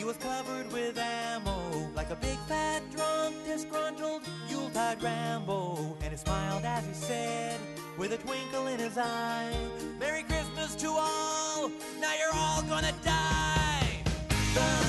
[0.00, 5.94] He was covered with ammo, like a big fat drunk, disgruntled Yuletide Rambo.
[6.00, 7.60] And he smiled as he said,
[7.98, 9.54] with a twinkle in his eye,
[9.98, 11.68] Merry Christmas to all,
[12.00, 14.79] now you're all gonna die.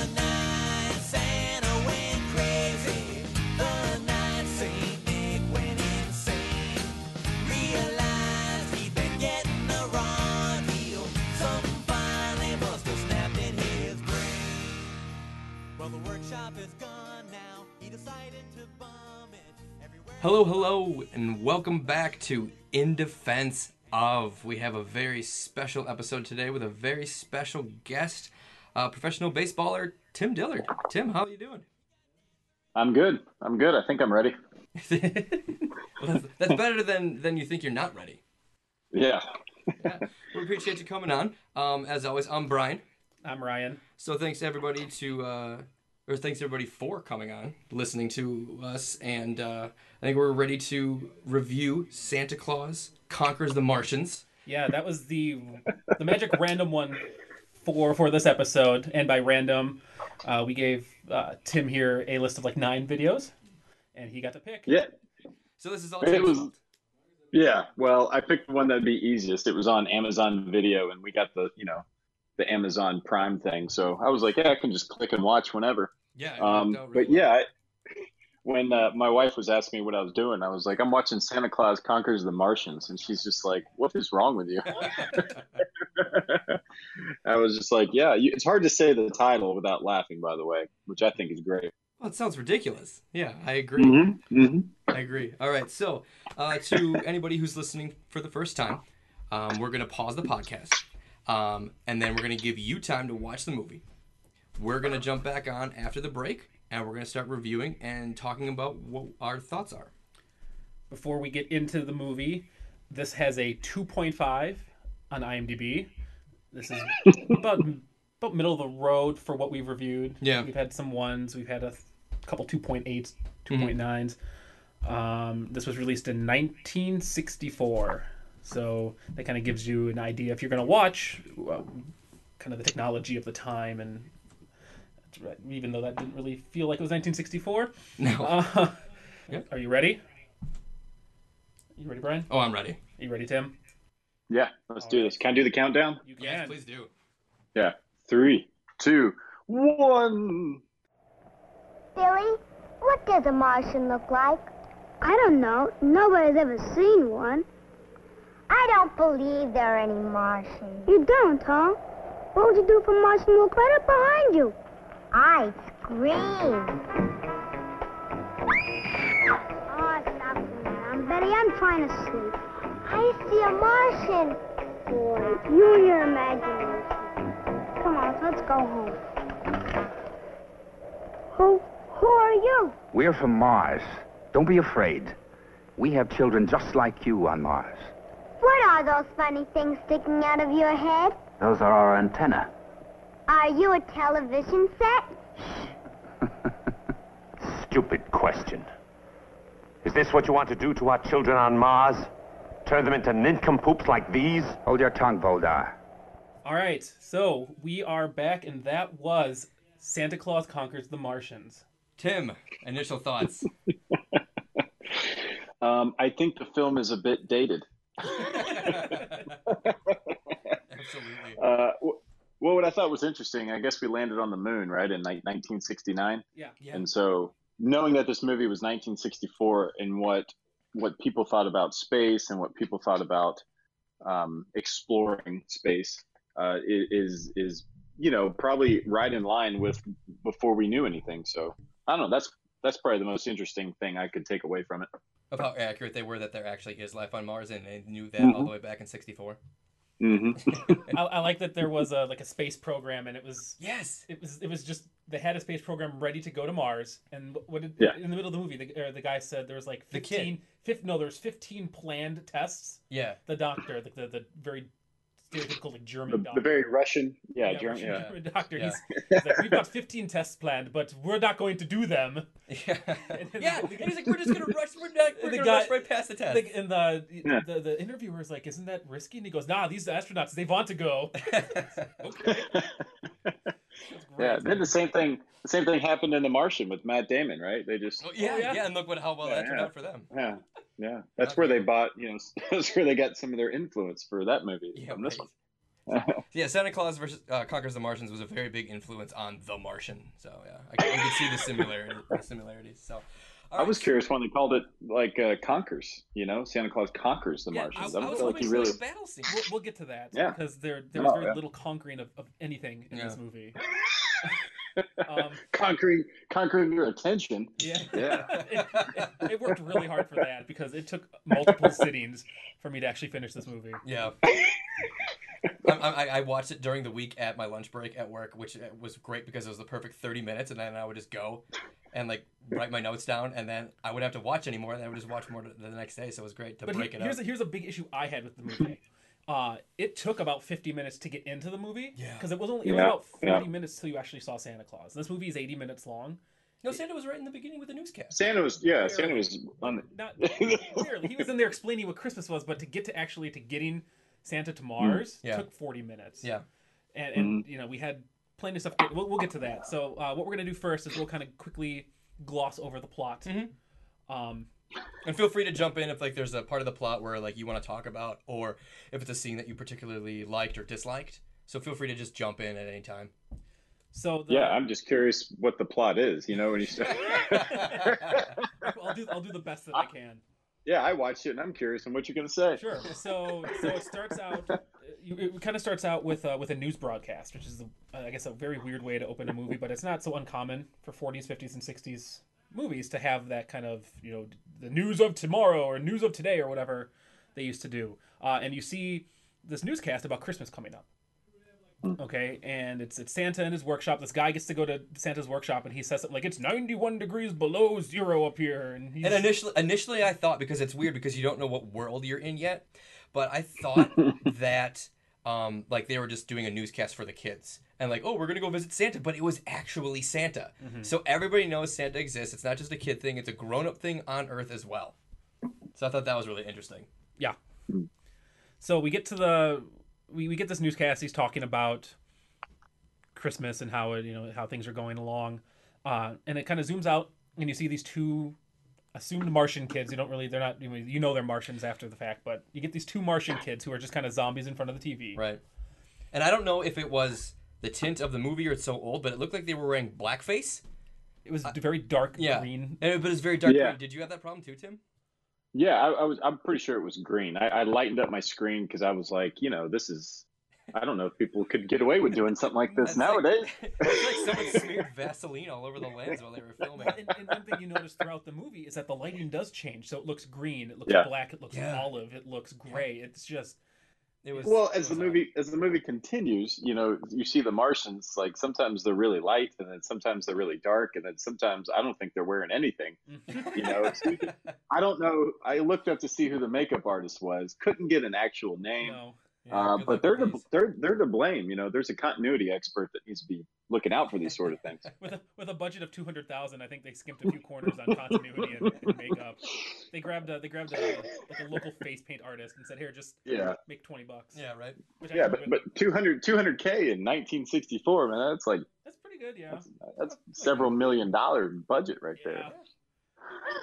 [20.22, 24.42] Hello, hello, and welcome back to In Defense of.
[24.44, 28.30] We have a very special episode today with a very special guest,
[28.74, 30.64] uh, professional baseballer Tim Dillard.
[30.88, 31.64] Tim, how are you doing?
[32.74, 33.20] I'm good.
[33.42, 33.74] I'm good.
[33.74, 34.34] I think I'm ready.
[34.90, 35.00] well,
[36.06, 38.22] that's, that's better than than you think you're not ready.
[38.92, 39.20] Yeah.
[39.84, 39.98] Yeah,
[40.34, 41.34] we appreciate you coming on.
[41.54, 42.80] Um, as always, I'm Brian.
[43.24, 43.80] I'm Ryan.
[43.96, 45.56] So thanks everybody to, uh,
[46.08, 49.68] or thanks everybody for coming on, listening to us, and uh,
[50.02, 54.24] I think we're ready to review Santa Claus Conquers the Martians.
[54.44, 55.40] Yeah, that was the
[55.98, 56.96] the magic random one
[57.64, 59.80] for for this episode, and by random,
[60.24, 63.30] uh, we gave uh, Tim here a list of like nine videos,
[63.94, 64.64] and he got to pick.
[64.66, 64.86] Yeah.
[65.58, 66.54] So this is all It was- fault.
[67.34, 67.64] Yeah.
[67.78, 69.46] Well, I picked the one that'd be easiest.
[69.46, 71.82] It was on Amazon Video, and we got the you know
[72.38, 73.68] the Amazon Prime thing.
[73.68, 75.92] So I was like, yeah, I can just click and watch whenever.
[76.16, 76.36] Yeah.
[76.40, 77.44] Um, really but yeah, I,
[78.44, 80.90] when uh, my wife was asking me what I was doing, I was like, I'm
[80.90, 84.60] watching Santa Claus Conquers the Martians, and she's just like, What is wrong with you?
[87.24, 90.20] I was just like, Yeah, you, it's hard to say the title without laughing.
[90.20, 91.70] By the way, which I think is great.
[92.00, 93.02] well, it sounds ridiculous.
[93.12, 93.84] Yeah, I agree.
[93.84, 94.60] Mm-hmm.
[94.88, 95.34] I agree.
[95.40, 95.70] All right.
[95.70, 96.02] So,
[96.36, 98.80] uh, to anybody who's listening for the first time,
[99.30, 100.70] um, we're going to pause the podcast.
[101.26, 103.82] Um, and then we're going to give you time to watch the movie.
[104.60, 107.76] We're going to jump back on after the break and we're going to start reviewing
[107.80, 109.92] and talking about what our thoughts are.
[110.90, 112.48] Before we get into the movie,
[112.90, 114.56] this has a 2.5
[115.10, 115.86] on IMDb.
[116.52, 116.82] This is
[117.30, 117.60] about
[118.20, 120.14] about middle of the road for what we've reviewed.
[120.20, 120.42] Yeah.
[120.42, 121.34] we've had some ones.
[121.34, 121.72] We've had a
[122.26, 123.14] couple 2.8s,
[123.46, 124.16] 2.9s.
[124.88, 128.04] Um, this was released in 1964,
[128.42, 131.20] so that kind of gives you an idea if you're going to watch
[132.38, 134.04] kind of the technology of the time and.
[135.22, 137.70] right, Even though that didn't really feel like it was 1964.
[137.98, 138.44] No.
[138.54, 138.66] Uh,
[139.30, 139.46] Yep.
[139.52, 140.00] Are you ready?
[141.78, 142.26] You ready, Brian?
[142.30, 142.72] Oh, I'm ready.
[142.72, 143.56] Are you ready, Tim?
[144.28, 145.16] Yeah, let's do this.
[145.16, 146.00] Can I do the countdown?
[146.06, 146.24] You can.
[146.24, 146.88] Yes, please do.
[147.54, 147.72] Yeah.
[148.08, 148.48] Three,
[148.78, 149.12] two,
[149.46, 150.60] one.
[151.94, 152.36] Billy,
[152.80, 154.40] what does a Martian look like?
[155.00, 155.70] I don't know.
[155.80, 157.44] Nobody's ever seen one.
[158.54, 160.86] I don't believe there are any Martians.
[160.86, 161.72] You don't, huh?
[162.34, 164.52] What would you do if a Martian walked right up behind you?
[165.14, 166.12] I'd scream.
[169.72, 171.02] Oh, stop now.
[171.08, 172.34] Betty, I'm trying to sleep.
[172.88, 174.36] I see a Martian.
[174.86, 177.32] Boy, you and your imagination.
[177.82, 178.94] Come on, let's go home.
[181.36, 181.58] Who,
[181.88, 182.72] who are you?
[182.92, 183.82] We're from Mars.
[184.34, 185.16] Don't be afraid.
[185.78, 187.78] We have children just like you on Mars.
[188.42, 191.12] What are those funny things sticking out of your head?
[191.40, 192.50] Those are our antenna.
[193.28, 195.04] Are you a television set?
[197.70, 198.64] Stupid question.
[199.84, 201.94] Is this what you want to do to our children on Mars?
[202.66, 204.42] Turn them into nincompoops like these?
[204.64, 205.74] Hold your tongue, Voldar.
[206.44, 209.46] All right, so we are back, and that was
[209.78, 211.62] Santa Claus Conquers the Martians.
[211.96, 212.32] Tim,
[212.66, 213.44] initial thoughts.
[215.62, 217.62] Um, I think the film is a bit dated.
[220.82, 221.36] Absolutely.
[221.42, 221.70] Uh,
[222.40, 225.02] well, what I thought was interesting, I guess we landed on the moon, right, in
[225.02, 226.24] like 1969.
[226.34, 226.48] Yeah.
[226.60, 226.74] Yeah.
[226.74, 230.26] And so, knowing that this movie was 1964 and what
[230.74, 233.42] what people thought about space and what people thought about
[234.06, 236.02] um, exploring space
[236.36, 237.66] uh, is is
[237.98, 239.80] you know probably right in line with
[240.24, 241.24] before we knew anything.
[241.24, 241.54] So
[241.86, 242.16] I don't know.
[242.16, 242.30] That's
[242.64, 244.88] that's probably the most interesting thing I could take away from it.
[245.32, 248.08] Of how accurate they were that there actually is life on Mars and they knew
[248.10, 248.36] that Mm-hmm.
[248.36, 249.36] all the way back in 64.
[250.00, 250.32] hmm
[250.96, 254.04] I, I like that there was a like a space program, and it was Yes.
[254.08, 257.00] it was it was just they had a space program ready to go to Mars,
[257.12, 257.94] and what did, Yeah.
[257.96, 260.16] in the middle of the movie, the, the guy said there was like The kid.
[260.16, 262.80] 15, fif- no, there was fifteen planned tests.
[262.90, 263.14] Yeah.
[263.26, 264.68] The doctor, the the, the very
[265.32, 266.40] stereotypical like German The, doctor.
[266.40, 268.02] the very Russian, yeah, German, Russian yeah.
[268.08, 268.58] German doctor.
[268.58, 268.64] Yeah.
[268.66, 272.26] He's, he's like, we've got 15 tests planned, but we're not going to do them.
[272.48, 272.76] Yeah.
[273.40, 273.60] yeah.
[273.60, 274.68] And he's like, we're just gonna rush.
[274.78, 276.34] We're, not, we're gonna guy- rush right past the test.
[276.34, 277.40] Like, and the, Yeah.
[277.46, 280.44] the the interviewer is like, "Isn't that risky?" And he goes, "Nah, these astronauts they
[280.44, 281.10] want to go."
[282.04, 282.36] okay.
[283.90, 284.26] That's great.
[284.26, 285.18] Yeah, then the same thing.
[285.42, 287.66] The same thing happened in The Martian with Matt Damon, right?
[287.66, 288.52] They just Oh, yeah, yeah.
[288.54, 289.64] yeah, and look what how well Yeah, that turned yeah.
[289.64, 290.02] out for them.
[290.14, 290.36] yeah,
[290.78, 291.00] yeah.
[291.18, 291.90] That's where they bought.
[291.96, 292.18] You know,
[292.50, 295.28] that's where they got some of their influence for that movie Yeah, from this right.
[295.86, 296.04] one.
[296.32, 299.58] Yeah, Santa Claus versus uh, Conquers the Martians was a very big influence on The
[299.58, 300.12] Martian.
[300.16, 302.80] So yeah, I, can- I can see the similarity, the similarities.
[302.82, 303.00] So,
[303.52, 303.84] all I was right.
[303.84, 306.04] curious when they called it like uh, conquers.
[306.14, 307.94] You know, Santa Claus conquers the Yeah, Martians.
[307.94, 308.70] I, I, I was feel like hoping he for really.
[308.70, 309.24] a battle scene.
[309.34, 310.30] We'll, we'll get to that Yeah.
[310.30, 311.34] because there there No, was very yeah.
[311.34, 313.54] little conquering of, of anything in this movie.
[315.08, 317.48] um, conquering conquering your attention.
[317.58, 318.24] yeah, Yeah.
[318.50, 318.66] it,
[318.96, 322.24] it, it worked really hard for that because it took multiple sittings
[322.60, 323.72] for me to actually finish this movie.
[323.84, 324.10] Yeah.
[325.68, 328.56] I, I, I watched it during the week at my lunch break at work, which
[328.56, 331.10] uh, was great because it was the perfect 30 minutes, and then I would just
[331.10, 331.42] go
[331.92, 334.80] and like write my notes down, and then I wouldn't have to watch anymore, and
[334.80, 336.10] then I would just watch more the next day.
[336.10, 337.22] So it was great to But break he- it here's up.
[337.22, 338.80] a, here's a big issue I had with the movie.
[339.28, 342.14] Uh, it took about 50 minutes to get into the movie Yeah.
[342.14, 343.40] because it was only it was Yeah, about 40 yeah.
[343.44, 344.94] minutes till you actually saw Santa Claus.
[344.94, 346.18] This movie is 80 minutes long.
[346.64, 348.16] no, Santa was right in the beginning with the newscast.
[348.18, 348.88] Santa was yeah.
[348.88, 349.76] Santa was on.
[349.76, 350.14] The, Not
[350.74, 353.38] clearly he was in there explaining what Christmas was, but to get to actually to
[353.40, 353.82] getting
[354.24, 355.36] Santa to Mars Yeah.
[355.36, 356.24] took 40 minutes.
[356.24, 356.40] Yeah.
[356.96, 358.02] and, and you know we had
[358.42, 358.74] plenty of stuff.
[358.92, 359.66] We'll, we'll get to that.
[359.68, 361.86] So uh, what we're gonna do first is we'll kind of quickly
[362.26, 363.24] gloss over the plot.
[364.10, 364.46] Um,
[365.06, 367.20] And feel free to jump in if like there's a part of the plot where
[367.20, 368.56] like you want to talk about, or
[368.90, 371.20] if it's a scene that you particularly liked or disliked.
[371.46, 373.10] So feel free to just jump in at any time.
[373.92, 376.28] so the, yeah, I'm just curious what the plot is.
[376.28, 376.96] You know, when you start.
[378.82, 380.16] I'll do I'll do the best that I can.
[380.64, 382.56] Yeah, I watched it and I'm curious on what you're gonna say.
[382.60, 382.80] Sure.
[382.94, 384.48] So so it starts out.
[385.04, 387.62] It kind of starts out with uh, with a news broadcast, which is
[387.92, 390.14] uh, I guess a very weird way to open a movie, but it's not so
[390.14, 392.20] uncommon for 40s, 50s, and 60s
[392.54, 394.26] movies to have that kind of you know
[394.60, 396.90] the news of tomorrow or news of today or whatever
[397.34, 397.96] they used to do.
[398.22, 399.06] Uh, and you see
[399.44, 400.86] this newscast about Christmas coming up.
[401.84, 401.98] Mm.
[401.98, 404.00] Okay, and it's it's Santa in his workshop.
[404.00, 406.98] This guy gets to go to Santa's workshop, and he says something like, "It's 91
[406.98, 410.94] degrees below zero up here," and he's And initially, initially I thought because it's weird
[410.94, 412.66] because you don't know what world you're in yet,
[413.12, 413.90] but I thought
[414.24, 414.88] that
[415.26, 418.28] um, like they were just doing a newscast for the kids and like, oh, we're
[418.28, 420.52] gonna go visit Santa, but it was actually Santa.
[420.64, 420.84] Mm-hmm.
[420.84, 422.32] So everybody knows Santa exists.
[422.32, 424.94] It's not just a kid thing; it's a grown-up thing on Earth as well.
[425.74, 426.84] So I thought that was really interesting.
[427.18, 427.32] Yeah.
[427.68, 427.88] Mm.
[428.60, 429.64] So we get to the
[430.12, 431.00] we, we get this newscast.
[431.02, 431.94] He's talking about
[433.14, 435.40] Christmas and how it, you know how things are going along,
[435.84, 438.34] uh, and it kind of zooms out and you see these two
[438.94, 439.90] assumed Martian kids.
[439.90, 442.44] You don't really they're not you know, you know they're Martians after the fact, but
[442.52, 444.80] you get these two Martian kids who are just kind of zombies in front of
[444.80, 445.16] the TV.
[445.16, 445.40] Right.
[446.12, 448.74] And I don't know if it was the tint of the movie or it's so
[448.74, 450.62] old, but it looked like they were wearing blackface.
[451.24, 452.40] It was very dark Yeah.
[452.40, 452.76] green.
[452.80, 453.68] And, but it's very dark Yeah.
[453.68, 453.78] green.
[453.78, 454.80] Did you have that problem too, Tim?
[455.54, 456.18] Yeah, I, I was.
[456.22, 457.36] I'm pretty sure it was green.
[457.36, 460.24] I, I lightened up my screen because I was like, you know, this is.
[460.74, 463.08] I don't know if people could get away with doing something like this It's like-
[463.22, 463.44] nowadays.
[463.62, 466.86] it's like someone smeared Vaseline all over the lens while they were filming.
[466.86, 469.88] And, and one thing you notice throughout the movie is that the lighting does change.
[469.88, 471.02] So it looks green, it looks Yeah.
[471.02, 471.78] black, it looks Yeah.
[471.82, 473.00] olive, it looks gray.
[473.04, 473.56] It's just
[474.24, 477.50] It was Well, as the movie as the movie continues, you know, you see the
[477.50, 478.12] Martians.
[478.16, 481.82] Like sometimes they're really light, and then sometimes they're really dark, and then sometimes I
[481.82, 482.96] don't think they're wearing anything.
[483.10, 483.58] Mm-hmm.
[483.58, 484.34] You know, so you can-
[484.70, 485.32] I don't know.
[485.44, 487.56] I looked up to see who the makeup artist was.
[487.60, 488.92] Couldn't get an actual name.
[488.92, 489.14] no.
[489.46, 491.50] Yeah, uh, but they're with to, they're they're to blame.
[491.50, 494.52] You know, there's a continuity expert that needs to be looking out for these sort
[494.52, 494.82] of things.
[495.00, 497.40] with a with a budget of two hundred thousand, I think they skimped a few
[497.40, 499.38] corners on continuity and, and makeup.
[499.92, 500.80] They grabbed a they grabbed a
[501.28, 503.54] like a local face paint artist and said, "Here, just Yeah.
[503.66, 504.76] make twenty bucks." Yeah, right.
[505.00, 509.18] Which Yeah, but would- but 200 200 k in 1964, man, that's like that's pretty
[509.18, 509.58] good, yeah.
[509.98, 512.32] that's several million dollar budget right Yeah.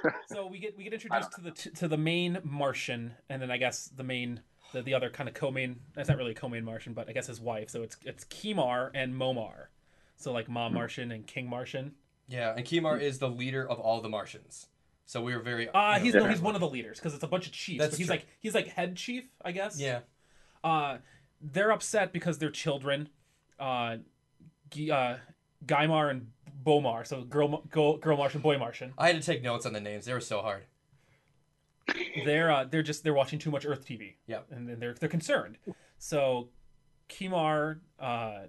[0.04, 0.14] there.
[0.28, 3.58] So we get we get introduced to the to the main Martian, and then I
[3.58, 4.42] guess the main
[4.74, 5.80] the, the other kind of co-main.
[5.94, 7.70] That's not really a co-main Martian, but I guess his wife.
[7.70, 9.68] So it's it's Kimar and Momar.
[10.18, 11.94] So like Mom Martian and King Martian.
[12.28, 14.68] Yeah, and Kimar is the leader of all the Martians.
[15.06, 15.70] So we were very.
[15.70, 17.54] Uh you know, he's no, he's one of the leaders because it's a bunch of
[17.54, 17.80] chiefs.
[17.80, 18.16] That's but he's true.
[18.16, 19.80] like he's like head chief, I guess.
[19.80, 20.02] Yeah.
[20.64, 20.98] Uh,
[21.42, 23.10] they're upset because their children,
[23.60, 23.98] uh,
[24.70, 25.16] G- uh,
[25.66, 26.28] Guymar and
[26.64, 28.94] Bomar, so girl, girl, girl Martian, boy Martian.
[28.98, 30.06] I had to take notes on the names.
[30.06, 30.66] They were so hard.
[32.26, 34.16] They're uh, they're just they're watching too much Earth TV.
[34.28, 35.58] Yeah, and then they're they're concerned.
[35.98, 36.50] So,
[37.10, 38.44] Kimar uh,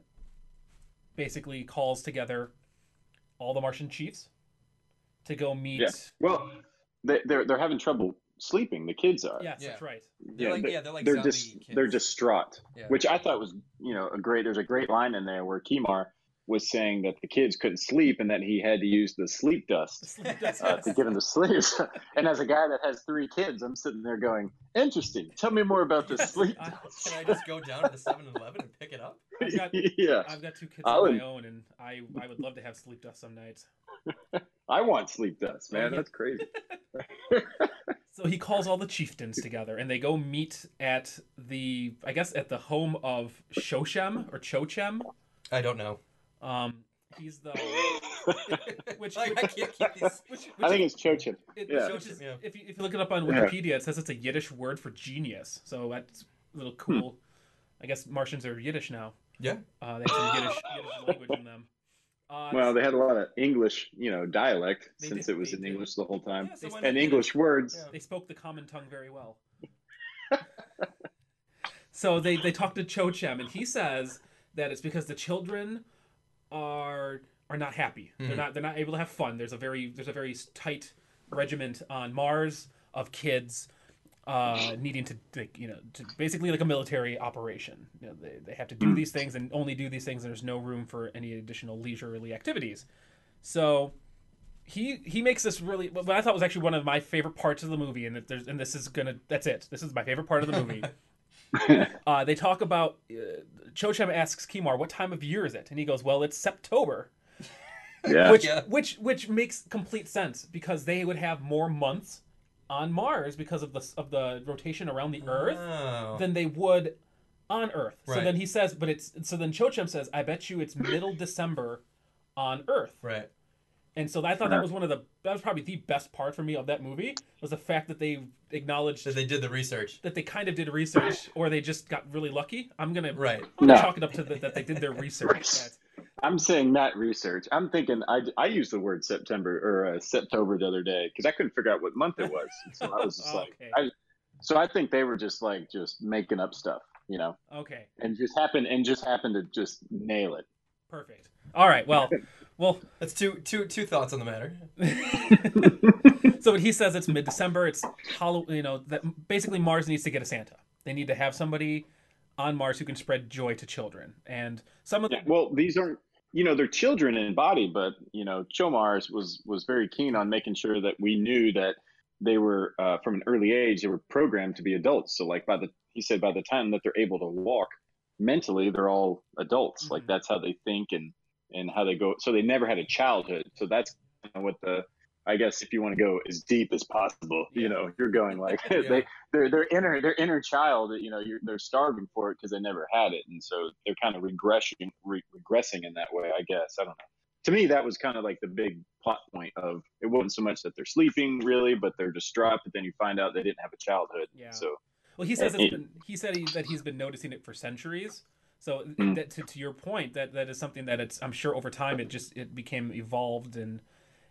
[1.16, 2.50] basically calls together
[3.38, 4.28] all the Martian chiefs
[5.26, 5.80] to go meet.
[5.80, 5.88] Yeah.
[6.20, 6.50] Well,
[7.04, 8.86] they, they're they're having trouble sleeping.
[8.86, 9.40] The kids are.
[9.42, 9.68] Yes, Yeah.
[9.70, 10.02] that's right.
[10.20, 11.66] They're like yeah, they're like they're zombie dis- kids.
[11.74, 12.86] they're distraught, Yeah.
[12.88, 14.44] which I thought was you know a great.
[14.44, 16.06] There's a great line in there where Kimar
[16.50, 19.66] was saying that the kids couldn't sleep and that he had to use the sleep
[19.68, 20.18] dust
[20.62, 21.62] uh, to get them to sleep.
[22.16, 25.30] and as a guy that has three kids, I'm sitting there going, "Interesting.
[25.36, 27.96] Tell me more about this sleep I- dust." Can I just go down to the
[27.98, 29.18] 7-Eleven and pick it up?
[29.40, 32.26] I've got, yeah, I've got two kids I of would- my own, and I, I
[32.26, 33.66] would love to have sleep dust some nights.
[34.68, 35.92] I want sleep dust, man.
[35.92, 35.96] yeah.
[35.96, 36.44] That's crazy.
[38.12, 42.34] So he calls all the chieftains together, and they go meet at the, I guess,
[42.34, 45.00] at the home of Shoshem or Chochem.
[45.52, 46.00] I don't know.
[46.42, 46.84] Um,
[47.18, 47.50] he's the
[48.98, 50.22] which, Like, I can't keep these.
[50.28, 51.36] which, which I think it's Chochin.
[51.56, 51.90] it, yeah.
[51.92, 52.34] which is- Yeah.
[52.42, 53.32] if, you, if you look it up on Yeah.
[53.46, 55.60] Wikipedia, it says it's a Yiddish word for genius.
[55.64, 56.78] So that's a little Hmm.
[56.78, 57.16] cool.
[57.82, 59.12] I guess Martians are Yiddish now.
[59.38, 59.56] Yeah.
[59.82, 61.64] Uh, they have some Yiddish, Yiddish language in them.
[62.28, 65.52] Uh, Well, they had a lot of English, you know, dialect since did- it was
[65.52, 65.72] in did.
[65.72, 67.74] English the whole time, Yeah, so and they- English words.
[67.76, 67.90] Yeah.
[67.90, 69.38] they spoke the common tongue very well.
[71.92, 74.20] so they they talk to Chochem, and he says
[74.54, 75.84] that it's because the children
[76.52, 78.12] are are not happy.
[78.18, 78.36] They're Mhm.
[78.36, 79.36] not they're not able to have fun.
[79.36, 80.92] There's a very there's a very tight
[81.30, 83.68] regiment on Mars of kids
[84.26, 87.88] uh, needing to like, you know to basically like a military operation.
[88.00, 90.24] You know, they they have to do these things and only do these things.
[90.24, 92.86] And there's no room for any additional leisurely activities.
[93.42, 93.94] So
[94.62, 97.62] he he makes this really what I thought was actually one of my favorite parts
[97.64, 99.66] of the movie, and there's and this is gonna that's it.
[99.70, 100.84] This is my favorite part of the movie.
[102.06, 103.40] uh, they talk about uh,
[103.74, 107.10] Chochem asks Kimar, "What time of year is it?" And he goes, "Well, it's September."
[108.08, 108.30] Yeah.
[108.30, 108.62] which Yeah.
[108.66, 112.22] which which makes complete sense because they would have more months
[112.70, 116.16] on Mars because of the of the rotation around the Earth Oh.
[116.18, 116.94] than they would
[117.50, 117.96] on Earth.
[118.06, 121.12] So then he says, but it's so then Chochem says, "I bet you it's middle
[121.12, 121.82] December
[122.38, 123.28] on Earth." Right.
[123.96, 126.34] And so I thought that was one of the that was probably the best part
[126.34, 129.48] for me of that movie was the fact that they acknowledged that they did the
[129.48, 130.00] research.
[130.02, 132.70] that they kind of did research or they just got really lucky.
[132.78, 133.44] I'm gonna Right.
[133.58, 133.74] I'm No.
[133.74, 135.48] chalk it up to the, that they did their research.
[136.22, 137.46] I'm saying not research.
[137.50, 141.26] I'm thinking I, I used the word September or uh, Septober the other day because
[141.26, 142.48] I couldn't figure out what month it was.
[142.74, 143.90] So I was just like, I,
[144.40, 148.16] so I think they were just like just making up stuff, you know, okay, and
[148.16, 150.46] just happened and just happened to just nail it.
[150.90, 151.28] perfect.
[151.54, 152.10] All right, well,
[152.60, 152.78] well.
[152.98, 154.56] That's two two two thoughts on the matter.
[156.40, 157.66] so what he says it's mid December.
[157.66, 157.82] It's
[158.18, 158.56] Halloween.
[158.56, 160.56] You know that basically Mars needs to get a Santa.
[160.84, 161.86] They need to have somebody
[162.38, 164.14] on Mars who can spread joy to children.
[164.26, 165.98] And some of the Yeah, well, these aren't
[166.32, 170.28] you know they're children in body, but you know Chomars was was very keen on
[170.28, 171.76] making sure that we knew that
[172.20, 175.16] they were uh, from an early age they were programmed to be adults.
[175.16, 177.68] So like by the he said by the time that they're able to walk
[178.18, 179.90] mentally, they're all adults.
[179.90, 180.08] Like Mhm.
[180.08, 181.12] that's how they think and
[181.52, 182.14] and how they go.
[182.18, 183.44] So they never had a childhood.
[183.56, 183.94] So that's
[184.34, 184.84] what the
[185.26, 187.62] I guess if you want to go as deep as possible, Yeah.
[187.62, 188.82] you know, you're going like Yeah.
[188.88, 192.50] they their their inner their inner child, you know, you're, they're starving for it because
[192.50, 196.30] they never had it, and so they're kind of regressing re- regressing in that way.
[196.36, 197.04] I guess I don't know.
[197.44, 200.42] To me, that was kind of like the big plot point of it wasn't so
[200.42, 202.60] much that they're sleeping really, but they're distraught.
[202.64, 204.26] But then you find out they didn't have a childhood.
[204.34, 204.50] Yeah.
[204.50, 204.76] So
[205.16, 208.24] Well, he says it- been, he said he, that he's been noticing it for centuries.
[208.60, 209.14] So Mm.
[209.16, 211.98] that, to, to your point, that that is something that it's I'm sure over time
[211.98, 213.80] it just it became evolved and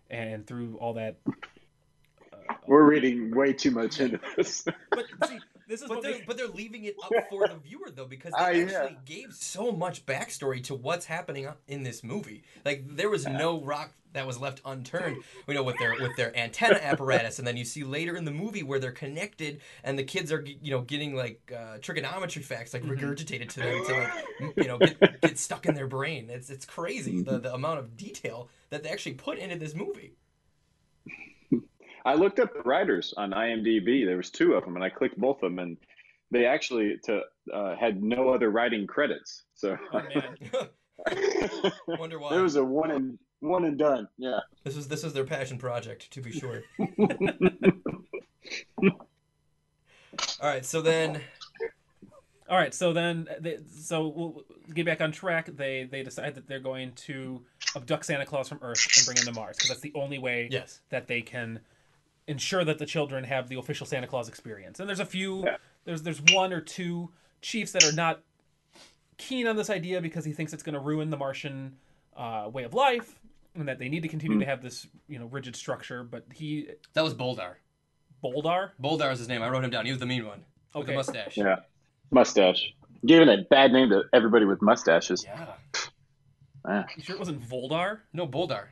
[0.09, 1.17] and through all that.
[1.27, 4.65] Uh, we're reading way too much into this.
[4.93, 7.91] but see, this is But they're, makes, but they're leaving it up for the viewer
[7.91, 8.63] though because they yeah.
[8.63, 12.43] actually gave so much backstory to what's happening in this movie.
[12.65, 15.17] Like there was no rock that was left unturned.
[15.47, 18.31] You know with their with their antenna apparatus, and then you see later in the
[18.31, 22.73] movie where they're connected, and the kids are you know getting like uh, trigonometry facts
[22.73, 26.31] like regurgitated to them to like you know get, get stuck in their brain.
[26.31, 30.13] It's it's crazy the the amount of detail that they actually put into this movie.
[32.05, 34.05] I looked up the writers on IMDb.
[34.05, 35.77] There was two of them, and I clicked both of them, and
[36.31, 37.21] they actually to
[37.53, 39.43] uh, had no other writing credits.
[39.55, 40.37] So oh man,
[41.99, 42.35] Wonder why.
[42.37, 44.07] it was a one and one and done.
[44.17, 44.39] Yeah.
[44.63, 46.63] This is this is their passion project, to be sure.
[50.41, 51.21] All right, so then
[52.49, 52.73] all right.
[52.73, 55.49] So then, they, so we'll get back on track.
[55.55, 57.41] They they decide that they're going to
[57.75, 60.49] abduct Santa Claus from Earth and bring him to Mars because that's the only way
[60.51, 61.59] yes, that they can
[62.29, 64.79] ensure that the children have the official Santa Claus experience.
[64.79, 65.57] And there's a few Yeah.
[65.85, 68.21] there's there's one or two chiefs that are not
[69.17, 71.75] keen on this idea because he thinks it's going to ruin the Martian
[72.15, 73.19] uh, way of life
[73.55, 74.41] and that they need to continue Hmm.
[74.41, 76.03] to have this you know rigid structure.
[76.03, 77.55] But he that was Boldar.
[78.23, 79.41] Boldar, Boldar is his name.
[79.41, 79.85] I wrote him down.
[79.85, 80.43] He was the mean one
[80.75, 81.35] with the mustache.
[81.37, 81.57] Yeah.
[82.11, 82.73] Mustache.
[83.05, 85.23] Giving a bad name to everybody with mustaches.
[85.23, 85.53] Yeah.
[86.65, 86.85] Ah.
[86.97, 87.99] you sure it wasn't Voldar?
[88.11, 88.65] No, Boldar.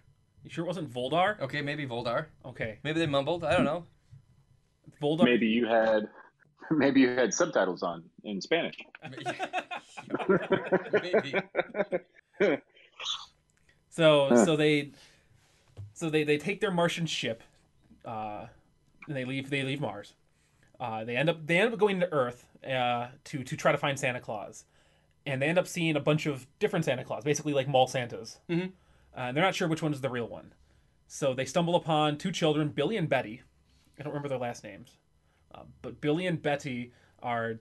[0.47, 1.37] You sure it wasn't Voldar?
[1.41, 2.27] Okay, maybe Voldar.
[2.45, 3.43] Okay, Maybe they mumbled.
[3.43, 3.83] I don't know.
[5.01, 5.25] Voldar.
[5.25, 6.07] Maybe you had
[6.71, 8.75] maybe you had subtitles on in Spanish.
[11.03, 11.35] maybe.
[13.89, 14.45] So Huh.
[14.45, 14.91] so they
[15.93, 17.41] so they, they take their Martian ship,
[18.05, 18.45] uh,
[19.07, 20.13] and they leave they leave Mars.
[20.79, 23.77] Uh, they end up they end up going to Earth uh, to to try to
[23.77, 24.63] find Santa Claus,
[25.25, 28.37] and they end up seeing a bunch of different Santa Claus, basically like mall Santas.
[28.49, 28.71] Mhm.
[29.17, 30.53] Uh, they're not sure which one is the real one.
[31.07, 33.41] So they stumble upon two children, Billy and Betty.
[34.00, 34.95] I don't remember their last names,
[35.53, 36.93] uh, but Billy and Betty
[37.24, 37.59] are.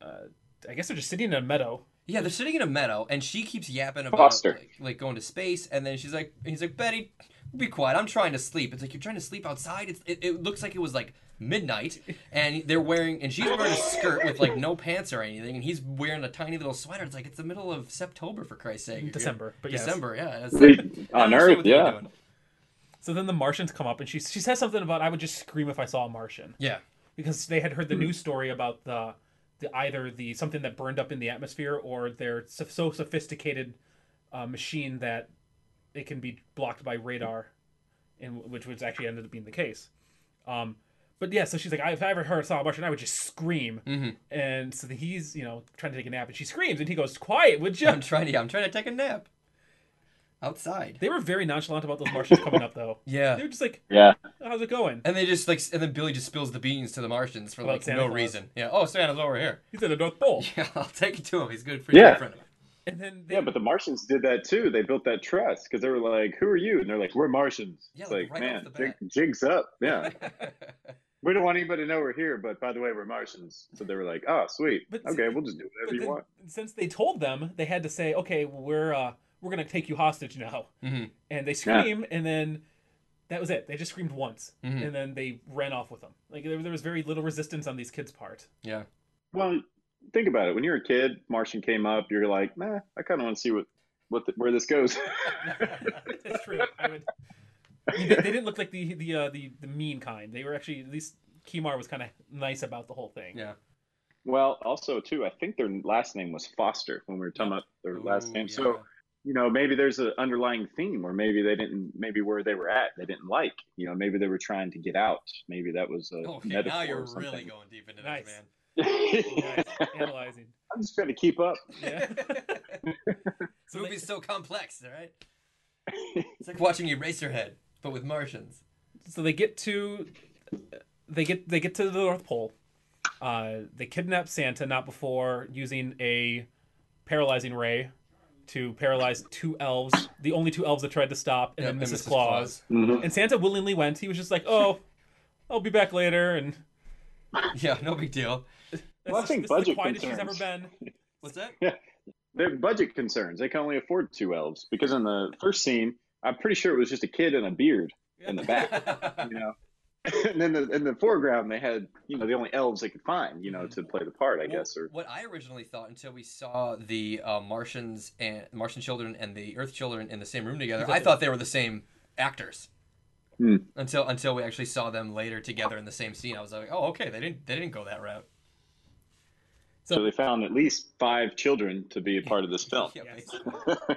[0.00, 0.28] Uh,
[0.68, 1.84] I guess they're just sitting in a meadow.
[2.06, 4.52] Yeah, they're sitting in a meadow, and she keeps yapping about Foster.
[4.52, 7.12] like, like going to space, and then she's like, he's like, Betty,
[7.56, 7.96] be quiet.
[7.96, 8.72] I'm trying to sleep.
[8.72, 9.88] It's like you're trying to sleep outside.
[9.88, 12.00] It's, it, it looks like it was like midnight,
[12.32, 15.64] and they're wearing, and she's wearing a skirt with like no pants or anything, and
[15.64, 17.04] he's wearing a tiny little sweater.
[17.04, 19.12] It's like it's the middle of September for Christ's sake.
[19.12, 19.84] December, but yes.
[19.84, 20.46] December, yeah.
[20.46, 22.00] It's like, on Earth, yeah.
[23.00, 25.38] So then the Martians come up, and she she says something about I would just
[25.38, 26.78] scream if I saw a Martian Yeah.
[27.14, 29.14] because they had heard the news story about the
[29.58, 33.74] the either the something that burned up in the atmosphere or their so, so sophisticated
[34.32, 35.30] uh, machine that
[35.94, 37.46] it can be blocked by radar,
[38.20, 39.88] and which was actually ended up being the case.
[40.46, 40.76] Um,
[41.18, 43.14] but yeah, so she's like, if I ever heard saw a Martian, I would just
[43.22, 43.80] scream.
[43.86, 44.10] Mm-hmm.
[44.30, 46.94] And so he's you know trying to take a nap, and she screams, and he
[46.94, 48.32] goes, "Quiet, would you?" I'm trying to.
[48.32, 49.28] Yeah, I'm trying to take a nap
[50.42, 50.98] outside.
[51.00, 52.98] They were very nonchalant about those Martians coming up, though.
[53.06, 53.36] Yeah.
[53.36, 54.14] They were just like, Yeah.
[54.44, 57.00] "How's it going?" And they just like, and then Billy just spills the beans to
[57.00, 58.16] the Martians for About like Santa no Claus.
[58.16, 58.50] reason.
[58.54, 58.68] Yeah.
[58.70, 59.62] Oh, Santa's over here.
[59.72, 60.44] He's at the North Pole.
[60.56, 61.50] Yeah, I'll take it to him.
[61.50, 62.16] He's good for Yeah.
[62.16, 62.34] friend.
[62.88, 64.70] And then they, Yeah, but the Martians did that too.
[64.70, 67.26] They built that trust because they were like, "Who are you?" And they're like, "We're
[67.26, 68.96] Martians." Yeah, it's like, like, right man, off the bat.
[69.00, 69.70] jig, jigs up.
[69.80, 70.10] Yeah,
[71.22, 73.68] we don't want anybody to know we're here, but by the way, we're Martians.
[73.74, 74.86] So they were like, "Oh, sweet.
[74.90, 77.82] But- okay, we'll just do whatever you then, want." since they told them, they had
[77.84, 81.10] to say, "Okay, we're uh, we're gonna take you hostage now." Mhm.
[81.30, 82.62] And they scream, and then
[83.28, 83.66] that was it.
[83.66, 84.86] They just screamed once, Mhm.
[84.86, 86.12] and then they ran off with them.
[86.30, 88.46] Like there, there was very little resistance on these kids' part.
[88.62, 88.84] yeah.
[89.32, 89.60] Well,
[90.12, 90.54] think about it.
[90.54, 92.06] When you're a kid, Martian came up.
[92.10, 93.66] You're like, "Nah, I kind of want to see what
[94.08, 94.96] what the, where this goes."
[96.24, 96.60] That's true.
[96.78, 97.02] I would.
[97.92, 100.32] I mean, they, they didn't look like the the uh, the the mean kind.
[100.32, 101.16] They were actually at least
[101.46, 103.38] Kimar was kind of nice about the whole thing.
[103.38, 103.52] Yeah.
[104.24, 107.64] well, also too, I think their last name was Foster when we were talking about
[107.84, 108.46] their last name.
[108.48, 108.56] yeah.
[108.56, 108.80] So
[109.24, 112.68] you know, maybe there's an underlying theme, or maybe they didn't, maybe where they were
[112.70, 113.54] at, they didn't like.
[113.76, 115.18] You know, maybe they were trying to get out.
[115.48, 117.32] Maybe that was a Okay, metaphor now or you're something.
[117.32, 118.24] really going deep into Nice.
[118.26, 118.44] this, man.
[119.56, 119.88] Nice.
[119.98, 120.46] Analyzing.
[120.72, 121.56] I'm just trying to keep up.
[121.82, 122.06] Yeah.
[122.84, 123.16] This
[123.68, 125.12] So movie's so complex, all right?
[126.38, 128.62] It's like watching Eraserhead, but with Martians.
[129.08, 130.06] so they get to
[131.08, 132.52] they get they get to the North Pole.
[133.20, 136.46] Uh, they kidnap Santa not before using a
[137.06, 137.90] paralyzing ray
[138.48, 141.82] to paralyze two elves, the only two elves that tried to stop, and Yeah, then
[141.82, 142.02] and Mrs.
[142.04, 142.06] Mrs.
[142.08, 142.62] Claus.
[142.70, 143.02] Mhm.
[143.02, 143.98] And Santa willingly went.
[143.98, 144.80] He was just like, "Oh,
[145.50, 146.56] I'll be back later." And
[147.56, 148.44] Yeah, no big deal.
[148.70, 150.66] that's Well, I think this is the budget quietest she's ever concerns.
[150.80, 150.92] been.
[151.20, 151.52] What's that?
[152.34, 153.40] They're budget concerns.
[153.40, 155.94] They can only afford two elves because in the first scene,
[156.26, 157.92] I'm pretty sure it was just a kid and a beard
[158.26, 158.70] in the back.
[159.30, 159.52] you know.
[160.30, 163.02] and then the, in the foreground, they had you know the only elves they could
[163.02, 164.76] find, you know, to play the part, I Well, guess.
[164.76, 169.34] Or what I originally thought until we saw the uh, Martians and Martian children and
[169.34, 171.82] the Earth children in the same room together, I thought they were the same
[172.16, 172.68] actors.
[173.38, 173.56] Hmm.
[173.74, 176.68] Until until we actually saw them later together in the same scene, I was like,
[176.70, 178.26] oh, okay, they didn't they didn't go that route.
[179.84, 182.90] so they found at least five children to be a part of this film.
[182.94, 183.02] Yeah.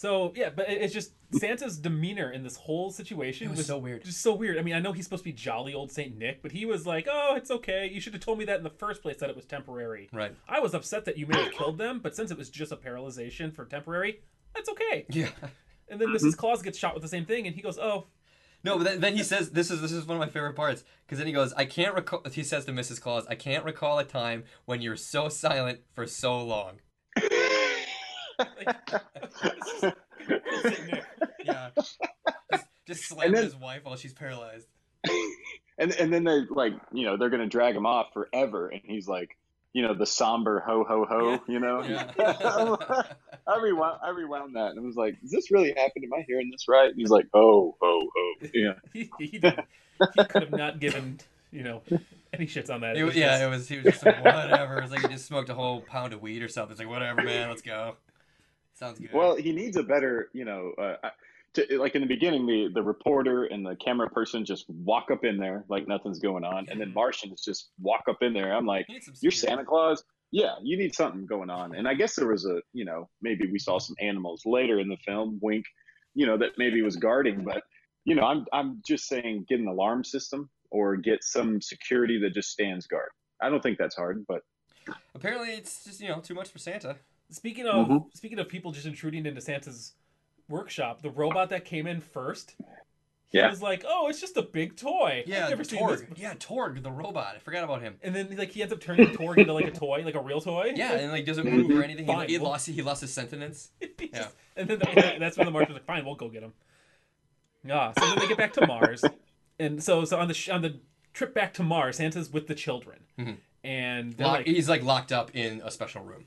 [0.00, 3.76] So yeah, but it- it's just Santa's demeanor in this whole situation It was so
[3.76, 4.02] weird.
[4.02, 4.56] Just so weird.
[4.56, 6.86] I mean, I know he's supposed to be jolly old Saint Nick, but he was
[6.86, 7.86] like, "Oh, it's okay.
[7.92, 10.34] You should have told me that in the first place that it was temporary." Right.
[10.48, 12.76] I was upset that you may have killed them, but since it was just a
[12.78, 14.22] paralyzation for temporary,
[14.54, 15.04] that's okay.
[15.10, 15.28] Yeah.
[15.88, 16.34] And then Mrs.
[16.34, 18.06] Claus gets shot with the same thing, and he goes, "Oh,
[18.64, 20.82] No, but then, then he says this is this is one of my favorite parts
[21.04, 22.22] because then he goes, I can't recall.
[22.32, 23.00] He says to Mrs.
[23.02, 26.80] Claus, I can't recall a time when you're so silent for so long.
[28.66, 29.94] Nick."
[31.44, 31.70] Yeah.
[31.74, 31.98] just,
[32.86, 34.66] just then- his wife while she's paralyzed.
[35.78, 39.08] and and then they like you know they're gonna drag him off forever, and he's
[39.08, 39.36] like
[39.72, 41.38] you know the somber ho ho ho, Yeah.
[41.48, 41.82] you know.
[41.82, 42.12] Yeah.
[43.46, 46.10] I rewound I rewound that and it was like, is this really happening?
[46.12, 46.88] Am I hearing this right?
[46.90, 48.74] And he's like, oh ho ho, yeah.
[48.92, 49.58] He, he, did,
[50.16, 51.18] he could have not given
[51.50, 51.80] you know
[52.34, 52.96] any shits on that.
[52.96, 53.68] It was, was yeah, just- it was.
[53.68, 54.78] He was just like, whatever.
[54.82, 56.72] It's like he just smoked a whole pound of weed or something.
[56.72, 57.48] It's like whatever, man.
[57.48, 57.96] Let's go.
[58.80, 59.10] Sounds good.
[59.12, 61.10] Well, he needs a better, you know, uh,
[61.52, 65.22] to, like in the beginning, the the reporter and the camera person just walk up
[65.22, 66.94] in there like nothing's going on, and then.
[67.00, 68.54] Martians just walk up in there.
[68.54, 69.32] I'm like, He needs some you're.
[69.32, 70.02] Santa Claus.
[70.32, 71.74] Yeah, you need something going on.
[71.74, 74.88] And I guess there was a, you know, maybe we saw some animals later in
[74.88, 75.64] the film, wink,
[76.14, 77.42] you know, that maybe was guarding.
[77.44, 77.64] But,
[78.04, 82.32] you know, I'm I'm just saying get an alarm system or get some security that
[82.32, 83.10] just stands guard.
[83.42, 84.42] I don't think that's hard, but
[85.14, 86.96] Apparently, it's just you know too much for Santa.
[87.30, 88.16] Speaking of Mhm.
[88.16, 89.94] speaking of people just intruding into Santa's
[90.48, 92.56] workshop, the robot that came in first,
[93.28, 93.48] he Yeah.
[93.50, 96.00] was like, "Oh, it's just a big toy." Yeah, I've never seen this.
[96.00, 96.18] Torg.
[96.18, 97.36] Yeah, Torg, the robot.
[97.36, 97.98] I forgot about him.
[98.02, 100.40] And then like he ends up turning Torg into like a toy, like a real
[100.40, 100.72] toy.
[100.74, 102.06] Yeah, and like doesn't move or anything.
[102.06, 103.70] He, Fine, he well- lost he lost his sentence.
[104.00, 104.06] Yeah.
[104.12, 104.86] just- And then the,
[105.20, 106.52] that's when the Martian's like, "Fine, we'll go get him."
[107.64, 107.92] Yeah.
[107.98, 109.04] So then they get back to Mars,
[109.58, 110.80] and so so on the sh- on the
[111.12, 113.36] trip back to Mars, Santa's with the children, Mhm.
[113.62, 116.26] and Lock, like, he's like locked up in a special room.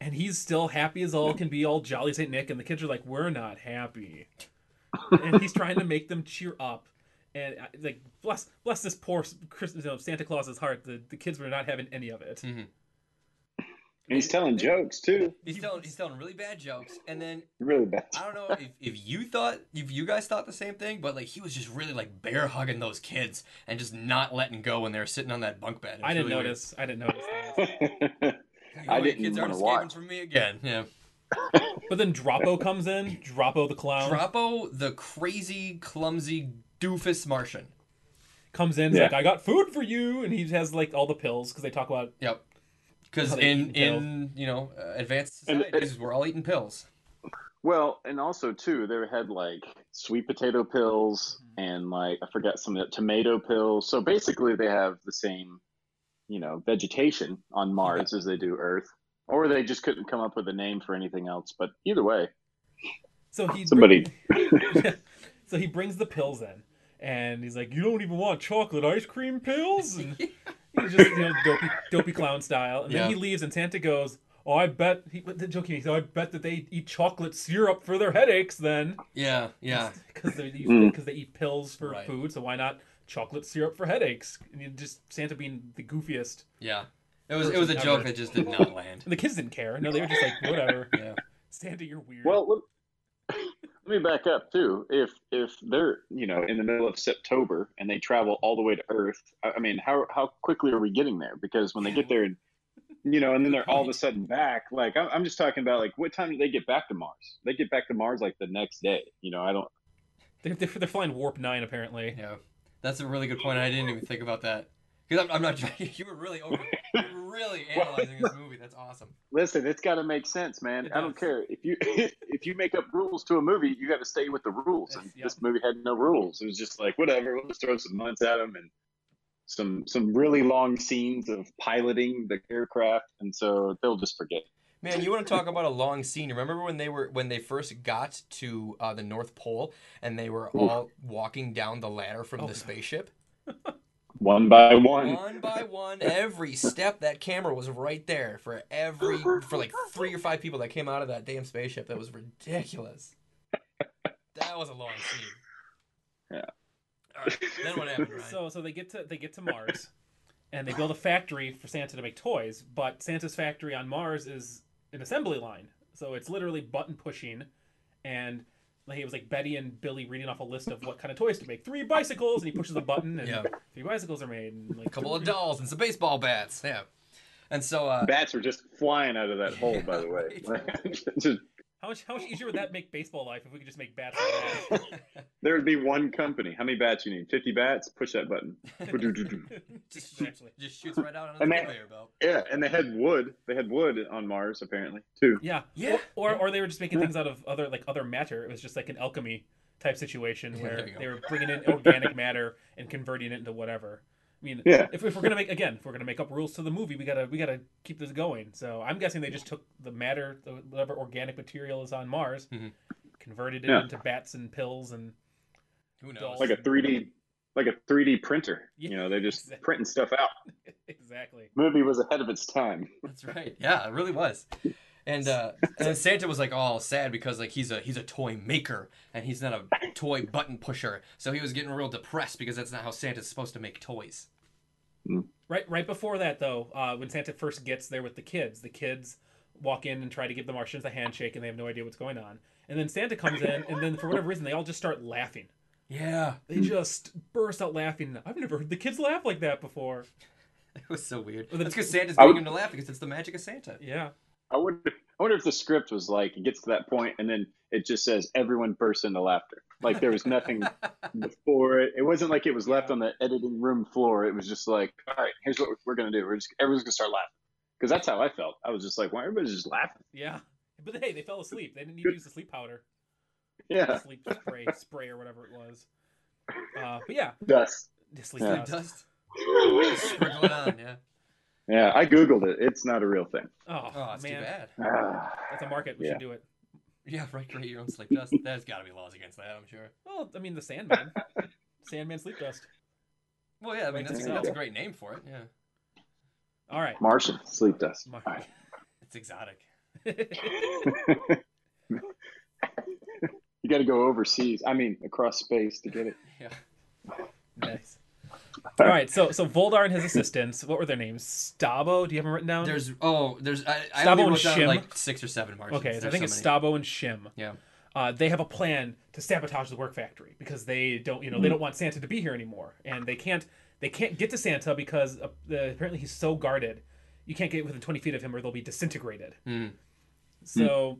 [0.00, 2.82] And he's still happy as all can be, all jolly Saint Nick, and the kids
[2.82, 4.26] are like, "We're not happy,"
[5.10, 6.86] and he's trying to make them cheer up.
[7.34, 10.84] And uh, like bless bless this poor Christmas, you know, Santa Claus's heart.
[10.84, 12.42] The the kids were not having any of it.
[12.44, 12.66] Mhm.
[14.10, 15.34] And he's telling jokes too.
[15.44, 18.06] He's telling he's telling really bad jokes, and then Really bad.
[18.18, 21.14] I don't know if, if you thought if you guys thought the same thing, but
[21.14, 24.80] like he was just really like bear hugging those kids and just not letting go
[24.80, 26.00] when they were sitting on that bunk bed.
[26.02, 26.46] I didn't really weird.
[26.46, 26.74] notice.
[26.78, 28.34] I didn't notice.
[28.74, 28.88] That.
[28.88, 30.58] I "Oh, you didn't kids aren't escaping watch." from me again.
[30.62, 30.84] Yeah.
[31.88, 33.16] But then Dropo comes in.
[33.18, 36.50] Dropo the clown Dropo, the crazy, clumsy
[36.80, 37.66] doofus Martian.
[38.52, 38.90] comes in.
[38.92, 39.04] He's Yeah.
[39.04, 41.70] like, "I got food for you," and he has like all the pills because they
[41.70, 42.44] talk about Yep.
[43.04, 46.86] Because in in you know uh, advanced And- societies, we're all eating pills.
[47.62, 52.76] Well, and also too, they had like sweet potato pills and like I forgot some
[52.76, 53.88] of the tomato pills.
[53.88, 55.60] So basically, they have the same,
[56.28, 58.88] you know, vegetation on Mars as they do Earth,
[59.26, 61.54] or they just couldn't come up with a name for anything else.
[61.58, 62.28] But either way,
[63.30, 64.06] So he Somebody-
[65.46, 66.62] so he brings the pills in,
[67.00, 70.16] and he's like, "You don't even want chocolate ice cream pills?" And
[70.72, 72.84] he's just you know dopey, dopey clown style.
[72.84, 73.00] And Yeah.
[73.02, 75.76] then he leaves, and Santa goes, "Oh, I bet." He the joking.
[75.76, 79.90] He said, "I bet that they eat chocolate syrup for their headaches then, Yeah, yeah.
[80.12, 80.90] because they eat, Mm.
[80.90, 82.06] because they eat pills for Right.
[82.06, 82.32] food.
[82.32, 86.44] So why not chocolate syrup for headaches?" And just Santa being the goofiest.
[86.60, 86.84] Yeah.
[87.28, 88.08] It was it was a Person joke ever.
[88.08, 89.02] that just did not land.
[89.04, 89.78] And the kids didn't care.
[89.80, 91.14] No, they were just like, "Whatever." Yeah.
[91.50, 92.24] Santa, you're weird.
[92.24, 92.46] well,
[93.28, 93.36] let,
[93.86, 94.86] let me back up too.
[94.88, 98.62] If if they're you know in the middle of September and they travel all the
[98.62, 101.36] way to Earth, I I mean, how how quickly are we getting there?
[101.36, 102.28] Because when they get there,
[103.04, 104.64] you know, and then they're all of a sudden back.
[104.72, 107.38] Like I'm, I'm just talking about like what time do they get back to Mars?
[107.44, 109.02] They get back to Mars like the next day.
[109.20, 109.68] You know, I don't.
[110.42, 112.14] they're, they're, they're flying warp nine apparently.
[112.16, 112.36] Yeah.
[112.82, 113.58] That's a really good point.
[113.58, 114.68] I didn't even think about that.
[115.08, 115.62] Because I'm, I'm not.
[115.98, 116.58] You were really over.
[116.94, 118.56] You were really analyzing this movie.
[118.56, 119.08] That's awesome.
[119.32, 120.86] Listen, it's got to make sense, man.
[120.86, 121.20] It I don't does.
[121.20, 124.28] care if you if you make up rules to a movie, you got to stay
[124.28, 124.96] with the rules.
[124.96, 125.24] And yep.
[125.24, 126.40] this movie had no rules.
[126.40, 127.34] It was just like whatever.
[127.34, 128.70] We'll just throw some months at them and
[129.46, 134.42] some some really long scenes of piloting the aircraft, and so they'll just forget.
[134.82, 136.30] Man, you want to talk about a long scene?
[136.30, 140.30] Remember when they were when they first got to uh, the North Pole and they
[140.30, 143.10] were all walking down the ladder from Oh, the spaceship?
[144.18, 145.14] One by one.
[145.14, 150.14] One by one, every step that camera was right there for every for like three
[150.14, 151.88] or five people that came out of that damn spaceship.
[151.88, 153.14] That was ridiculous.
[154.34, 155.28] That was a long scene.
[156.30, 156.44] Yeah.
[157.16, 158.22] All right, then what happened, Ryan?
[158.30, 159.88] So so they get to they get to Mars,
[160.52, 162.62] and they build a factory for Santa to make toys.
[162.74, 167.42] But Santa's factory on Mars is an assembly line, so it's literally button pushing,
[168.04, 168.44] and
[168.86, 171.18] like, it was like Betty and Billy reading off a list of what kind of
[171.18, 171.62] toys to make.
[171.64, 173.42] Three bicycles, and he pushes a button, and Yeah.
[173.74, 174.54] three bicycles are made.
[174.54, 176.62] And like a couple of dolls and some baseball bats.
[176.64, 176.80] Yeah.
[177.50, 180.42] And so uh, Bats are just flying out of that hole, by the way.
[181.18, 181.40] Just-
[181.82, 183.94] How much how much easier would that make baseball life if we could just make
[183.94, 184.16] bats
[184.70, 184.80] like
[185.14, 185.26] that?
[185.42, 186.52] there would be one company.
[186.56, 187.28] How many bats you need?
[187.30, 187.88] Fifty bats.
[187.88, 188.56] Push that button.
[189.88, 190.50] just, Actually.
[190.58, 192.10] just shoots right out on the And that- conveyor belt.
[192.20, 193.34] Yeah, and they had wood.
[193.46, 195.38] They had wood on Mars apparently too.
[195.40, 195.98] Yeah, Yeah.
[196.16, 198.42] Or, or or they were just making things out of other like other matter.
[198.44, 199.44] It was just like an alchemy
[199.78, 200.98] type situation where there you go.
[200.98, 204.02] they were bringing in organic matter and converting it into whatever.
[204.40, 204.86] I mean, Yeah.
[204.92, 206.96] if, if we're gonna make again, if we're gonna make up rules to the movie,
[206.96, 208.50] we gotta we gotta keep this going.
[208.52, 212.46] So I'm guessing they just took the matter, the, whatever organic material is on Mars,
[212.52, 212.72] Mhm.
[213.18, 213.82] converted it Yeah.
[213.82, 215.12] into bats and pills, and
[216.02, 216.38] Who knows?
[216.38, 217.08] Like a three D,
[217.56, 218.70] like a three D printer.
[218.76, 219.64] Yeah, you know, they're just exactly.
[219.64, 220.30] printing stuff out.
[220.88, 221.48] exactly.
[221.56, 222.88] Movie was ahead of its time.
[223.02, 223.56] That's right.
[223.58, 224.46] Yeah, it really was.
[225.08, 228.38] And uh, and Santa was like all sad because like he's a he's a toy
[228.44, 229.62] maker and he's not a
[229.94, 231.00] toy button pusher.
[231.16, 234.26] So he was getting real depressed because that's not how Santa's supposed to make toys.
[235.48, 238.68] Right, right before that though, uh, when Santa first gets there with the kids, the
[238.68, 239.16] kids
[239.62, 241.84] walk in and try to give the Martians a handshake, and they have no idea
[241.84, 242.38] what's going on.
[242.68, 245.46] And then Santa comes in, and then for whatever reason, they all just start laughing.
[245.88, 248.18] Yeah, They just burst out laughing.
[248.26, 250.04] I've never heard the kids laugh like that before.
[250.76, 251.48] it was so weird.
[251.50, 253.40] Well, That's because Santa's I getting would- him to laugh because it's the magic of
[253.40, 253.78] Santa.
[253.80, 254.10] Yeah,
[254.50, 254.80] I wonder.
[254.86, 257.84] I wonder if the script was like it gets to that point and then it
[257.84, 259.62] just says everyone bursts into laughter.
[259.82, 260.62] Like there was nothing
[261.18, 261.90] before it.
[261.96, 264.26] It wasn't like it was left on the editing room floor.
[264.26, 266.24] It was just like, all right, here's what we're gonna do.
[266.24, 267.34] We're just everyone's gonna start laughing.
[267.78, 268.54] because that's how I felt.
[268.64, 270.02] I was just like, why everybody's just laughing?
[270.12, 270.38] Yeah,
[270.84, 271.74] but hey, they fell asleep.
[271.74, 272.84] They didn't need to use the sleep powder,
[273.68, 275.86] Yeah, sleep spray, spray or whatever it was.
[276.80, 277.90] Uh, but yeah, dust.
[278.12, 278.64] the sleep Yeah.
[278.64, 279.04] dust.
[279.36, 280.04] Dust.
[280.14, 280.94] Sprinkle it on, yeah.
[281.68, 282.56] Yeah, I googled it.
[282.60, 283.46] It's not a real thing.
[283.68, 284.68] Oh, Oh, it's too man, bad.
[284.80, 285.98] Ah, that's a market.
[285.98, 286.12] We Yeah.
[286.12, 286.42] should do it.
[287.06, 287.48] Yeah, right.
[287.48, 288.34] Create your own sleep dust.
[288.42, 289.90] There's got to be laws against that, I'm sure.
[290.04, 291.12] Well, I mean, the Sandman,
[291.84, 292.62] Sandman sleep dust.
[293.62, 295.22] Well, yeah, I mean that's, that's a great name for it.
[295.28, 295.40] Yeah,
[296.70, 296.98] All right.
[297.00, 298.08] Martian sleep dust.
[298.08, 298.44] Mar- All right.
[299.02, 299.58] it's exotic.
[303.62, 304.62] You got to go overseas.
[304.66, 306.14] I mean, across space to get it.
[306.40, 306.48] Yeah.
[307.56, 307.97] nice.
[308.78, 311.24] All right, so so Voldar and his assistants, what were their names?
[311.24, 312.64] Stabo, do you have them written down?
[312.64, 314.66] There's oh, there's I, I Stabo and Shim.
[314.66, 315.80] like six or seven Martians.
[315.80, 316.60] okay, so I think it's many.
[316.60, 317.30] Stabo and Shim.
[317.36, 317.52] Yeah.
[317.94, 321.40] Uh, they have a plan to sabotage the work factory because they don't, you know,
[321.40, 323.44] they don't want Santa to be here anymore, and they can't
[323.80, 326.82] they can't get to Santa because uh, the, apparently he's so guarded,
[327.26, 329.34] you can't get within twenty feet of him or they'll be disintegrated.
[329.46, 329.72] Mm.
[330.44, 330.98] So,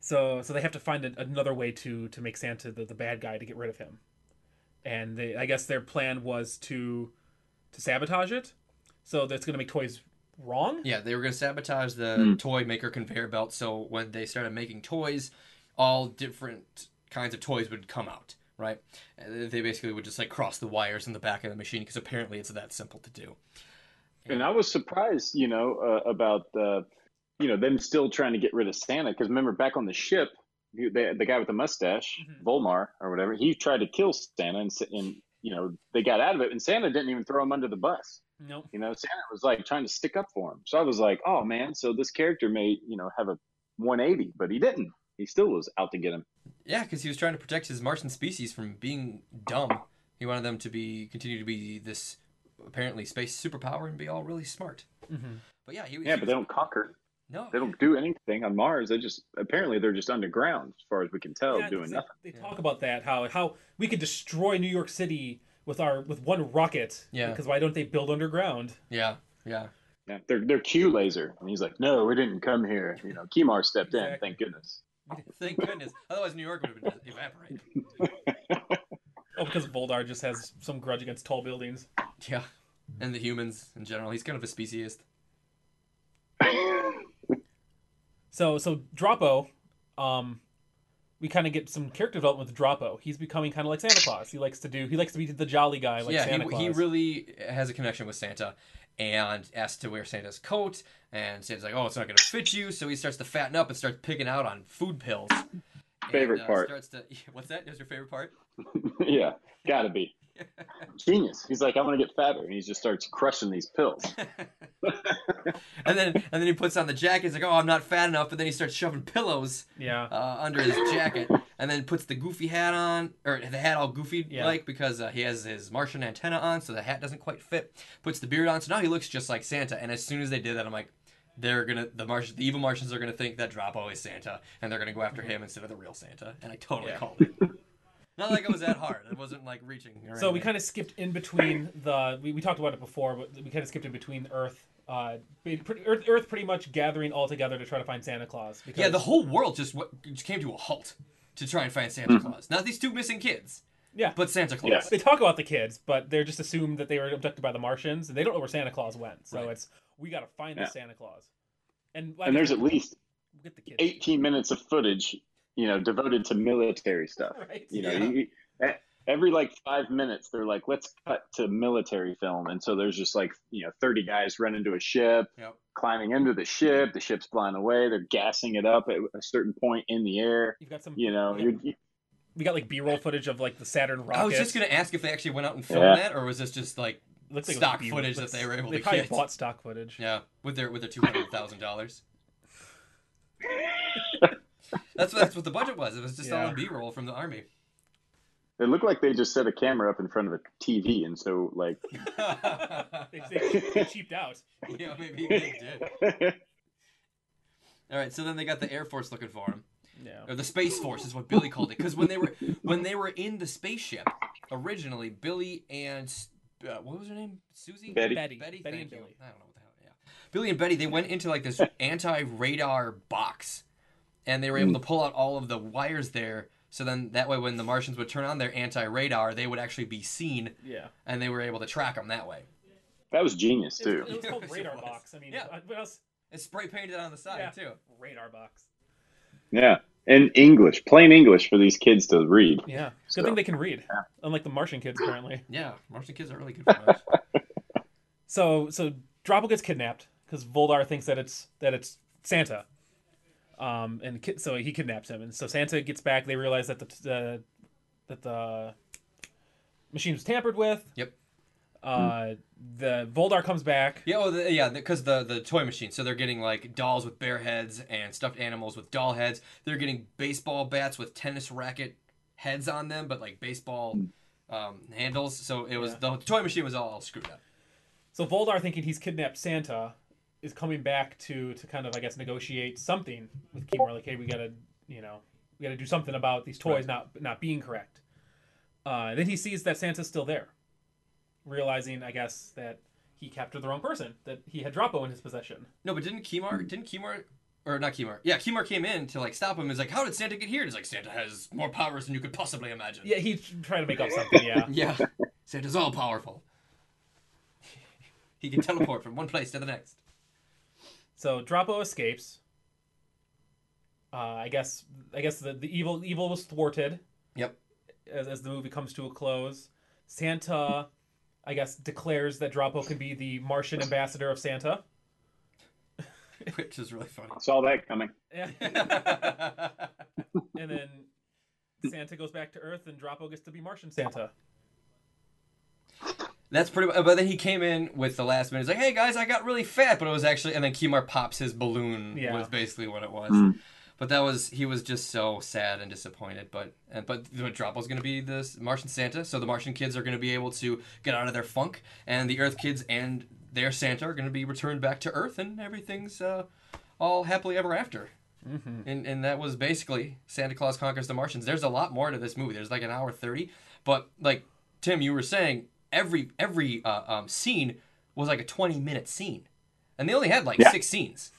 [0.00, 2.94] so so they have to find a, another way to to make Santa the, the
[2.94, 3.98] bad guy to get rid of him,
[4.84, 7.12] and they, I guess their plan was to
[7.72, 8.52] to sabotage it,
[9.02, 10.00] so that's going to make toys
[10.38, 10.80] wrong.
[10.84, 12.34] Yeah, they were gonna sabotage the Hmm.
[12.34, 13.52] toy maker conveyor belt.
[13.52, 15.30] So when they started making toys,
[15.78, 18.34] all different kinds of toys would come out.
[18.58, 18.78] Right?
[19.18, 21.80] And They basically would just like cross the wires in the back of the machine
[21.82, 23.34] because apparently it's that simple to do.
[24.26, 26.82] And I was surprised, you know, uh, about uh,
[27.40, 29.92] you know them still trying to get rid of Santa because remember back on the
[29.92, 30.41] ship, you-
[30.74, 32.42] the, the guy with the mustache, Mhm.
[32.44, 36.34] Volmar or whatever, he tried to kill Santa, and, and you know they got out
[36.34, 38.20] of it, and Santa didn't even throw him under the bus.
[38.40, 38.66] Nope.
[38.72, 40.60] You know, Santa was like trying to stick up for him.
[40.66, 43.38] So I was like, oh man, so this character may you know have a
[43.76, 44.90] 180, but he didn't.
[45.18, 46.24] He still was out to get him.
[46.64, 49.70] Yeah, because he was trying to protect his Martian species from being dumb.
[50.18, 52.16] He wanted them to be continue to be this
[52.66, 54.84] apparently space superpower and be all really smart.
[55.12, 55.38] Mhm.
[55.66, 56.94] But yeah, he, Yeah, he but they don't conquer.
[57.32, 58.88] No, They don't do anything on Mars.
[58.88, 61.96] They just apparently they're just underground as far as we can tell, Yeah, doing they,
[61.96, 62.10] nothing.
[62.22, 66.22] They talk about that how how we could destroy New York City with our with
[66.22, 67.06] one rocket.
[67.12, 67.30] Yeah.
[67.30, 68.74] Because why don't they build underground?
[68.90, 69.68] Yeah, yeah.
[70.08, 73.24] Yeah, they're they're Q laser, and he's like, "No, we didn't come here." You know,
[73.26, 74.16] Kimar stepped in.
[74.20, 74.82] Thank goodness.
[75.38, 75.92] Thank goodness.
[76.10, 77.60] Otherwise, New York would have been evaporated.
[79.38, 81.86] Oh, because Voldar just has some grudge against tall buildings.
[82.28, 82.42] Yeah,
[83.00, 84.10] and the humans in general.
[84.10, 84.98] He's kind of a speciesist.
[88.32, 89.48] So so Dropo,
[89.96, 90.40] um,
[91.20, 92.98] we kind of get some character development with Dropo.
[93.00, 94.30] He's becoming kind of like Santa Claus.
[94.30, 94.86] He likes to do.
[94.86, 96.62] He likes to be the jolly guy like yeah, Santa he, Claus.
[96.62, 98.54] he really has a connection with Santa,
[98.98, 100.82] and asks to wear Santa's coat.
[101.12, 103.54] And Santa's like, "Oh, it's not going to fit you." So he starts to fatten
[103.54, 105.30] up and starts picking out on food pills.
[106.10, 106.68] Favorite and, uh, part.
[106.68, 107.68] Starts to what's that?
[107.68, 108.32] Is your favorite part?
[109.06, 109.34] yeah,
[109.66, 110.16] gotta be
[110.96, 111.44] genius.
[111.46, 114.04] He's like, "I want to get fatter," and he just starts crushing these pills.
[115.86, 117.24] and then and then he puts on the jacket.
[117.24, 120.04] He's like, "Oh, I'm not fat enough." But then he starts shoving pillows yeah.
[120.04, 123.88] uh, under his jacket, and then puts the goofy hat on, or the hat all
[123.88, 124.44] goofy Yeah.
[124.44, 127.74] like because uh, he has his Martian antenna on, so the hat doesn't quite fit.
[128.02, 129.80] Puts the beard on, so now he looks just like Santa.
[129.80, 130.88] And as soon as they did that, I'm like,
[131.36, 134.70] they're gonna the Martian, the evil Martians are gonna think that Dropo is Santa, and
[134.70, 136.34] they're gonna go after him instead of the real Santa.
[136.42, 136.98] And I totally Yeah.
[136.98, 137.32] called it.
[138.22, 139.02] Not like it was that hard.
[139.10, 139.92] It wasn't like reaching.
[140.08, 142.18] or So we kind of skipped in between the.
[142.22, 144.64] We, we talked about it before, but we kind of skipped in between Earth.
[144.88, 148.26] Uh, ba- pretty- Earth, Earth pretty much gathering all together to try to find Santa
[148.26, 148.62] Claus.
[148.64, 150.94] Because, yeah, the whole world just w- just came to a halt
[151.36, 152.48] to try and find Santa Claus.
[152.50, 153.62] Not these two missing kids,
[153.94, 154.12] yeah.
[154.14, 154.70] but Santa Claus.
[154.70, 154.80] Yeah.
[154.90, 157.58] they talk about the kids, but they're just assumed that they were abducted by the
[157.58, 159.26] Martians, and they don't know where Santa Claus went.
[159.26, 159.50] So Right.
[159.50, 160.64] it's we got to find Yeah.
[160.66, 161.28] the Santa Claus.
[161.94, 162.94] And, like, And there's at least
[163.32, 163.76] we'll get the kids.
[163.78, 165.16] 18 minutes of footage,
[165.56, 167.32] you know, devoted to military stuff.
[167.48, 167.66] Right.
[167.70, 168.04] You know, Yeah.
[168.04, 168.20] you,
[168.64, 168.66] e-
[169.08, 173.14] every like five minutes, they're like, "Let's cut to military film," and so there's just
[173.14, 175.54] like you know, 30 guys running to a ship, Yep.
[175.74, 176.92] climbing into the ship.
[176.92, 177.88] The ship's flying away.
[177.88, 180.56] They're gassing it up at a certain point in the air.
[180.60, 180.94] You've got some.
[180.96, 181.42] You know, yeah.
[181.42, 181.74] you're, you,
[182.36, 184.20] we got like B-roll footage of like the Saturn rocket.
[184.20, 185.96] I was just gonna ask if they actually went out and filmed Yeah.
[185.96, 187.98] that, or was this just like Looks like stock B-roll.
[187.98, 189.10] footage that they were able they to probably get.
[189.10, 189.96] bought stock footage.
[189.98, 192.02] yeah, with their with their two hundred thousand dollars.
[194.96, 195.96] That's what that's what the budget was.
[195.96, 196.46] It was just Yeah.
[196.46, 197.44] all B roll from the army.
[198.58, 201.18] it looked like they just set a camera up in front of a TV, and
[201.18, 201.78] so like,
[203.12, 204.40] They, they, they cheaped out.
[204.78, 205.54] yeah, maybe they
[206.10, 206.34] did.
[207.90, 209.64] All right, so then they got the Air Force looking for him,
[210.02, 210.20] Yeah.
[210.28, 212.94] or the Space Force is what Billy called it, because when they were when they
[212.94, 214.08] were in the spaceship
[214.50, 216.12] originally, Billy and
[216.66, 217.38] uh, what was her name?
[217.54, 217.92] Susie.
[217.92, 218.14] Betty.
[218.14, 218.36] Betty.
[218.36, 218.62] Betty.
[218.62, 218.98] Betty thank and you.
[218.98, 219.16] Billy.
[219.20, 219.72] I don't know what the hell.
[219.82, 219.88] Yeah.
[220.30, 223.64] Billy and Betty they went into like this anti-radar box,
[224.26, 226.48] and they were able to pull out all of the wires there.
[226.70, 229.84] So then that way, when the Martians would turn on their anti-radar, they would actually
[229.84, 230.86] be seen, Yeah.
[231.06, 232.44] and they were able to track them that way.
[233.10, 234.12] That was genius It was, too.
[234.12, 234.82] it was called Yes, it Radar was.
[234.82, 235.14] Box.
[235.14, 235.46] I mean, Yeah.
[235.66, 236.00] what else?
[236.30, 237.50] It's spray painted on the side Yeah.
[237.50, 237.72] too.
[237.98, 238.64] Radar Box.
[239.50, 242.60] Yeah, and English, plain English for these kids to read.
[242.66, 242.84] Yeah.
[242.88, 243.84] Good So, thing they can read,
[244.22, 245.42] unlike the Martian kids apparently.
[245.50, 247.02] Yeah, Martian kids are really good for that.
[248.26, 248.94] So so
[249.26, 252.64] Dropo gets kidnapped because Voldar thinks that it's that it's Santa.
[253.58, 256.26] Um, and ki- so he kidnaps him, and so Santa gets back.
[256.26, 257.42] They realize that the the
[258.08, 258.74] that the
[259.92, 260.84] machine was tampered with.
[260.96, 261.12] Yep.
[261.82, 262.34] Uh,
[262.78, 264.02] the Voldar comes back.
[264.04, 265.90] Yeah, well, the, yeah, because the, the toy machine.
[265.90, 269.40] So they're getting like dolls with bear heads and stuffed animals with doll heads.
[269.64, 271.96] They're getting baseball bats with tennis racket
[272.36, 273.98] heads on them, but like baseball
[274.48, 275.36] um, handles.
[275.36, 277.40] So it was the toy machine was all screwed up.
[278.12, 279.94] So Voldar, thinking he's kidnapped Santa,
[280.42, 283.94] is coming back to to kind of I guess negotiate something with Kimar.
[283.94, 284.50] Like, hey, we gotta
[284.88, 285.18] you know
[285.58, 286.86] we gotta do something about these toys Right.
[286.86, 288.00] not not being correct.
[288.84, 290.48] Uh, then he sees that Santa's still there,
[291.46, 292.80] realizing I guess that
[293.20, 294.14] he captured the wrong person.
[294.24, 295.66] That he had Dropo in his possession.
[295.84, 296.66] No, but didn't Kimar?
[296.66, 297.22] Didn't Kimar?
[297.64, 298.16] Or not Kimar?
[298.24, 299.68] Yeah, Kimar came in to like stop him.
[299.68, 302.20] He's like, "How did Santa get here?" He's like, "Santa has more powers than you
[302.20, 304.42] could possibly imagine." Yeah, he tried to make up something.
[304.42, 304.66] Yeah.
[304.68, 304.96] Yeah,
[305.44, 306.42] Santa's all powerful.
[308.40, 309.96] he can teleport from one place to the next.
[311.22, 312.40] So Dropo escapes.
[314.12, 316.98] Uh, I guess I guess the, the evil evil was thwarted.
[317.36, 317.56] Yep.
[318.12, 319.68] As, as the movie comes to a close,
[320.08, 320.88] Santa,
[321.44, 324.82] I guess, declares that Dropo can be the Martian ambassador of Santa.
[326.56, 327.28] Which is really funny.
[327.38, 328.10] Saw that coming.
[330.58, 334.30] And then Santa goes back to Earth, and Dropo gets to be Martian Santa.
[336.52, 336.92] That's pretty.
[336.92, 338.62] mu- But then he came in with the last minute.
[338.62, 340.54] He's like, "Hey guys, I got really fat," but it was actually.
[340.54, 342.16] And then Kimar pops his balloon.
[342.16, 342.32] Yeah.
[342.34, 343.30] Was basically what it was.
[343.32, 343.58] Mm.
[343.98, 346.48] But that was he was just so sad and disappointed.
[346.50, 349.72] But and but the drop was going to be this Martian Santa, so the Martian
[349.72, 352.58] kids are going to be able to get out of their funk, and the Earth
[352.58, 356.44] kids and their Santa are going to be returned back to Earth, and everything's uh,
[356.98, 358.10] all happily ever after.
[358.48, 358.80] Mm-hmm.
[358.86, 361.46] And and that was basically Santa Claus conquers the Martians.
[361.46, 362.54] There's a lot more to this movie.
[362.54, 363.50] There's like an hour thirty,
[363.84, 364.44] but like
[364.80, 367.76] Tim, you were saying, every every uh, um, scene
[368.14, 369.46] was like a twenty minute scene,
[369.98, 370.70] and they only had like Yeah.
[370.70, 371.32] six scenes.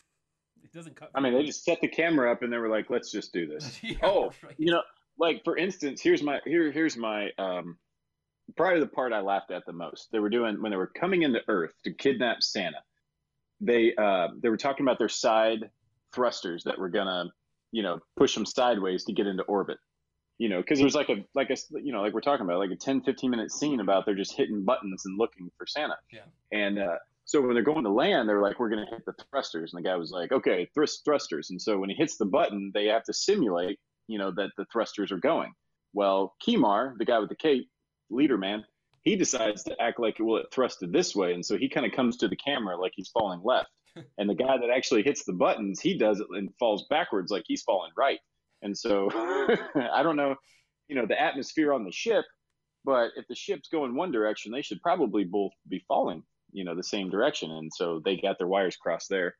[0.63, 1.11] It doesn't cut.
[1.13, 3.47] I mean, they just set the camera up and they were like, "Let's just do
[3.47, 4.55] this." Yeah, oh, right.
[4.57, 4.81] you know,
[5.17, 7.77] like for instance, here's my here here's my um,
[8.57, 10.09] probably the part I laughed at the most.
[10.11, 12.77] They were doing when they were coming into Earth to kidnap Santa.
[13.61, 15.69] They uh, they were talking about their side
[16.13, 17.25] thrusters that were gonna,
[17.71, 19.77] you know, push them sideways to get into orbit.
[20.43, 22.69] You know, because there's like a like a you know like we're talking about like
[22.69, 25.95] a 10, 15 minute scene about they're just hitting buttons and looking for Santa.
[26.11, 26.19] Yeah.
[26.51, 29.13] And uh, so when they're going to land, they're like, "We're going to hit the
[29.31, 32.25] thrusters," and the guy was like, "Okay, thrust thrusters." And so when he hits the
[32.25, 35.53] button, they have to simulate, you know, that the thrusters are going.
[35.93, 37.69] Well, Kimar, the guy with the cape,
[38.09, 38.65] leader man,
[39.03, 41.93] he decides to act like well, it thrusted this way, and so he kind of
[41.93, 43.69] comes to the camera like he's falling left.
[44.17, 47.45] and the guy that actually hits the buttons, he does it and falls backwards like
[47.47, 48.19] he's falling right.
[48.63, 49.09] And so
[49.75, 50.35] I don't know,
[50.87, 52.25] you know, the atmosphere on the ship,
[52.83, 56.75] but if the ship's going one direction, they should probably both be falling, you know,
[56.75, 57.51] the same direction.
[57.51, 59.35] And so they got their wires crossed there.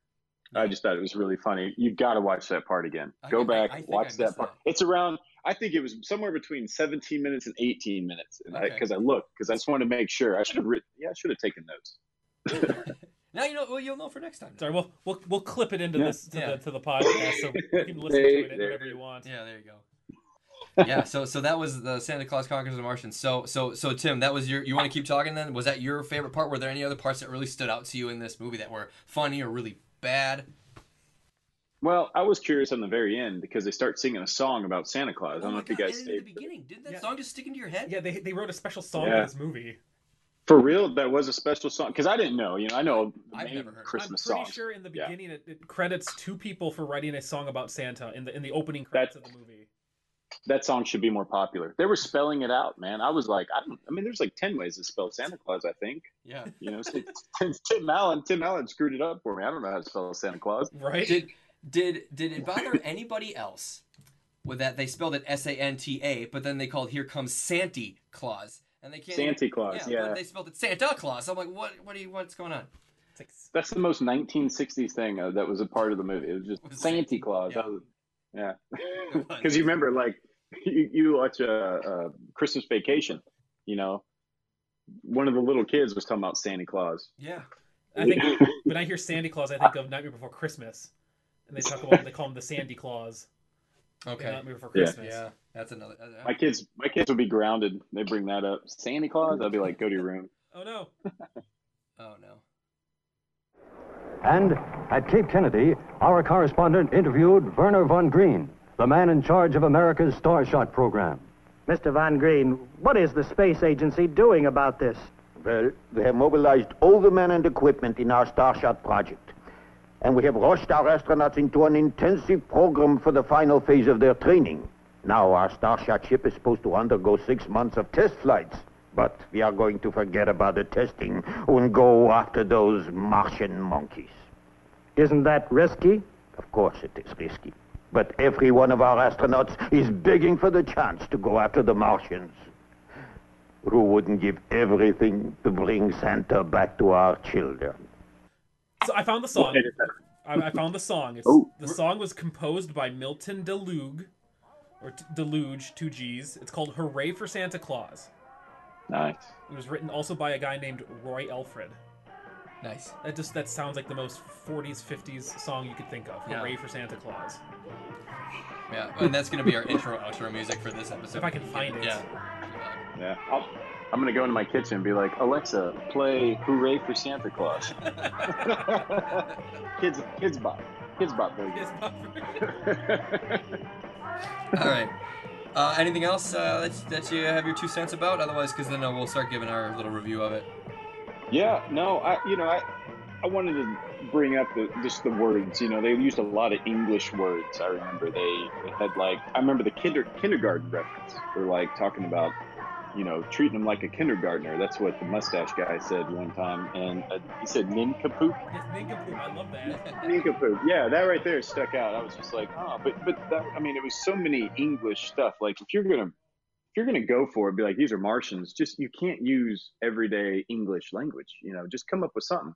[0.56, 1.74] I just thought it was really funny.
[1.78, 3.12] You've got to watch that part again.
[3.24, 4.52] I- Go back, I think watch I that part.
[4.64, 4.70] that.
[4.70, 5.18] It's around.
[5.46, 8.70] I think it was somewhere between 17 minutes and 18 minutes, Okay.
[8.70, 10.40] because I, looked because I just wanted to make sure.
[10.40, 10.88] I should have written.
[10.98, 11.98] Yeah, I should have taken notes.
[13.34, 13.66] Now you know.
[13.70, 14.58] Well, you'll know for next time.
[14.58, 16.06] Sorry, we'll we'll we'll clip it into Yeah.
[16.06, 16.52] this to Yeah.
[16.52, 19.26] the to the podcast so you can listen There- to it whenever you want.
[19.26, 19.76] Yeah, there you go.
[20.88, 23.16] yeah, so so that was the Santa Claus conquers the Martians.
[23.20, 24.64] So so so Tim, that was your.
[24.64, 25.54] You want to keep talking then?
[25.54, 26.50] Was that your favorite part?
[26.52, 28.72] Were there any other parts that really stood out to you in this movie that
[28.72, 30.46] were funny or really bad?
[31.82, 34.88] Well, I was curious on the very end because they start singing a song about
[34.88, 35.40] Santa Claus.
[35.40, 37.00] I don't oh know my if you guys and in the beginning, didn't that Yeah.
[37.02, 37.92] song just stick into your head?
[37.92, 39.26] Yeah, they, they wrote a special song Yeah.
[39.26, 39.78] for this movie.
[40.46, 42.58] For real, that was a special song because I didn't know.
[42.58, 43.86] You know, I know the I've main never heard it.
[43.86, 44.54] Christmas I'm pretty songs.
[44.54, 45.08] sure in the Yeah.
[45.08, 48.42] beginning it, it credits two people for writing a song about Santa in the in
[48.42, 49.68] the opening credits of the movie.
[50.48, 51.76] That song should be more popular.
[51.78, 53.00] They were spelling it out, man.
[53.00, 53.80] I was like, I don't.
[53.88, 55.64] I mean, there's like ten ways to spell Santa Claus.
[55.64, 56.04] I think.
[56.26, 56.44] Yeah.
[56.60, 59.44] You know, since, since Tim Allen, Tim Allen screwed it up for me.
[59.44, 60.70] I don't know how to spell Santa Claus.
[60.74, 61.08] Right?
[61.08, 61.30] Did
[61.70, 63.84] did did it bother anybody else
[64.44, 67.06] with that they spelled it S A N T A, but then they called "Here
[67.06, 69.16] Comes Santy Claus," and they can't.
[69.16, 70.14] Santa Claus, Yeah, yeah.
[70.14, 71.28] they spelled it Santa Claus.
[71.30, 71.72] I'm like, what?
[71.84, 71.96] What?
[71.96, 72.66] Are you, what's going on?
[73.20, 76.30] Like, That's the most 1960s thing uh, that was a part of the movie.
[76.30, 77.54] It was just Was Santa Santa, Claus.
[77.56, 77.62] yeah.
[77.62, 77.84] That was-
[79.14, 79.22] yeah.
[79.38, 80.16] Because you remember, like,
[80.66, 83.22] you, you watch a, a Christmas Vacation.
[83.66, 84.04] You know,
[85.04, 87.10] one of the little kids was talking about Santa Claus.
[87.18, 87.42] Yeah.
[87.96, 88.24] I think
[88.64, 90.90] when I hear Santa Claus, I think of Nightmare Before Christmas,
[91.48, 93.28] and they talk about they call him the Sandy Claus.
[94.08, 94.32] Okay.
[94.32, 94.84] Nightmare Before Yeah.
[94.86, 95.08] Christmas.
[95.12, 95.96] Yeah, that's another.
[96.02, 97.80] uh, My kids, my kids would be grounded.
[97.92, 98.62] They bring that up.
[98.68, 99.40] Santa Claus.
[99.42, 100.30] I'd be like, go to your room.
[100.56, 100.90] Oh no.
[102.00, 102.36] Oh no.
[104.24, 104.54] And
[104.92, 110.14] at Cape Kennedy, our correspondent interviewed Werner von Green, the man in charge of America's
[110.16, 111.20] Starshot program.
[111.68, 111.92] Mr.
[111.92, 112.52] Von Green,
[112.82, 114.98] what is the space agency doing about this?
[115.44, 119.32] Well, we have mobilized all the men and equipment in our Starshot project.
[120.04, 124.00] And we have rushed our astronauts into an intensive program for the final phase of
[124.00, 124.68] their training.
[125.04, 128.58] Now our Starshot ship is supposed to undergo six months of test flights.
[128.96, 134.12] But we are going to forget about the testing and go after those Martian monkeys.
[134.96, 136.02] Isn't that risky?
[136.38, 137.54] Of course it is risky.
[137.92, 141.74] But every one of our astronauts is begging for the chance to go after the
[141.74, 142.32] Martians.
[143.70, 147.76] Who wouldn't give everything to bring Santa back to our children?
[148.86, 149.56] So I found the song.
[150.28, 151.18] I, I found the song.
[151.18, 151.50] It's, Oh.
[151.60, 154.06] The song was composed by Milton DeLugg,
[154.84, 156.38] or T- DeLugg, two G's.
[156.38, 158.10] It's called "Hooray for Santa Claus."
[158.90, 159.16] Nice.
[159.50, 161.72] It was written also by a guy named Roy Alfred.
[162.64, 162.94] Nice.
[163.04, 166.22] That just that sounds like the most 40s 50s song you could think of.
[166.30, 166.40] Yeah.
[166.40, 167.38] Hooray for Santa Claus.
[168.72, 171.20] Yeah, and that's gonna be our intro outro music for this episode.
[171.20, 171.84] If I can find it.
[171.84, 172.02] Yeah.
[173.00, 173.16] Yeah.
[173.30, 173.48] I'll,
[173.92, 177.74] I'm gonna go into my kitchen and be like, Alexa, play "Hooray for Santa Claus."
[179.82, 180.62] kids, kids bop,
[180.98, 181.52] kids bop, baby.
[184.60, 184.90] All right.
[185.56, 188.20] Uh, anything else uh, that, that you have your two cents about?
[188.20, 190.46] Otherwise, because then uh, we'll start giving our little review of it.
[191.30, 192.64] Yeah, no, I you know I
[193.24, 193.78] I wanted to
[194.12, 195.62] bring up the just the words.
[195.62, 197.62] You know, they used a lot of English words.
[197.62, 201.22] I remember they, had like I remember the kinder kindergarten reference.
[201.34, 202.36] They're like talking about
[202.94, 204.58] you know treating them like a kindergartner.
[204.58, 208.36] That's what the mustache guy said one time, and uh, he said nincompoop.
[208.54, 209.94] Yes, Nincompoop, I love that.
[210.04, 210.60] Nincompoop.
[210.64, 211.96] Yeah, that right there stuck out.
[211.96, 215.10] I was just like, oh, but but that, I mean, it was so many English
[215.12, 215.34] stuff.
[215.42, 218.54] Like if you're gonna if you're gonna go for it, be like these are Martians.
[218.54, 221.34] Just you can't use everyday English language.
[221.42, 222.54] You know, just come up with something.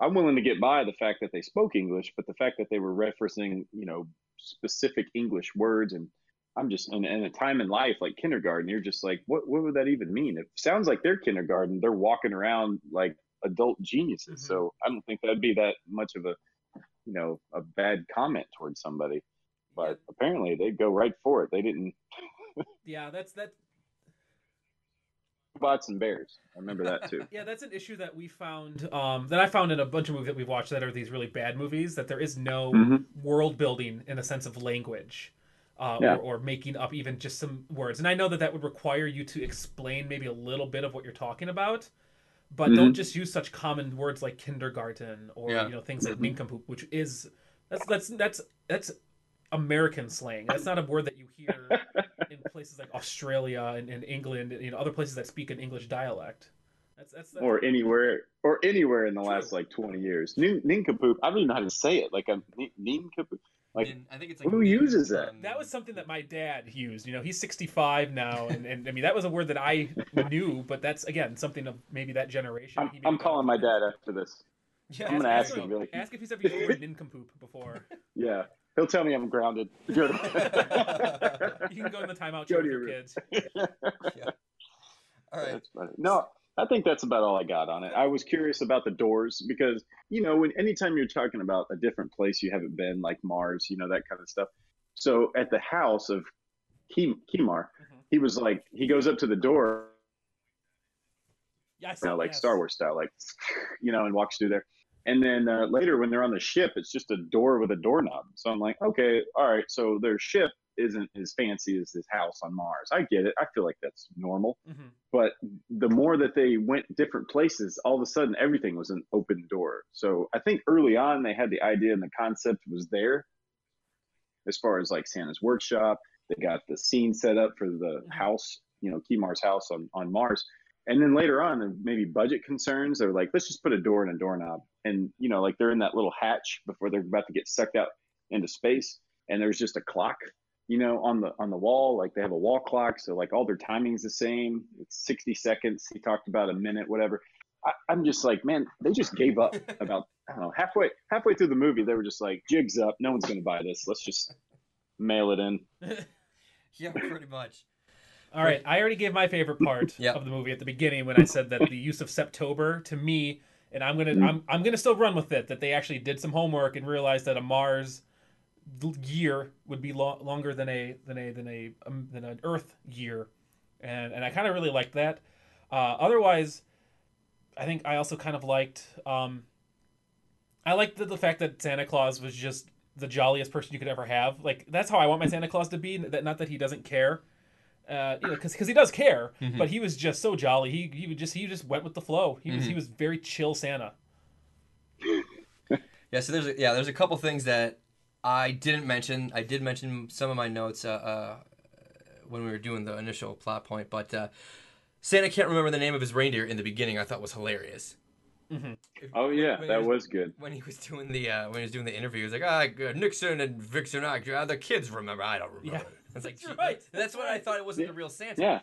[0.00, 2.66] I'm willing to get by the fact that they spoke English, but the fact that
[2.70, 4.06] they were referencing you know
[4.38, 6.08] specific English words and
[6.56, 9.62] I'm just in, in a time in life like kindergarten, you're just like, what what
[9.62, 10.38] would that even mean?
[10.38, 11.80] It sounds like they're kindergarten.
[11.80, 14.46] They're walking around like adult geniuses.
[14.46, 16.34] So I don't think that'd be that much of a
[17.06, 19.22] you know a bad comment towards somebody.
[19.76, 21.50] But apparently they go right for it.
[21.50, 21.92] They didn't
[22.84, 23.50] Yeah, that's that.
[25.60, 26.38] bots and bears.
[26.56, 27.26] I remember that too.
[27.32, 28.92] Yeah, that's an issue that we found.
[28.92, 31.10] Um, that I found in a bunch of movies that we've watched that are these
[31.10, 31.94] really bad movies.
[31.96, 33.04] That there is no Mhm.
[33.22, 35.32] world building in a sense of language,
[35.78, 36.14] uh, Yeah.
[36.16, 37.98] or, or making up even just some words.
[37.98, 40.94] And I know that that would require you to explain maybe a little bit of
[40.94, 41.88] what you're talking about,
[42.54, 42.76] but Mhm.
[42.76, 45.66] don't just use such common words like kindergarten or Yeah.
[45.66, 46.20] you know things like Mhm.
[46.20, 47.28] nincompoop, which is
[47.68, 48.92] that's that's that's that's
[49.52, 50.46] American slang.
[50.46, 51.68] That's not a word that you hear
[52.30, 55.86] in places like Australia and, and England, you know, other places that speak an English
[55.88, 56.50] dialect.
[56.96, 60.36] That's that's, that's or anywhere or anywhere in the last like 20 years.
[60.36, 61.18] Nin- Nincompoop.
[61.22, 62.12] I don't even know how to say it.
[62.12, 63.40] Like a nin- nincompoop.
[63.74, 65.32] Like I think it's like who uses that?
[65.42, 67.06] That was something that my dad used.
[67.06, 69.88] You know, he's 65 now, and, and I mean that was a word that I
[70.30, 72.74] knew, but that's again something of maybe that generation.
[72.82, 74.44] I'm, I'm calling my dad after this.
[74.90, 75.68] Yeah, I'm gonna ask, ask him.
[75.68, 77.86] Be like, ask if he's ever used the word nincompoop before.
[78.14, 78.44] yeah,
[78.76, 79.68] he'll tell me I'm grounded.
[79.92, 83.16] Go to- You can go in the timeout Go show to your your- kids.
[85.32, 85.52] All right.
[85.52, 85.90] That's funny.
[85.96, 87.92] No, I think that's about all I got on it.
[87.96, 91.76] I was curious about the doors because you know when anytime you're talking about a
[91.76, 94.48] different place you haven't been, like Mars, you know that kind of stuff.
[94.94, 96.24] So at the house of
[96.94, 98.00] Kim, Kimar, Mm-hmm.
[98.10, 99.88] he was like he goes up to the door,
[101.80, 102.38] Yeah, you know, like yes.
[102.38, 103.10] Star Wars style, like
[103.82, 104.64] you know, and walks through there.
[105.06, 107.76] And then uh, later, when they're on the ship, it's just a door with a
[107.76, 108.24] doorknob.
[108.36, 109.64] So I'm like, okay, all right.
[109.68, 112.88] So their ship isn't as fancy as this house on Mars.
[112.92, 113.34] I get it.
[113.38, 114.58] I feel like that's normal.
[114.68, 114.90] Mhm.
[115.12, 115.32] But
[115.70, 119.46] the more that they went different places, all of a sudden everything was an open
[119.48, 119.84] door.
[119.92, 123.26] So I think early on they had the idea and the concept was there.
[124.46, 128.60] As far as like Santa's workshop, they got the scene set up for the house,
[128.80, 130.44] you know, Kimar's house on, on Mars.
[130.86, 134.14] And then later on, maybe budget concerns, they're like, let's just put a door and
[134.14, 134.60] a doorknob.
[134.84, 137.76] And, you know, like they're in that little hatch before they're about to get sucked
[137.76, 137.88] out
[138.30, 139.00] into space.
[139.30, 140.16] And there's just a clock,
[140.68, 141.96] you know, on the on the wall.
[141.96, 142.98] Like they have a wall clock.
[142.98, 144.64] So like all their timing's the same.
[144.80, 145.86] It's 60 seconds.
[145.92, 147.20] He talked about a minute, whatever.
[147.66, 151.34] I, I'm just like, man, they just gave up about I don't know, halfway halfway
[151.34, 153.84] through the movie, they were just like, jigs up, no one's gonna buy this.
[153.86, 154.34] Let's just
[154.98, 155.60] mail it in.
[156.76, 157.64] Yeah, pretty much.
[158.32, 161.16] All right, I already gave my favorite part of the movie at the beginning when
[161.16, 163.40] I said that the use of September to me,
[163.70, 164.28] and I'm gonna Mm.
[164.28, 167.26] I'm I'm gonna still run with it that they actually did some homework and realized
[167.26, 168.02] that a Mars
[169.02, 172.74] year would be lo- longer than a than a than a um, than an Earth
[172.90, 173.28] year,
[173.80, 175.20] and and I kind of really like that.
[175.70, 176.62] Uh, otherwise,
[177.56, 178.84] I think I also kind of liked.
[179.06, 179.44] Um,
[180.66, 183.88] I liked the, the fact that Santa Claus was just the jolliest person you could
[183.88, 184.42] ever have.
[184.44, 185.96] Like that's how I want my Santa Claus to be.
[185.98, 187.22] That not that he doesn't care,
[187.88, 189.58] uh, you know, because he does care, Mhm.
[189.58, 190.70] but he was just so jolly.
[190.70, 192.38] He he would just he just went with the flow.
[192.42, 192.76] He was he Mhm.
[192.76, 193.92] was very chill Santa.
[196.12, 197.80] Yeah, so there's a, yeah, there's a couple things that
[198.24, 199.30] I didn't mention.
[199.34, 201.36] I did mention some of my notes uh, uh,
[202.28, 204.28] when we were doing the initial plot point, but uh,
[205.02, 206.98] Santa can't remember the name of his reindeer in the beginning.
[206.98, 207.96] I thought was hilarious.
[209.14, 210.32] Oh yeah, When that he was good.
[210.38, 212.42] When he was doing the uh, when he was doing the interview, he was like,
[212.44, 212.96] "Ah, good.
[212.96, 214.48] Nixon and Vixen, good.
[214.48, 215.22] the kids remember.
[215.22, 216.14] I don't remember." Yeah.
[216.14, 216.80] It's like, gee, right.
[216.92, 217.56] That's what I thought.
[217.58, 218.40] It wasn't the real Santa.
[218.40, 218.60] Yeah.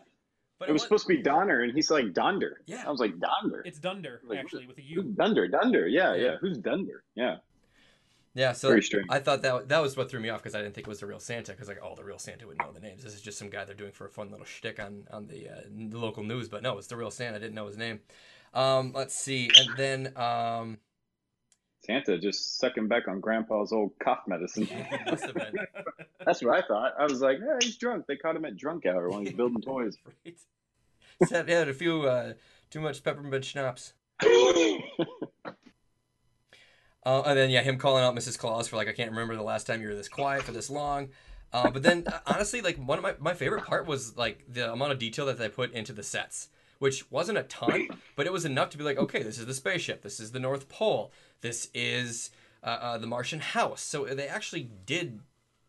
[0.59, 2.61] But it was wa- supposed to be Donner, and he's like Donder.
[2.65, 2.83] Yeah.
[2.87, 3.63] I was like Donder.
[3.65, 4.95] It's Dunder Like, actually with a U.
[5.01, 5.11] Who's U.
[5.13, 5.47] Dunder?
[5.49, 5.87] Dunder.
[5.87, 6.37] Yeah, yeah.
[6.39, 7.03] Who's Dunder?
[7.15, 7.37] Yeah.
[8.33, 8.79] Yeah, so.
[9.09, 11.01] I thought that that was what threw me off because I didn't think it was
[11.01, 11.51] the real Santa.
[11.51, 13.03] Because like, oh, the real Santa would know the names.
[13.03, 15.49] This is just some guy they're doing for a fun little shtick on on the,
[15.49, 16.47] uh, the local news.
[16.47, 17.35] But no, it's the real Santa.
[17.35, 17.99] I didn't know his name.
[18.53, 20.77] Um, let's see, and then um,
[21.83, 24.67] Santa just sucking back on Grandpa's old cough medicine.
[25.09, 25.53] must have been
[26.25, 26.93] That's what I thought.
[26.99, 28.05] I was like, yeah, he's drunk.
[28.07, 29.97] They caught him at drunk hour when he's building toys.
[30.25, 30.37] right.
[31.27, 32.33] Santa had a few uh,
[32.69, 33.93] too much peppermint schnapps.
[37.03, 38.37] Uh, and then yeah, him calling out Mrs.
[38.37, 40.69] Claus for like I can't remember the last time you were this quiet for this
[40.69, 41.09] long.
[41.53, 44.71] Uh, but then uh, honestly, like one of my my favorite part was like the
[44.71, 46.49] amount of detail that they put into the sets,
[46.79, 49.53] which wasn't a ton, but it was enough to be like, okay, this is the
[49.53, 52.29] spaceship, this is the North Pole, this is
[52.63, 53.81] uh, uh, the Martian house.
[53.81, 55.19] So they actually did,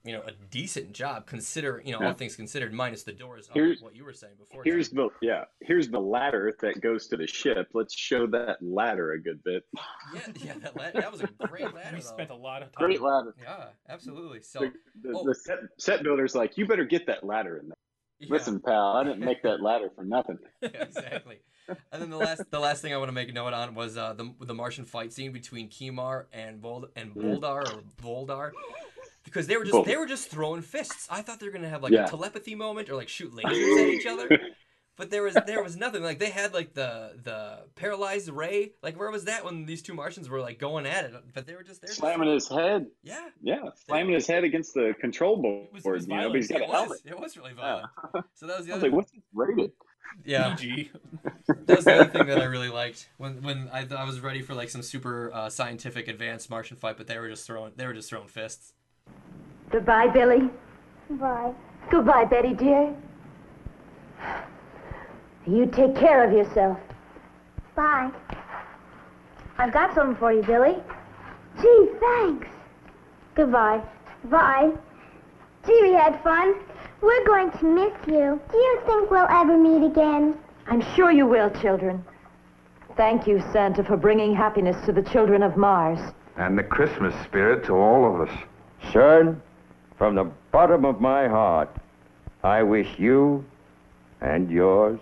[0.05, 3.49] you know, a decent job consider you know all things considered, minus the doors.
[3.55, 4.63] Here's- what you were saying before.
[4.65, 5.45] Here's the yeah.
[5.61, 7.69] Here's the ladder that goes to the ship.
[7.73, 9.63] Let's show that ladder a good bit.
[10.15, 11.91] yeah, yeah, that, la- that was a great ladder.
[11.97, 12.07] We though.
[12.07, 12.87] spent a lot of time.
[12.87, 13.35] Great ladder.
[13.41, 14.41] Yeah, absolutely.
[14.43, 14.73] So The,
[15.03, 15.25] the, oh.
[15.25, 17.77] the set, set builder's like, you better get that ladder in there.
[18.19, 18.27] yeah.
[18.31, 20.39] Listen, pal, I didn't make that ladder for nothing.
[20.63, 21.39] Yeah, exactly.
[21.93, 23.97] And then the last the last thing I want to make a note on was
[23.97, 27.41] uh, the the Martian fight scene between Kimar and Vold and Mm.
[27.41, 28.51] Voldar or Voldar.
[29.25, 29.87] Because they were just Both.
[29.87, 31.07] they were just throwing fists.
[31.11, 32.07] I thought they were gonna have like Yeah.
[32.07, 34.29] a telepathy moment or like shoot lasers at each other.
[34.97, 36.03] But there was there was nothing.
[36.03, 38.73] Like they had like the the paralyzed ray.
[38.83, 41.15] Like where was that when these two Martians were like going at it?
[41.33, 41.91] But they were just there.
[41.93, 42.87] Slamming his head.
[43.03, 43.29] Yeah.
[43.43, 45.69] Yeah, slamming his head against the control board.
[45.73, 46.89] was- it was you know, but he's got It a helmet.
[46.91, 47.87] was, it was really violent.
[48.35, 48.89] So that was the I was other.
[48.91, 49.73] like, what's rated?
[50.27, 50.55] yeah.
[50.57, 50.91] PG.
[51.67, 54.43] That was the other thing that I really liked when when I, I was ready
[54.43, 57.87] for like some super uh, scientific advanced Martian fight, but they were just throwing they
[57.87, 58.75] were just throwing fists.
[59.73, 60.51] Goodbye, Billy.
[61.09, 61.53] Bye.
[61.91, 62.95] Goodbye, Betty, dear.
[65.47, 66.79] You take care of yourself.
[67.75, 68.11] Bye.
[69.57, 70.77] I've got something for you, Billy.
[71.61, 72.49] Gee, thanks.
[73.35, 73.83] Goodbye.
[74.25, 74.73] Bye.
[75.67, 76.55] Gee, we had fun.
[77.01, 78.41] We're going to miss you.
[78.51, 80.37] Do you think we'll ever meet again?
[80.67, 82.05] I'm sure you will, children.
[82.97, 85.99] Thank you, Santa, for bringing happiness to the children of Mars.
[86.37, 88.39] And the Christmas spirit to all of us.
[88.93, 89.41] Son,
[89.97, 91.75] from the bottom of my heart,
[92.43, 93.45] I wish you
[94.21, 94.99] and yours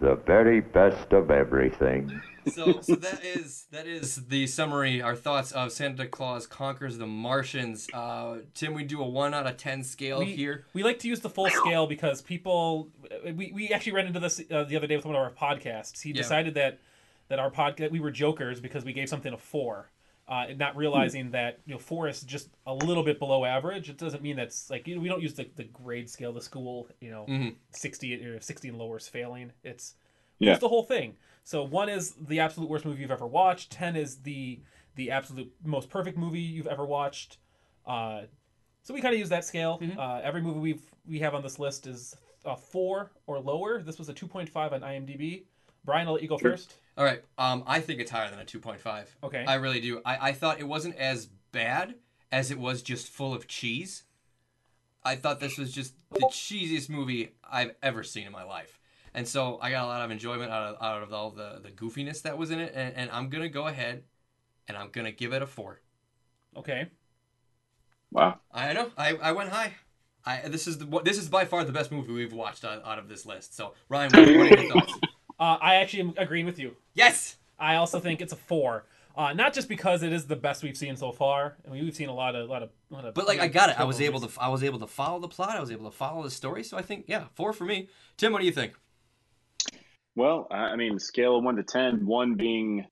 [0.00, 2.20] the very best of everything.
[2.48, 7.06] So so that is that is the summary, our thoughts of Santa Claus conquers the
[7.06, 7.88] Martians.
[7.94, 10.64] Uh, Tim, we do a one out of ten scale we, here.
[10.74, 12.88] we like to use the full scale because people
[13.24, 16.02] we, we actually ran into this uh, the other day with one of our podcasts
[16.02, 16.16] he Yeah.
[16.16, 16.80] decided that
[17.28, 19.88] that our podcast we were jokers because we gave something a four
[20.28, 23.90] uh, and not realizing that you know four is just a little bit below average
[23.90, 26.40] it doesn't mean that's like you know, we don't use the, the grade scale the
[26.40, 27.56] school you know Mhm.
[27.70, 29.94] 60 or 60 and lower is failing it's
[30.38, 30.52] we Yeah.
[30.54, 33.96] use the whole thing so one is the absolute worst movie you've ever watched 10
[33.96, 34.60] is the
[34.94, 37.38] the absolute most perfect movie you've ever watched
[37.86, 38.22] uh,
[38.84, 39.80] so we kind of use that scale.
[39.96, 43.80] Uh, every movie we've we have on this list is a four or lower.
[43.80, 45.44] This was a two point five on IMDb.
[45.84, 46.74] Brian, I'll let you go first.
[46.96, 49.14] All right, um, I think it's higher than a two point five.
[49.22, 49.44] Okay.
[49.46, 50.02] I really do.
[50.04, 51.94] I, I thought it wasn't as bad
[52.30, 54.04] as it was just full of cheese.
[55.04, 58.78] I thought this was just the cheesiest movie I've ever seen in my life.
[59.14, 61.70] And so I got a lot of enjoyment out of, out of all the, the
[61.70, 62.72] goofiness that was in it.
[62.74, 64.04] And, and I'm going to go ahead
[64.68, 65.80] and I'm going to give it a four.
[66.56, 66.86] Okay.
[68.10, 68.38] Wow.
[68.52, 68.90] I know.
[68.96, 69.74] I, I went high.
[70.24, 72.98] I, this is the, this is by far the best movie we've watched out, out
[72.98, 73.56] of this list.
[73.56, 74.94] So Ryan, what, what are your thoughts?
[75.38, 76.76] Uh, I actually am agreeing with you.
[76.94, 77.36] Yes.
[77.58, 78.84] I also think it's a four.
[79.14, 81.56] Uh, not just because it is the best we've seen so far.
[81.66, 83.14] I mean, we've seen a lot of, lot of, lot of.
[83.14, 83.74] But like I got it.
[83.74, 84.36] I kill was able movies.
[84.36, 85.56] to I was able to follow the plot.
[85.56, 86.64] I was able to follow the story.
[86.64, 87.88] So I think yeah, four for me.
[88.16, 88.72] Tim, what do you think?
[90.16, 92.86] Well, I I mean, scale of one to ten, one being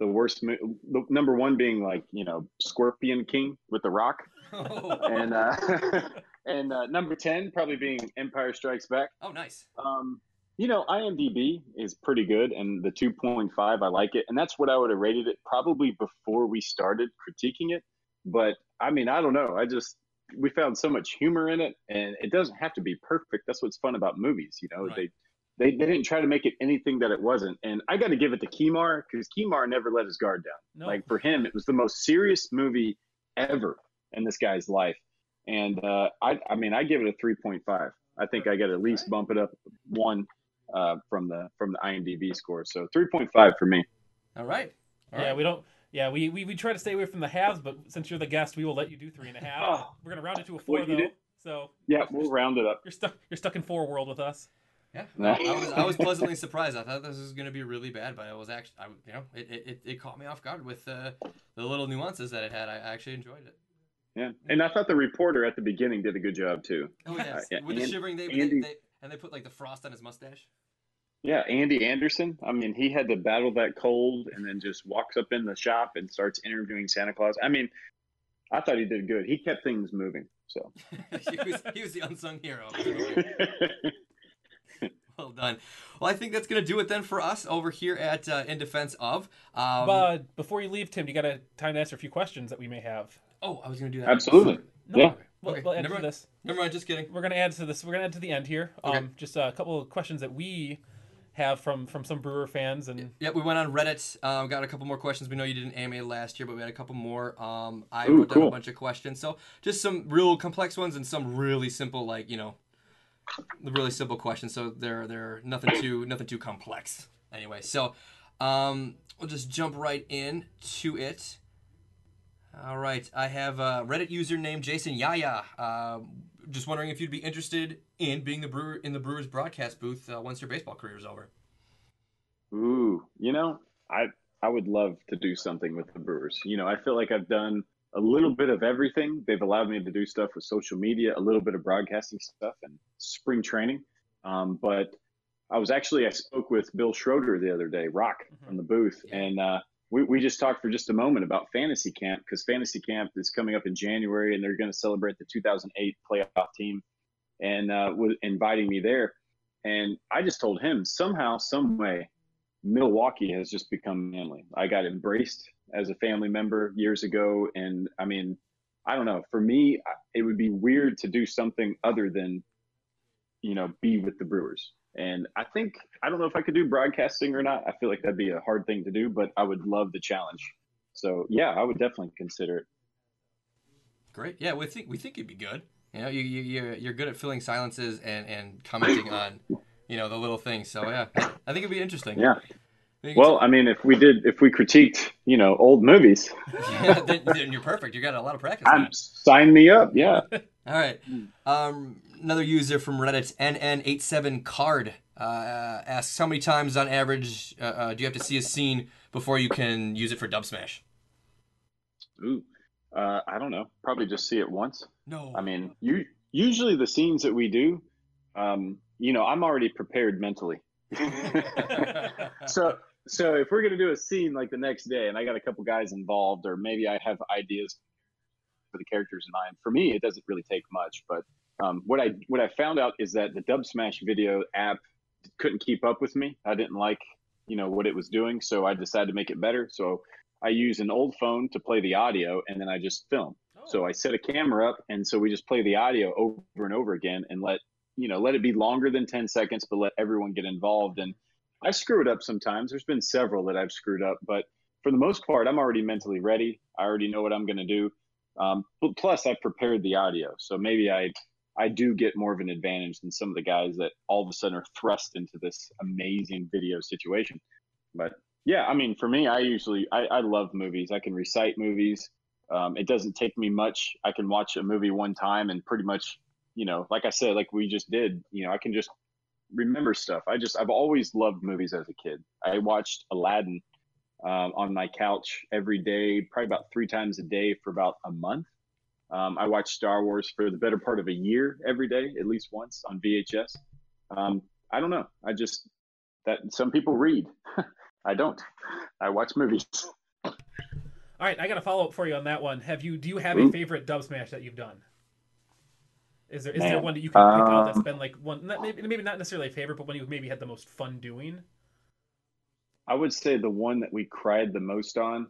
[0.00, 5.32] the worst, the number one being like you know Scorpion King with the Rock, and
[5.32, 5.56] uh,
[6.46, 9.10] and uh, number ten probably being Empire Strikes Back.
[9.22, 9.64] Oh, nice.
[9.78, 10.20] Um,
[10.62, 14.24] You know, IMDb is pretty good, and the 2.5, I like it.
[14.28, 17.82] And that's what I would have rated it probably before we started critiquing it.
[18.24, 19.56] But I mean, I don't know.
[19.56, 19.96] I just,
[20.38, 23.42] we found so much humor in it, and it doesn't have to be perfect.
[23.48, 24.60] That's what's fun about movies.
[24.62, 25.10] You know, Right.
[25.58, 27.58] they, they, they didn't try to make it anything that it wasn't.
[27.64, 30.52] And I got to give it to Kimar because Kimar never let his guard down.
[30.76, 30.86] No.
[30.86, 32.96] Like for him, it was the most serious movie
[33.36, 33.78] ever
[34.12, 34.96] in this guy's life.
[35.48, 37.90] And uh, I, I mean, I give it a 3.5.
[38.16, 39.50] I think I got to at least bump it up
[39.88, 40.24] one
[40.74, 42.64] uh, from the from the IMDb score.
[42.64, 43.84] So 3.5 for me.
[44.36, 44.72] All right.
[45.12, 45.36] All yeah, right.
[45.36, 45.62] we don't.
[45.92, 48.26] Yeah, we, we we try to stay away from the halves, but since you're the
[48.26, 49.62] guest, we will let you do three and a half.
[49.62, 49.94] Oh.
[50.02, 50.96] We're gonna round it to a four though.
[50.96, 51.10] did?
[51.42, 52.80] So Yeah, we'll round it up.
[52.84, 53.16] you're stuck.
[53.28, 54.48] You're stuck in four world with us.
[54.94, 56.76] Yeah, I, I was I was pleasantly surprised.
[56.76, 59.12] I thought this was going to be really bad, but it was actually, I, you
[59.12, 61.12] know, it, it, it, it caught me off guard with uh,
[61.56, 62.68] the little nuances that it had.
[62.68, 63.56] I actually enjoyed it.
[64.14, 66.88] Yeah, and I thought the reporter at the beginning did a good job too.
[67.06, 69.50] Oh yes, yeah, with the shivering, they, Andy- they, they and they put like the
[69.50, 70.46] frost on his mustache.
[71.22, 72.38] Yeah, Andy Anderson.
[72.42, 75.54] I mean, he had to battle that cold and then just walks up in the
[75.54, 77.36] shop and starts interviewing Santa Claus.
[77.40, 77.68] I mean,
[78.50, 79.24] I thought he did good.
[79.26, 80.26] He kept things moving.
[80.48, 80.72] So
[81.30, 82.66] he was he was the unsung hero.
[82.66, 82.92] of the
[84.80, 84.92] movie.
[85.18, 85.58] well done.
[86.00, 88.58] Well, I think that's gonna do it then for us over here at uh, In
[88.58, 89.28] Defense of.
[89.54, 92.50] Um, but before you leave, Tim, you got a time to answer a few questions
[92.50, 93.16] that we may have.
[93.42, 94.08] oh, I was gonna do that.
[94.10, 94.58] Absolutely.
[94.88, 95.12] No, Yeah.
[95.40, 96.04] We'll, Okay, we'll add never to mind.
[96.04, 96.26] this.
[96.44, 96.72] Never mind.
[96.72, 97.12] Just kidding.
[97.12, 97.84] We're gonna add to this.
[97.84, 98.72] We're gonna add to the end here.
[98.84, 98.98] Okay.
[98.98, 100.78] Um, just a couple of questions that we
[101.34, 104.22] have from from some Brewer fans, and Yeah, we went on Reddit.
[104.22, 105.30] Um, got a couple more questions.
[105.30, 107.40] We know you did an AMA last year, but we had a couple more.
[107.42, 109.18] Um, I Ooh, wrote down a bunch of questions.
[109.18, 112.54] So just some real complex ones and some really simple, like you know,
[113.62, 114.52] really simple questions.
[114.52, 117.08] So they're they're nothing too nothing too complex.
[117.32, 117.94] Anyway, so
[118.40, 121.38] um, we'll just jump right in to it.
[122.66, 125.44] All right, I have a Reddit user named Jason Yaya.
[125.58, 129.80] Um, just wondering if you'd be interested in being the brewer in the Brewers broadcast
[129.80, 131.30] booth uh, once your baseball career is over.
[132.52, 133.58] Ooh, you know,
[133.90, 134.06] I
[134.42, 136.38] I would love to do something with the Brewers.
[136.44, 137.62] You know, I feel like I've done
[137.94, 139.22] a little bit of everything.
[139.26, 142.54] They've allowed me to do stuff with social media, a little bit of broadcasting stuff,
[142.62, 143.82] and spring training.
[144.24, 144.94] Um, but
[145.50, 149.04] I was actually I spoke with Bill Schroeder the other day, Rock from the booth,
[149.12, 149.60] and uh,
[149.92, 153.30] we we just talked for just a moment about fantasy camp because fantasy camp is
[153.30, 156.82] coming up in January, and they're going to celebrate the 2008 playoff team,
[157.40, 159.12] and uh, inviting me there.
[159.64, 162.08] And I just told him somehow, some way,
[162.64, 164.46] Milwaukee has just become family.
[164.56, 168.38] I got embraced as a family member years ago, and I mean,
[168.86, 169.22] I don't know.
[169.30, 169.78] For me,
[170.14, 172.42] it would be weird to do something other than,
[173.42, 174.72] you know, be with the Brewers.
[174.94, 177.64] And I think I don't know if I could do broadcasting or not.
[177.66, 180.00] I feel like that'd be a hard thing to do, but I would love the
[180.00, 180.52] challenge.
[180.92, 182.66] So yeah, I would definitely consider it.
[184.12, 184.36] Great.
[184.38, 185.62] Yeah, we think we think you'd be good.
[185.94, 189.40] You know, you you you're, you're good at filling silences and and commenting on,
[189.88, 190.70] you know, the little things.
[190.70, 192.18] So yeah, I think it'd be interesting.
[192.18, 192.34] Yeah.
[193.04, 196.30] I Well, I mean, if we did, if we critiqued, you know, old movies,
[196.70, 197.96] yeah, then, then you're perfect.
[197.96, 198.68] You got a lot of practice.
[198.70, 199.90] I'm, sign me up.
[199.94, 200.20] Yeah.
[200.66, 201.00] All right.
[201.44, 207.94] Um, another user from Reddit, NN87card, uh, asks how many times on average uh, uh,
[207.94, 210.82] do you have to see a scene before you can use it for dub smash?
[212.24, 212.42] Ooh,
[212.96, 213.66] uh, I don't know.
[213.82, 214.84] Probably just see it once.
[215.06, 215.32] No.
[215.34, 217.82] I mean, you usually the scenes that we do,
[218.36, 220.60] um, you know, I'm already prepared mentally.
[222.46, 222.76] so,
[223.08, 225.40] so if we're gonna do a scene like the next day, and I got a
[225.40, 227.76] couple guys involved, or maybe I have ideas
[228.70, 229.56] for the characters in mind.
[229.62, 231.04] For me, it doesn't really take much.
[231.08, 231.22] But
[231.62, 234.78] um, what I what I found out is that the Dub Smash video app
[235.38, 236.36] couldn't keep up with me.
[236.44, 236.98] I didn't like,
[237.46, 239.68] you know, what it was doing, so I decided to make it better.
[239.70, 240.02] So
[240.42, 243.36] I use an old phone to play the audio, and then I just film.
[243.66, 246.74] So I set a camera up, and so we just play the audio over and
[246.74, 247.60] over again, and let
[247.96, 250.98] you know let it be longer than ten seconds, but let everyone get involved.
[250.98, 251.14] And
[251.64, 252.70] I screw it up sometimes.
[252.70, 254.46] There's been several that I've screwed up, but
[254.82, 256.60] for the most part, I'm already mentally ready.
[256.76, 257.90] I already know what I'm going to do.
[258.36, 258.64] Um,
[258.96, 261.12] plus, I've prepared the audio, so maybe I
[261.58, 264.28] I do get more of an advantage than some of the guys that all of
[264.28, 267.40] a sudden are thrust into this amazing video situation.
[267.94, 268.12] But
[268.44, 270.90] yeah, I mean, for me, I usually I, I love movies.
[270.90, 272.10] I can recite movies.
[272.50, 273.94] Um, it doesn't take me much.
[274.04, 276.18] I can watch a movie one time and pretty much,
[276.54, 278.90] you know, like I said, like we just did, you know, I can just
[279.54, 280.22] remember stuff.
[280.26, 282.22] I just I've always loved movies as a kid.
[282.44, 283.62] I watched Aladdin
[284.24, 288.12] um, on my couch every day, probably about three times a day for about a
[288.12, 288.46] month.
[289.12, 292.26] Um, I watched Star Wars for the better part of a year every day, at
[292.26, 293.56] least once on VHS.
[294.16, 294.42] Um,
[294.72, 295.06] I don't know.
[295.24, 295.68] I just
[296.24, 297.26] that some people read.
[298.04, 298.40] I don't.
[299.00, 299.66] I watch movies.
[300.24, 300.32] all
[301.20, 302.60] right, I got a follow up for you on that one.
[302.60, 302.96] Have you?
[302.96, 304.78] Do you have a favorite dub smash that you've done?
[306.30, 308.62] Is there is there one that you can pick out that's been like one not,
[308.62, 311.42] maybe maybe not necessarily a favorite, but one you maybe had the most fun doing?
[312.88, 315.28] I would say the one that we cried the most on,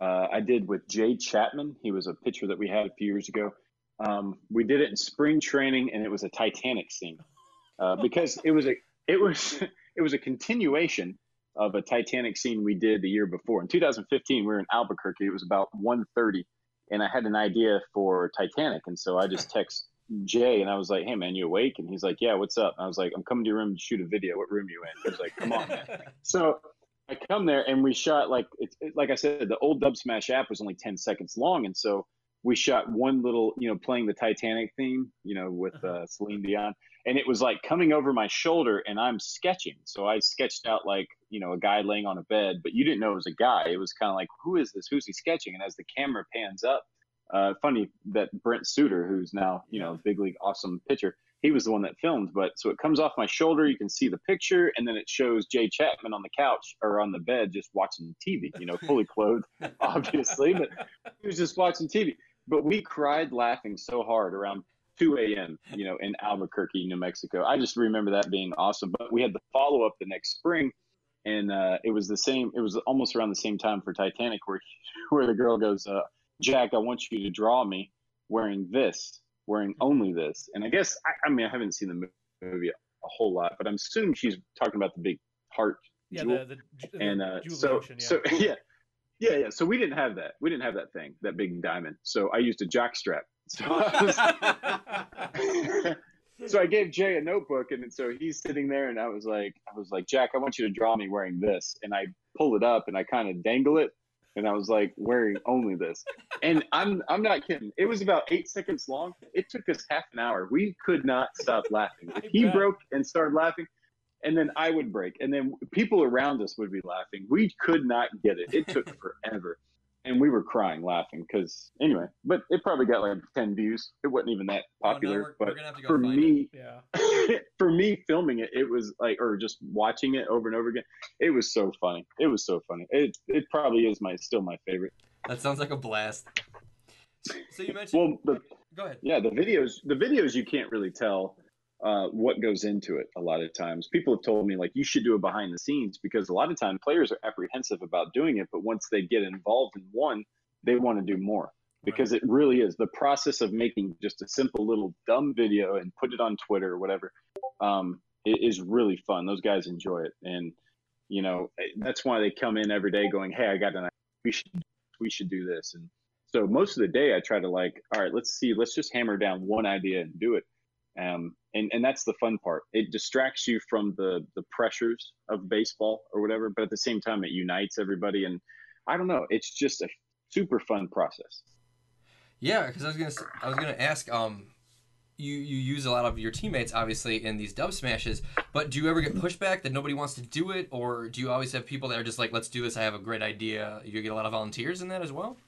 [0.00, 1.76] uh, I did with Jay Chapman.
[1.82, 3.52] He was a pitcher that we had a few years ago.
[3.98, 7.18] Um, we did it in spring training, and it was a Titanic scene
[7.78, 8.74] uh, because it was a
[9.06, 9.62] it was
[9.96, 11.18] it was a continuation
[11.56, 13.62] of a Titanic scene we did the year before.
[13.62, 15.24] In 2015, we were in Albuquerque.
[15.24, 16.44] It was about 1:30,
[16.90, 19.86] and I had an idea for Titanic, and so I just text
[20.24, 22.74] Jay and I was like, "Hey man, you awake?" And he's like, "Yeah, what's up?"
[22.76, 24.36] And I was like, "I'm coming to your room to shoot a video.
[24.36, 25.86] What room you in?" He was like, "Come on." man."
[26.22, 26.60] so
[27.08, 29.96] I come there and we shot like it's it, like I said, the old Dub
[29.96, 32.06] Smash app was only 10 seconds long, and so
[32.42, 36.42] we shot one little, you know, playing the Titanic theme, you know, with uh, Celine
[36.42, 36.74] Dion,
[37.06, 39.76] and it was like coming over my shoulder, and I'm sketching.
[39.84, 42.84] So I sketched out like you know a guy laying on a bed, but you
[42.84, 43.68] didn't know it was a guy.
[43.68, 44.88] It was kind of like, who is this?
[44.90, 45.54] Who's he sketching?
[45.54, 46.84] And as the camera pans up,
[47.32, 51.16] uh, funny that Brent Suter, who's now you know big league awesome pitcher,
[51.46, 52.30] he was the one that filmed.
[52.34, 55.08] But so it comes off my shoulder, you can see the picture, and then it
[55.08, 58.76] shows Jay Chapman on the couch or on the bed just watching TV, you know,
[58.78, 59.44] fully clothed,
[59.80, 60.68] obviously, but
[61.20, 62.16] he was just watching TV.
[62.48, 64.64] But we cried laughing so hard around
[64.98, 65.56] 2 a.m.
[65.72, 67.44] You know, in Albuquerque, New Mexico.
[67.44, 68.92] I just remember that being awesome.
[68.98, 70.72] But we had the follow up the next spring,
[71.24, 72.50] and uh, it was the same.
[72.56, 74.60] It was almost around the same time for Titanic, where
[75.10, 76.00] where the girl goes, uh,
[76.42, 77.92] "Jack, I want you to draw me
[78.28, 82.08] wearing this, wearing only this." And I guess I, I mean I haven't seen the
[82.46, 82.72] movie a
[83.02, 85.18] whole lot, but I'm assuming she's talking about the big
[85.52, 85.78] heart
[86.10, 86.46] Yeah, jewel.
[86.46, 87.96] the, the, the and uh, Jewel so yeah.
[87.98, 88.54] so yeah.
[89.18, 89.50] Yeah, yeah.
[89.50, 90.32] So we didn't have that.
[90.42, 91.96] We didn't have that thing, that big diamond.
[92.02, 93.22] So I used a jock strap.
[93.48, 95.96] So I was,
[96.50, 99.54] so I gave Jay a notebook, and so he's sitting there, and I was like,
[99.72, 102.56] I was like, Jack, I want you to draw me wearing this, and I pull
[102.56, 103.90] it up, and I kind of dangle it,
[104.36, 106.04] and I was like, wearing only this,
[106.42, 107.72] and I'm I'm not kidding.
[107.76, 109.12] It was about eight seconds long.
[109.34, 110.48] It took us half an hour.
[110.50, 112.10] We could not stop laughing.
[112.16, 112.54] If he bet.
[112.54, 113.66] broke and started laughing,
[114.24, 117.26] and then I would break, and then people around us would be laughing.
[117.30, 118.52] We could not get it.
[118.52, 118.86] It took
[119.24, 119.58] forever,
[120.04, 122.04] and we were crying laughing because anyway.
[122.24, 123.92] But it probably got like ten views.
[124.04, 125.22] It wasn't even that Oh, no, popular.
[125.22, 126.80] we're- but we're gonna have to go for find me, yeah.
[127.58, 130.84] for me filming it, it was like, or just watching it over and over again,
[131.20, 132.06] it was so funny.
[132.18, 132.86] It was so funny.
[132.90, 134.92] It it probably is my still my favorite.
[135.28, 136.26] That sounds like a blast.
[137.50, 138.20] So you mentioned.
[138.24, 138.40] Well, the
[138.76, 138.98] Go ahead.
[139.02, 141.36] yeah, the videos, the videos you can't really tell
[141.84, 143.88] uh, what goes into it a lot of times.
[143.92, 146.50] People have told me like you should do it behind the scenes because a lot
[146.50, 150.24] of times players are apprehensive about doing it, but once they get involved in one,
[150.62, 151.50] they want to do more
[151.86, 155.94] because it really is the process of making just a simple little dumb video and
[155.94, 157.12] put it on Twitter or whatever.
[157.60, 159.24] Um, it is really fun.
[159.24, 160.52] Those guys enjoy it, and
[161.08, 163.90] you know that's why they come in every day going, "Hey, I got an idea.
[164.24, 164.50] We should
[165.00, 165.88] we should do this." And
[166.26, 168.92] so most of the day, I try to like, all right, let's see, let's just
[168.92, 170.44] hammer down one idea and do it.
[171.00, 172.64] Um, and and that's the fun part.
[172.72, 177.00] It distracts you from the the pressures of baseball or whatever, but at the same
[177.00, 178.24] time, it unites everybody.
[178.24, 178.40] And
[178.88, 179.88] I don't know, it's just a
[180.30, 181.42] super fun process.
[182.40, 184.12] Yeah, because I was gonna I was gonna ask.
[184.12, 184.48] Um,
[185.18, 188.20] you you use a lot of your teammates obviously in these dub smashes,
[188.52, 191.30] but do you ever get pushback that nobody wants to do it, or do you
[191.30, 192.76] always have people that are just like, let's do this?
[192.76, 193.80] I have a great idea.
[193.84, 195.38] You get a lot of volunteers in that as well.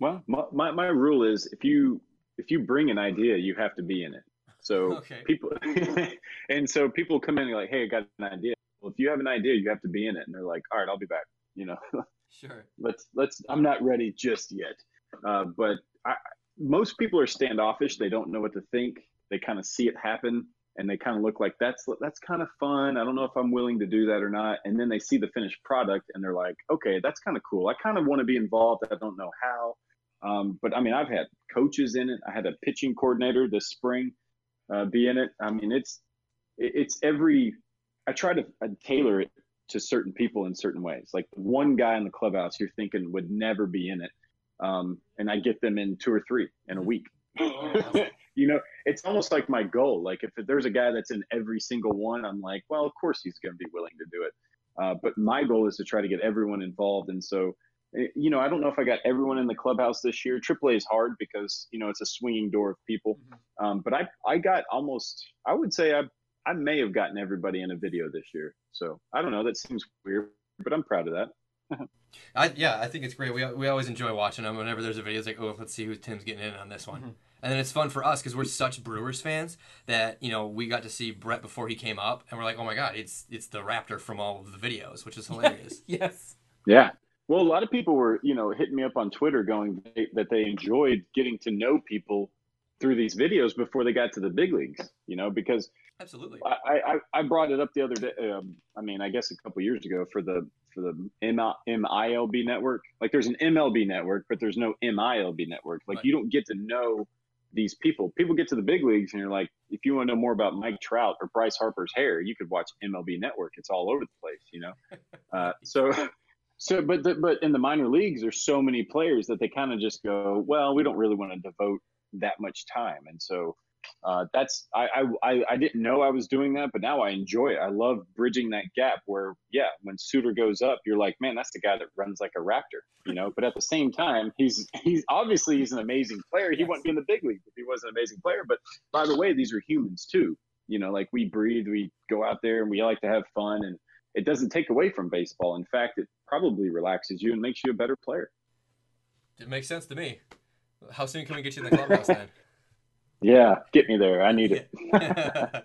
[0.00, 2.00] Well, my, my, my rule is if you
[2.38, 4.24] if you bring an idea, you have to be in it.
[4.62, 5.22] So Okay.
[5.26, 5.50] people
[6.48, 8.54] and so people come in and like, hey, I got an idea.
[8.80, 10.24] Well, if you have an idea, you have to be in it.
[10.26, 11.26] And they're like, all right, I'll be back.
[11.54, 11.76] You know,
[12.30, 12.64] Sure.
[12.80, 13.40] let's let's.
[13.48, 14.74] I'm not ready just yet.
[15.24, 15.76] Uh, but
[16.06, 16.14] I,
[16.58, 17.96] most people are standoffish.
[17.98, 18.98] They don't know what to think.
[19.30, 20.46] They kind of see it happen
[20.76, 22.96] and they kind of look like that's that's kind of fun.
[22.96, 24.58] I don't know if I'm willing to do that or not.
[24.64, 27.68] And then they see the finished product and they're like, okay, that's kind of cool.
[27.68, 28.84] I kind of want to be involved.
[28.90, 29.74] I don't know how.
[30.28, 32.20] Um, but I mean, I've had coaches in it.
[32.28, 34.12] I had a pitching coordinator this spring
[34.72, 35.30] uh, be in it.
[35.40, 36.00] I mean, it's
[36.58, 37.54] it- it's every.
[38.06, 39.30] I try to uh, tailor it
[39.70, 41.10] to certain people in certain ways.
[41.14, 44.10] Like one guy in the clubhouse you're thinking would never be in it,
[44.62, 47.04] um, and I get them in two or three in a week.
[48.34, 50.02] you know, it's almost like my goal.
[50.02, 53.20] Like if there's a guy that's in every single one, I'm like, well, of course
[53.22, 54.32] he's going to be willing to do it.
[54.82, 57.54] Uh, but my goal is to try to get everyone involved, and so
[57.98, 60.40] eh, you know, I don't know if I got everyone in the clubhouse this year.
[60.40, 63.18] AAA is hard because you know it's a swinging door of people.
[63.60, 66.04] Um, but I I got almost I would say I
[66.46, 68.54] I may have gotten everybody in a video this year.
[68.72, 69.44] So I don't know.
[69.44, 71.88] That seems weird, but I'm proud of that.
[72.34, 73.34] I yeah, I think it's great.
[73.34, 74.56] We we always enjoy watching them.
[74.56, 76.86] Whenever there's a video, it's like, oh, let's see who Tim's getting in on this
[76.86, 77.14] one.
[77.42, 80.68] And then it's fun for us because we're such Brewers fans that you know we
[80.68, 83.26] got to see Brett before he came up, and we're like, oh my god, it's
[83.30, 85.82] it's the Raptor from all of the videos, which is hilarious.
[85.86, 86.36] yes.
[86.66, 86.90] Yeah.
[87.28, 90.08] Well, a lot of people were, you know, hitting me up on Twitter going they,
[90.12, 92.30] that they enjoyed getting to know people
[92.80, 94.90] through these videos before they got to the big leagues.
[95.06, 96.40] You know, because Absolutely.
[96.44, 96.80] I,
[97.14, 98.12] I, I brought it up the other day.
[98.20, 102.82] Um, I mean, I guess a couple years ago for the for the MILB network.
[103.00, 105.82] Like, there's an MLB network, but there's no MILB network.
[105.86, 106.04] Like, Right.
[106.04, 107.06] you don't get to know
[107.52, 108.10] these people.
[108.16, 110.32] People get to the big leagues, and you're like, if you want to know more
[110.32, 113.52] about Mike Trout or Bryce Harper's hair, you could watch MLB Network.
[113.56, 114.72] It's all over the place, you know.
[115.32, 115.90] Uh, so.
[116.58, 119.72] So, but the, but in the minor leagues, there's so many players that they kind
[119.72, 121.80] of just go, well, we don't really want to devote
[122.12, 123.56] that much time, and so
[124.04, 124.88] uh, that's I,
[125.22, 127.58] I I didn't know I was doing that, but now I enjoy it.
[127.58, 131.50] I love bridging that gap where yeah, when Suter goes up, you're like, man, that's
[131.52, 133.32] the guy that runs like a raptor, you know.
[133.34, 136.50] But at the same time, he's he's obviously he's an amazing player.
[136.52, 136.68] He Yes.
[136.68, 138.42] wouldn't be in the big league if he wasn't an amazing player.
[138.46, 138.58] But
[138.92, 140.36] by the way, these are humans too.
[140.68, 143.64] You know, like we breathe, we go out there and we like to have fun,
[143.64, 143.78] and
[144.14, 145.56] it doesn't take away from baseball.
[145.56, 148.30] In fact, it probably relaxes you and makes you a better player.
[149.38, 150.20] It makes sense to me.
[150.92, 152.28] How soon can we get you in the clubhouse then?
[153.22, 154.22] Yeah, get me there.
[154.22, 154.68] I need it.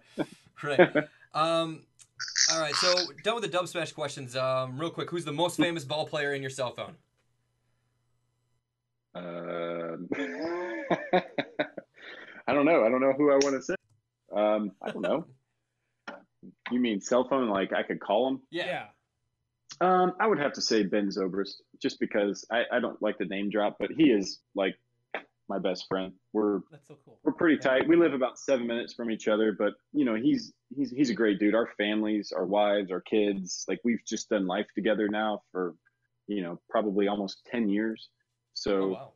[0.64, 0.96] right.
[1.34, 1.82] Um,
[2.52, 2.76] all right.
[2.76, 2.94] So
[3.24, 4.36] done with the dub smash questions.
[4.36, 6.96] Um, real quick, who's the most famous ball player in your cell phone?
[9.16, 10.08] Um,
[12.48, 12.86] I don't know.
[12.86, 13.76] I don't know who I want to say.
[14.36, 15.26] Um, I don't know.
[16.72, 17.50] You mean cell phone?
[17.50, 18.42] Like I could call him?
[18.52, 18.86] Yeah.
[19.82, 23.26] Um, I would have to say Ben Zobrist, just because I, I don't like the
[23.26, 24.76] name drop, but he is like
[25.50, 26.12] my best friend.
[26.34, 27.20] We're That's so cool.
[27.24, 27.88] we're pretty tight.
[27.88, 31.14] We live about seven minutes from each other, but you know he's he's he's a
[31.14, 31.56] great dude.
[31.56, 35.76] Our families, our wives, our kids, like we've just done life together now for
[36.28, 38.10] you know probably almost ten years.
[38.54, 39.12] So Oh,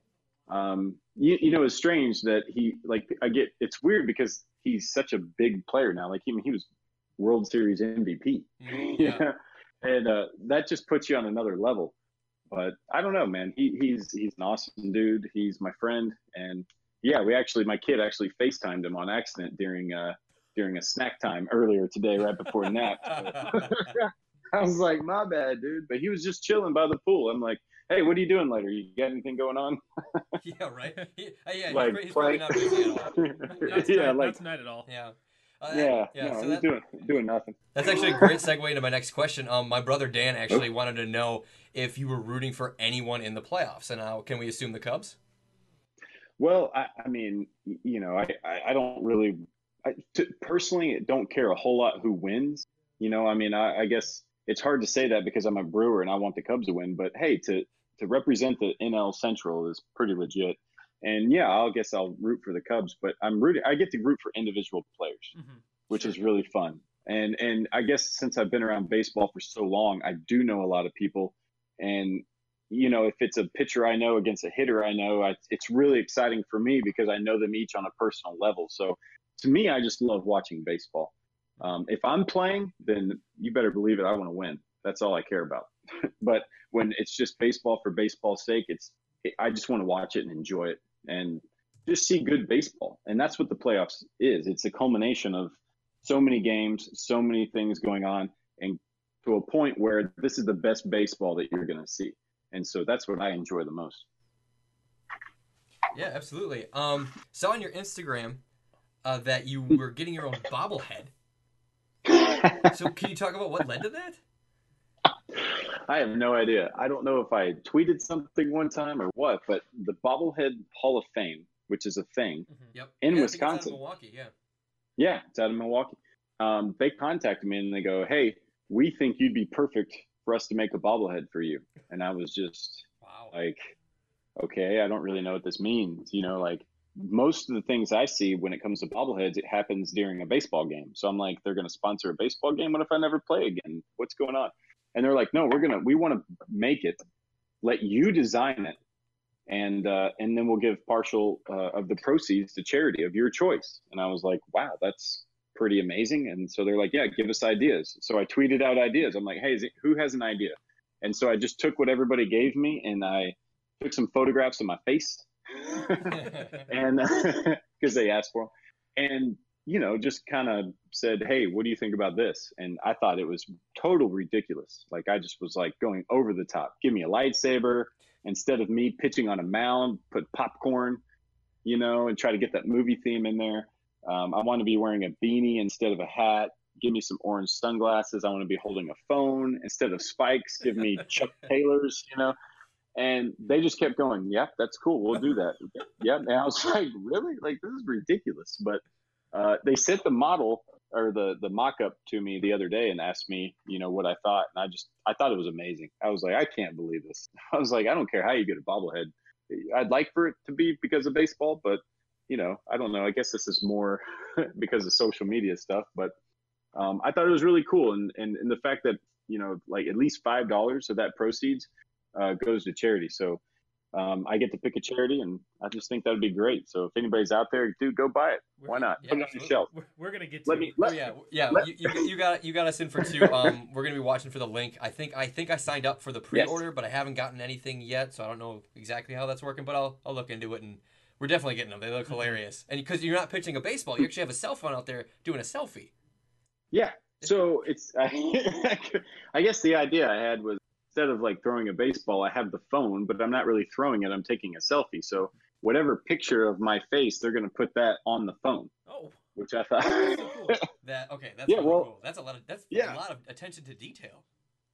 [0.52, 0.72] wow.
[0.74, 4.92] um, you, you know, it's strange that he like I get it's weird because he's
[4.92, 6.10] such a big player now.
[6.10, 6.68] Like he he was
[7.18, 8.20] World Series MVP,
[8.60, 9.32] you yeah.
[9.84, 11.94] and uh, that just puts you on another level.
[12.52, 13.54] But I don't know, man.
[13.56, 15.30] He, he's he's an awesome dude.
[15.34, 16.66] He's my friend, and
[17.02, 20.14] yeah, we actually my kid actually FaceTimed him on accident during uh
[20.56, 23.00] during a snack time earlier today, right before nap.
[24.54, 25.88] I was like, my bad, dude.
[25.88, 27.32] But he was just chilling by the pool.
[27.32, 27.58] I'm like,
[27.90, 28.70] hey, what are you doing later?
[28.70, 29.78] You got anything going on?
[30.44, 30.68] yeah.
[30.68, 30.98] Right.
[31.16, 31.72] He, yeah.
[31.74, 33.14] like he's, he's probably not busy at all.
[33.16, 34.86] Not yeah, tonight, like not tonight at all.
[34.90, 35.12] Yeah.
[35.62, 36.34] Uh, yeah, Yeah.
[36.34, 37.54] no, so that, doing doing nothing.
[37.76, 39.48] That's actually a great segue into my next question.
[39.48, 41.44] Um, my brother Dan actually wanted to know
[41.74, 44.80] if you were rooting for anyone in the playoffs, and now can we assume the
[44.80, 45.18] Cubs?
[46.40, 47.46] Well, I, I mean,
[47.84, 49.38] you know, I, I, I don't really,
[49.86, 52.66] I t- personally don't care a whole lot who wins.
[52.98, 55.64] You know, I mean, I, I guess it's hard to say that because I'm a
[55.64, 56.96] Brewer and I want the Cubs to win.
[56.96, 57.64] But hey, to
[58.00, 60.58] to represent the NL Central is pretty legit.
[61.04, 63.64] And yeah, I'll guess I'll root for the Cubs, but I'm rooting.
[63.66, 65.62] I get to root for individual players, Mhm.
[65.88, 66.10] which Sure.
[66.12, 66.80] is really fun.
[67.08, 70.64] And and I guess since I've been around baseball for so long, I do know
[70.64, 71.34] a lot of people.
[71.80, 72.24] And
[72.70, 75.70] you know, if it's a pitcher I know against a hitter I know, I, it's
[75.70, 78.68] really exciting for me because I know them each on a personal level.
[78.70, 78.98] So
[79.40, 81.12] to me, I just love watching baseball.
[81.60, 84.06] Um, if I'm playing, then you better believe it.
[84.06, 84.58] I want to win.
[84.86, 85.66] That's all I care about.
[86.22, 88.94] but when it's just baseball for baseball's sake, it's
[89.38, 91.42] I just want to watch it and enjoy it and
[91.88, 93.00] just see good baseball.
[93.06, 94.48] And that's what the playoffs is.
[94.48, 95.52] It's a culmination of
[96.04, 98.30] so many games, so many things going on,
[98.60, 98.80] and
[99.26, 102.12] to a point where this is the best baseball that you're going to see.
[102.52, 104.06] And so that's what I enjoy the most.
[105.96, 106.66] Yeah, absolutely.
[106.74, 108.38] Um, saw on your Instagram
[109.04, 111.06] uh, that you were getting your own bobblehead.
[112.76, 114.16] So can you talk about what led to that?
[115.90, 116.72] I have no idea.
[116.78, 120.98] I don't know if I tweeted something one time or what, but the Bobblehead Hall
[120.98, 122.90] of Fame, which is a thing, Yep.
[123.02, 123.72] In Yeah, I it's out of Wisconsin.
[123.74, 124.12] Milwaukee.
[124.14, 124.28] Yeah.
[124.98, 125.98] yeah, it's out of Milwaukee.
[126.40, 128.36] Um, they contacted me and they go, "Hey,
[128.70, 131.60] we think you'd be perfect for us to make a bobblehead for you."
[131.90, 133.30] And I was just Wow.
[133.34, 133.58] like,
[134.44, 136.66] "Okay, I don't really know what this means." You know, like
[136.96, 140.26] most of the things I see when it comes to bobbleheads, it happens during a
[140.26, 140.92] baseball game.
[140.94, 142.74] So I'm like, they're going to sponsor a baseball game.
[142.74, 143.82] What if I never play again?
[143.96, 144.50] What's going on?
[144.96, 147.02] And they're like, no, we're gonna, we want to make it,
[147.64, 148.76] let you design it,
[149.48, 153.30] and uh, and then we'll give partial uh, of the proceeds to charity of your
[153.30, 153.82] choice.
[153.92, 155.24] And I was like, wow, that's
[155.56, 156.30] pretty amazing.
[156.30, 157.98] And so they're like, yeah, give us ideas.
[158.02, 159.16] So I tweeted out ideas.
[159.16, 160.52] I'm like, hey, it, who has an idea?
[161.02, 163.36] And so I just took what everybody gave me and I
[163.82, 165.24] took some photographs of my face
[166.70, 167.00] and
[167.80, 168.50] because they asked for 'em.
[168.98, 172.80] and you know just kind of said hey what do you think about this and
[172.84, 173.46] i thought it was
[173.80, 177.86] total ridiculous like i just was like going over the top give me a lightsaber
[178.26, 180.98] instead of me pitching on a mound put popcorn
[181.64, 183.68] you know and try to get that movie theme in there
[184.08, 186.50] um, i want to be wearing a beanie instead of a hat
[186.82, 190.58] give me some orange sunglasses i want to be holding a phone instead of spikes
[190.58, 192.34] give me chuck taylors you know
[192.98, 195.02] And they just kept going, "Yep, that's cool.
[195.02, 195.54] We'll do that."
[196.04, 196.22] yep.
[196.28, 197.36] And I was like, "Really?
[197.42, 198.82] Like this is ridiculous." But
[199.34, 200.64] uh, they sent the model
[200.94, 204.06] or the the mock-up to me the other day and asked me, you know, what
[204.06, 205.90] I thought, and I just I thought it was amazing.
[206.04, 207.30] I was like, I can't believe this.
[207.54, 209.06] I was like, I don't care how you get a bobblehead.
[209.76, 211.80] I'd like for it to be because of baseball, but
[212.30, 213.06] you know, I don't know.
[213.06, 214.00] I guess this is more
[214.60, 216.12] because of social media stuff, but
[216.76, 218.96] um, I thought it was really cool, and, and and the fact that
[219.28, 221.68] you know, like at least five dollars of that proceeds
[222.20, 223.08] uh, goes to charity.
[223.10, 223.40] So
[223.94, 226.70] um, I get to pick a charity, and I just think that would be great.
[226.70, 228.40] So if anybody's out there, dude, go buy it.
[228.66, 229.00] Why not?
[229.04, 229.70] Yeah, Put it on your shelf.
[229.74, 230.74] We're, we're gonna get to Let me.
[230.78, 231.50] Let, Oh yeah, yeah.
[231.50, 233.24] let- you, you, you got you got us in for two.
[233.26, 234.78] Um, we're gonna be watching for the link.
[234.82, 237.82] I think I think I signed up for the pre-order, but I haven't gotten anything
[237.82, 239.66] yet, so I don't know exactly how that's working.
[239.66, 240.78] But I'll I'll look into it, and
[241.20, 241.82] we're definitely getting them.
[241.82, 244.56] They look hilarious, and because you're not pitching a baseball, you actually have a cell
[244.56, 245.92] phone out there doing a selfie.
[246.72, 246.92] Yeah.
[247.24, 248.10] So it's I,
[249.34, 250.58] I guess the idea I had was
[250.92, 254.04] instead of like throwing a baseball, I have the phone, but I'm not really throwing
[254.04, 254.12] it.
[254.12, 255.02] I'm taking a selfie.
[255.02, 255.32] So
[255.62, 259.54] whatever picture of my face, they're going to put that on the phone, Oh, which
[259.54, 259.86] I thought.
[260.86, 261.32] That okay?
[261.38, 262.00] That's Yeah, really well, cool.
[262.04, 262.94] That's a lot of that's yeah.
[262.94, 264.24] a lot of attention to detail.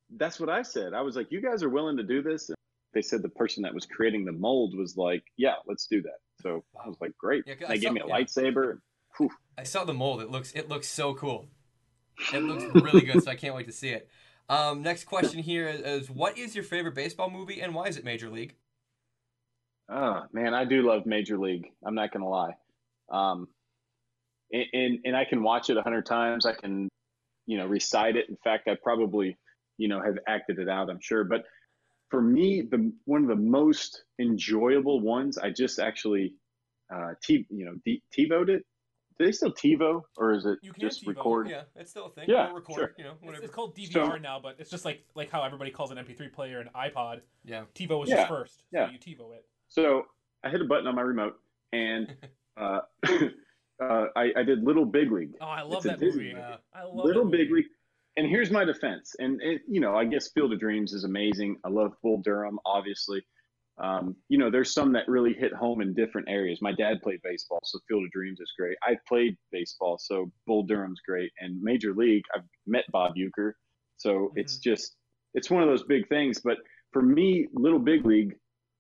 [0.10, 0.94] That's what I said.
[0.94, 2.50] I was like, you guys are willing to do this?
[2.50, 2.58] And
[2.94, 6.20] they said the person that was creating the mold was like, yeah, let's do that.
[6.42, 7.44] So I was like, great.
[7.46, 8.16] Yeah, they I gave me a yeah.
[8.16, 8.80] lightsaber.
[9.18, 9.30] Whew.
[9.58, 10.22] I saw the mold.
[10.22, 11.50] It looks it looks so cool.
[12.34, 14.10] It looks really good, so I can't wait to see it.
[14.50, 17.98] Um, next question here is, is what is your favorite baseball movie and why is
[17.98, 18.56] it Major League?
[19.90, 21.68] Oh man, I do love Major League.
[21.86, 22.54] I'm not gonna lie.
[23.12, 23.48] Um,
[24.52, 26.46] and, and and I can watch it a hundred times.
[26.46, 26.90] I can,
[27.46, 28.30] you know, recite it.
[28.30, 29.38] In fact, I probably,
[29.78, 30.90] you know, have acted it out.
[30.90, 31.24] I'm sure.
[31.24, 31.44] But
[32.10, 36.34] for me, the one of the most enjoyable ones, I just actually,
[36.94, 38.66] uh, t you know, de- TiVoed it.
[39.20, 41.50] Do they still TiVo or is it You can just TiVo, record?
[41.50, 42.26] Yeah, it's still a thing.
[42.28, 42.94] Yeah, Or record, sure.
[42.98, 43.44] you know, it's, whatever.
[43.44, 46.32] it's called DVR So- now, but it's just like like how everybody calls an MP3
[46.32, 47.22] player an iPod.
[47.44, 47.64] Yeah.
[47.74, 48.88] TiVo was Yeah, just first, yeah.
[48.88, 49.46] so you TiVo it.
[49.70, 50.04] So
[50.44, 51.40] I hit a button on my remote
[51.74, 52.16] and
[52.58, 52.82] uh,
[53.82, 55.34] uh, I, I did Little Big League.
[55.42, 56.36] Oh, I love It's that Disney movie.
[56.36, 56.46] movie.
[56.74, 57.52] I love Little that Big.
[57.52, 57.66] League.
[58.18, 59.16] And here's my defense.
[59.20, 61.58] And, it, you know, I guess Field of Dreams is amazing.
[61.64, 63.22] I love Bull Durham, obviously.
[63.80, 66.60] Um, you know, there's some that really hit home in different areas.
[66.62, 68.76] My dad played baseball, so Field of Dreams is great.
[68.82, 71.32] I played baseball, so Bull Durham's great.
[71.40, 73.52] And Major League, I've met Bob Uecker,
[73.98, 74.96] so it's just
[75.36, 76.42] it's one of those big things.
[76.44, 76.58] But
[76.92, 78.36] for me, Little Big League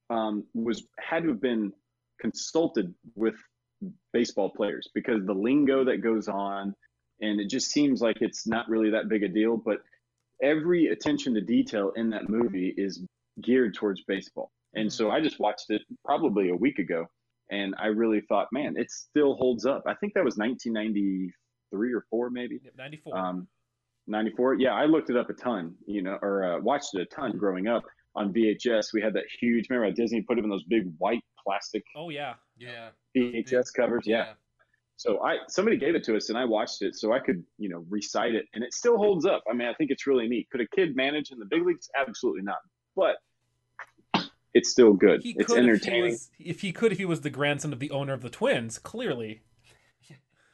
[0.09, 1.71] um, was had to have been
[2.19, 3.35] consulted with
[4.13, 6.73] baseball players because the lingo that goes on,
[7.21, 9.57] and it just seems like it's not really that big a deal.
[9.57, 9.77] But
[10.41, 13.03] every attention to detail in that movie is
[13.43, 14.51] geared towards baseball.
[14.73, 17.05] And so I just watched it probably a week ago,
[17.49, 19.83] and I really thought, man, it still holds up.
[19.87, 22.59] I think that was 1993 or four, maybe.
[22.63, 23.17] Yep, 94.
[23.17, 23.47] Um,
[24.07, 24.55] 94.
[24.55, 27.37] Yeah, I looked it up a ton, you know, or uh, watched it a ton
[27.37, 27.83] growing up
[28.15, 28.93] on VHS.
[28.93, 29.69] We had that huge.
[29.69, 32.33] Remember how Disney put them in those big white plastic oh yeah.
[32.57, 32.89] Yeah.
[33.15, 34.03] VHS covers?
[34.05, 34.33] Yeah.
[34.97, 37.69] So I somebody gave it to us and I watched it so I could you
[37.69, 39.43] know recite it and it still holds up.
[39.49, 40.47] I mean I think it's really neat.
[40.51, 41.87] Could a kid manage in the big leagues?
[41.97, 42.57] Absolutely not.
[42.95, 43.17] But
[44.57, 45.21] it's still good.
[45.21, 46.11] He it's could if he entertaining.
[46.11, 48.79] was if he could if he was the grandson of the owner of the Twins.
[48.79, 49.41] Clearly.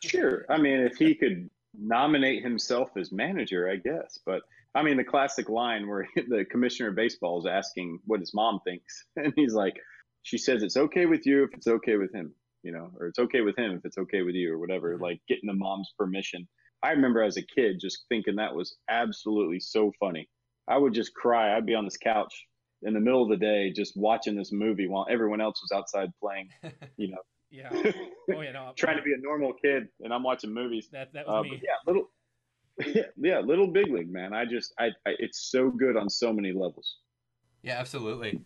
[0.04, 0.46] Sure.
[0.50, 4.20] I mean if he could nominate himself as manager, I guess.
[4.26, 4.42] But
[4.76, 8.60] I mean the classic line where the commissioner of baseball is asking what his mom
[8.66, 9.76] thinks and he's like
[10.24, 13.20] she says it's okay with you if it's okay with him, you know, or it's
[13.20, 15.04] okay with him if it's okay with you or whatever, mm-hmm.
[15.04, 16.46] like getting the mom's permission.
[16.82, 20.28] I remember as a kid just thinking that was absolutely so funny.
[20.68, 21.56] I would just cry.
[21.56, 22.34] I'd be on this couch
[22.86, 26.10] in the middle of the day just watching this movie while everyone else was outside
[26.22, 26.50] playing,
[26.98, 27.18] you know,
[27.52, 27.70] Yeah.
[28.34, 28.52] Oh yeah.
[28.54, 28.74] No.
[28.76, 30.90] trying to be a normal kid and I'm watching movies.
[30.92, 31.62] That that was Uh, me.
[31.64, 32.10] yeah, little
[33.18, 34.34] yeah, little big league, man.
[34.34, 36.98] I just I, I it's so good on so many levels.
[37.62, 38.42] Yeah, absolutely.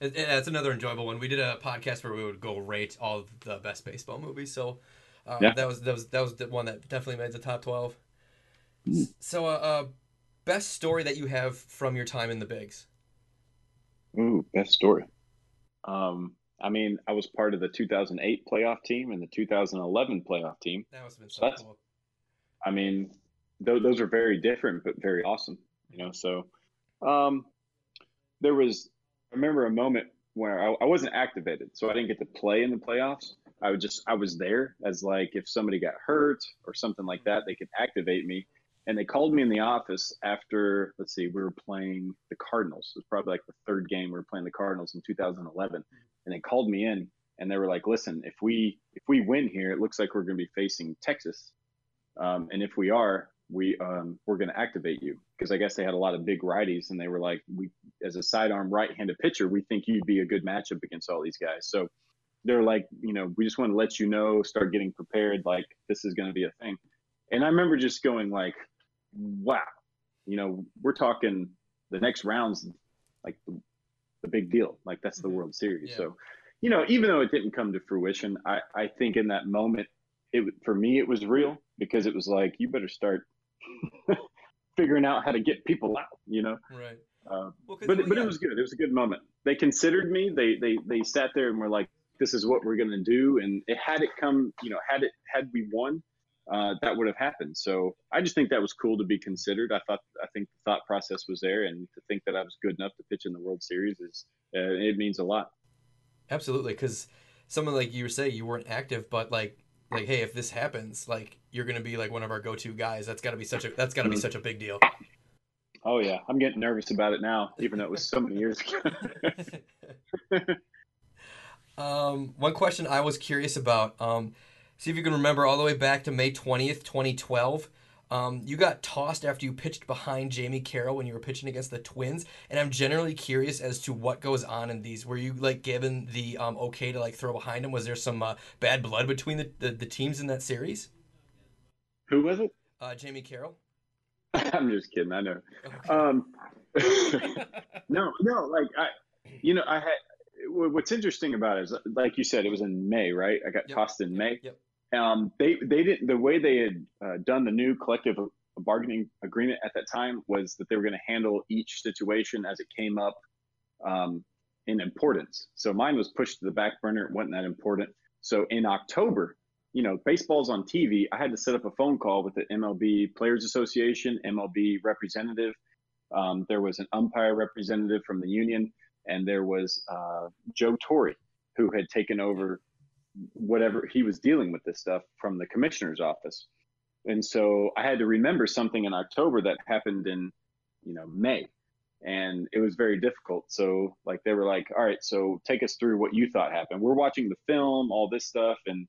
[0.00, 1.18] It, it- that's another enjoyable one.
[1.18, 4.52] We did a podcast where we would go rate all the best baseball movies.
[4.52, 4.78] So
[5.26, 5.52] uh, Yeah.
[5.54, 7.96] that was that was that was the one that definitely made the top twelve.
[8.86, 9.02] Hmm.
[9.18, 9.84] So, uh, uh,
[10.44, 12.86] best story that you have from your time in the bigs.
[14.18, 15.04] Ooh, best story.
[15.84, 20.58] Um, I mean, I was part of the 2008 playoff team and the 2011 playoff
[20.60, 20.84] team.
[20.90, 21.78] That must have been So so cool.
[22.64, 23.10] I mean,
[23.64, 25.58] th- those are very different, but very awesome.
[25.90, 26.46] You know, so
[27.06, 27.44] um,
[28.40, 28.88] there was.
[29.32, 32.62] I remember a moment where I, I wasn't activated, so I didn't get to play
[32.62, 33.34] in the playoffs.
[33.62, 37.24] I would just I was there as like if somebody got hurt or something like
[37.24, 38.46] that, they could activate me.
[38.86, 42.92] And they called me in the office after let's see, we were playing the Cardinals.
[42.94, 45.84] It was probably like the third game we were playing the Cardinals in 2011,
[46.26, 47.08] and they called me in
[47.38, 50.22] and they were like, "Listen, if we if we win here, it looks like we're
[50.22, 51.52] going to be facing Texas."
[52.18, 55.74] Um, and if we are, we um, we're going to activate you because I guess
[55.74, 57.70] they had a lot of big righties, and they were like, we
[58.04, 61.36] as a sidearm right-handed pitcher, we think you'd be a good matchup against all these
[61.36, 61.68] guys.
[61.68, 61.88] So
[62.44, 65.66] they're like, you know, we just want to let you know, start getting prepared, like
[65.88, 66.76] this is going to be a thing.
[67.32, 68.54] And I remember just going like,
[69.16, 69.62] wow,
[70.26, 71.48] you know, we're talking
[71.90, 72.68] the next rounds,
[73.24, 73.60] like the,
[74.22, 75.90] the big deal, like that's the World Series.
[75.90, 75.96] Yeah.
[75.96, 76.16] So,
[76.60, 79.86] you know, even though it didn't come to fruition, I, I think in that moment,
[80.32, 83.22] it for me it was real because it was like you better start
[84.76, 86.56] figuring out how to get people out, you know.
[86.70, 86.98] Right.
[87.30, 88.56] Uh, Well, but but it was good.
[88.58, 89.22] It was a good moment.
[89.44, 90.30] They considered me.
[90.34, 91.88] They they they sat there and were like,
[92.20, 95.10] "This is what we're gonna do." And it had it come, you know, had it
[95.32, 96.02] had we won,
[96.52, 97.56] uh, that would have happened.
[97.56, 99.72] So I just think that was cool to be considered.
[99.72, 102.56] I thought I think the thought process was there, and to think that I was
[102.62, 105.50] good enough to pitch in the World Series is uh, it means a lot.
[106.30, 107.08] Absolutely, because
[107.48, 109.58] someone like you say you weren't active, but like
[109.90, 113.06] like hey, if this happens, like you're gonna be like one of our go-to guys.
[113.06, 114.78] That's gotta be such a that's gotta be such a big deal.
[115.84, 118.58] Oh yeah, I'm getting nervous about it now, even though it was so many years
[118.60, 120.40] ago.
[121.78, 124.00] Um, one question I was curious about.
[124.00, 124.32] Um,
[124.78, 127.68] see if you can remember all the way back to May twentieth, twenty twelve.
[128.10, 131.72] Um, you got tossed after you pitched behind Jamie Carroll when you were pitching against
[131.72, 135.04] the Twins, and I'm generally curious as to what goes on in these.
[135.04, 137.72] Were you like given the um, okay to like throw behind him?
[137.72, 140.90] Was there some uh, bad blood between the, the, the teams in that series?
[142.08, 142.54] Who was it?
[142.80, 143.56] Uh, Jamie Carroll.
[144.34, 145.12] I'm just kidding.
[145.12, 145.40] I know.
[145.88, 146.32] Um,
[147.88, 148.46] no, no.
[148.46, 148.88] Like I,
[149.42, 149.98] you know, I had.
[150.48, 153.40] What's interesting about it is, like you said, it was in May, right?
[153.44, 154.38] I got tossed in May.
[154.42, 154.56] Yep.
[154.94, 158.16] Um, they they didn't the way they had uh, done the new collective
[158.58, 162.60] bargaining agreement at that time was that they were going to handle each situation as
[162.60, 163.14] it came up
[163.86, 164.24] um,
[164.66, 165.48] in importance.
[165.54, 167.06] So mine was pushed to the back burner.
[167.06, 167.90] It wasn't that important.
[168.20, 169.36] So in October,
[169.72, 171.04] you know, baseball's on TV.
[171.12, 175.52] I had to set up a phone call with the MLB Players Association, MLB representative.
[176.16, 178.72] Um, there was an umpire representative from the union,
[179.06, 181.14] and there was uh, Joe Torre,
[181.56, 182.60] who had taken over
[183.32, 186.46] whatever he was dealing with this stuff from the commissioner's office.
[187.06, 190.30] And so I had to remember something in October that happened in,
[190.84, 191.48] you know, May.
[192.04, 193.44] And it was very difficult.
[193.48, 196.80] So like they were like, all right, so take us through what you thought happened.
[196.80, 198.58] We're watching the film, all this stuff.
[198.66, 198.86] And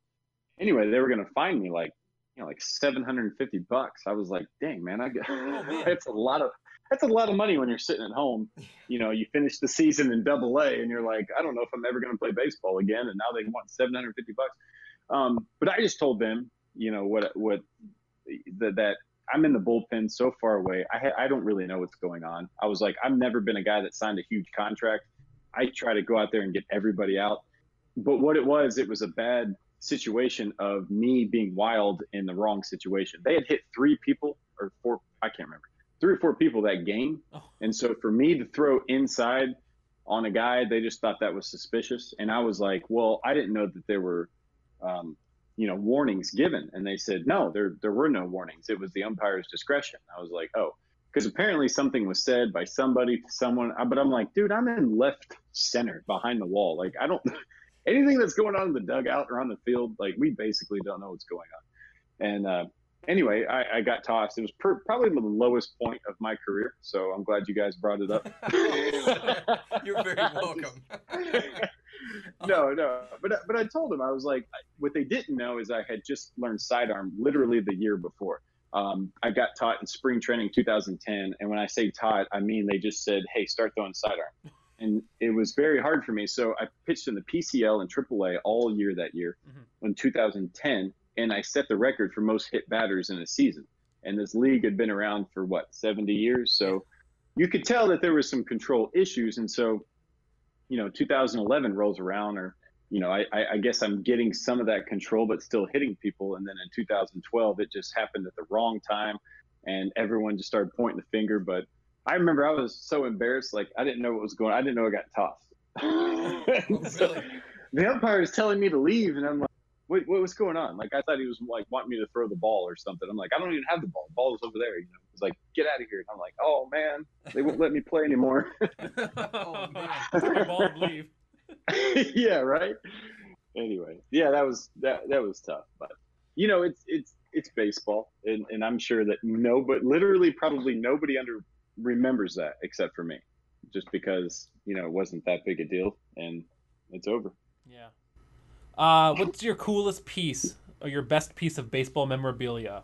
[0.59, 1.91] anyway, they were going to find me like,
[2.36, 4.03] you know, like 750 bucks.
[4.07, 6.49] I was like, dang, man, I got, oh, it's a lot of,
[6.90, 8.50] that's a lot of money when you're sitting at home.
[8.88, 11.62] You know, you finish the season in double A and you're like, I don't know
[11.62, 13.08] if I'm ever going to play baseball again.
[13.08, 14.50] And now they want 750 bucks.
[15.10, 17.62] Um, but I just told them, you know, what, what,
[18.60, 18.98] that, that
[19.34, 20.86] I'm in the bullpen so far away.
[20.94, 22.50] I, ha- I don't really know what's going on.
[22.62, 25.06] I was like, I've never been a guy that signed a huge contract.
[25.54, 27.40] I try to go out there and get everybody out.
[27.98, 32.36] But what it was, it was a bad situation of me being wild in the
[32.36, 33.22] wrong situation.
[33.24, 35.68] They had hit three people or four, I can't remember,
[36.00, 37.22] three or four people that game.
[37.62, 39.50] And so for me to throw inside
[40.06, 42.14] on a guy, they just thought that was suspicious.
[42.20, 44.30] And I was like, well, I didn't know that there were,
[44.82, 45.18] um,
[45.58, 46.70] you know, warnings given.
[46.74, 48.70] And they said, no, there, there were no warnings.
[48.70, 50.00] It was the umpire's discretion.
[50.16, 50.76] I was like, oh,
[51.12, 53.74] because apparently something was said by somebody to someone.
[53.88, 56.78] But I'm like, dude, I'm in left center behind the wall.
[56.78, 57.22] Like, I don't,
[57.88, 61.00] anything that's going on in the dugout or on the field, like, we basically don't
[61.02, 61.48] know what's going
[62.22, 62.28] on.
[62.28, 62.66] And, uh,
[63.08, 64.38] anyway, I, I got tossed.
[64.38, 66.74] It was per, probably the lowest point of my career.
[66.82, 68.28] So I'm glad you guys brought it up.
[69.86, 70.82] You're very welcome.
[72.48, 73.02] no, no.
[73.22, 74.48] But but I told him I was like,
[74.80, 78.41] what they didn't know is I had just learned sidearm literally the year before.
[78.74, 82.68] Um, I got taught in spring training 2010, and when I say taught, I mean
[82.70, 86.28] they just said, "Hey, start throwing sidearm," and it was very hard for me.
[86.28, 89.38] So I pitched in the PCL and AAA all year that year
[89.82, 93.66] in 2010, and I set the record for most hit batters in a season.
[94.04, 96.86] And this league had been around for what 70 years, so
[97.36, 99.86] you could tell that there was some control issues, and so
[100.70, 102.55] you know 2011 rolls around or
[102.89, 106.36] you know I, I guess i'm getting some of that control but still hitting people.
[106.36, 109.17] And then in 2012 it just happened at the wrong time
[109.66, 111.39] and everyone just started pointing the finger.
[111.39, 111.66] But
[112.05, 113.54] i remember i was so embarrassed.
[113.54, 114.58] Like i didn't know what was going on.
[114.58, 115.46] i didn't know i got tossed
[115.82, 117.21] oh, So
[117.74, 119.17] the umpire is telling me to leave.
[119.17, 119.46] And i'm like
[119.88, 122.28] what, what was going on like i thought he was like wanting me to throw
[122.28, 124.42] the ball or something i'm like i don't even have the ball the ball is
[124.43, 127.05] over there you know he's like get out of here and i'm like oh man
[127.34, 128.51] they won't let me play anymore
[129.34, 129.89] oh man.
[130.20, 131.05] Throw your ball leave.
[132.16, 132.76] yeah, right.
[133.55, 135.92] Anyway, yeah, that was that that was tough, but
[136.36, 140.76] you know, it's it's it's baseball, and and I'm sure that no, but literally probably
[140.76, 141.43] nobody under
[141.82, 143.18] remembers that except for me,
[143.74, 146.43] just because you know it wasn't that big a deal, and
[146.92, 147.34] it's over.
[147.66, 147.88] Yeah.
[148.78, 152.83] Uh, what's your coolest piece or your best piece of baseball memorabilia?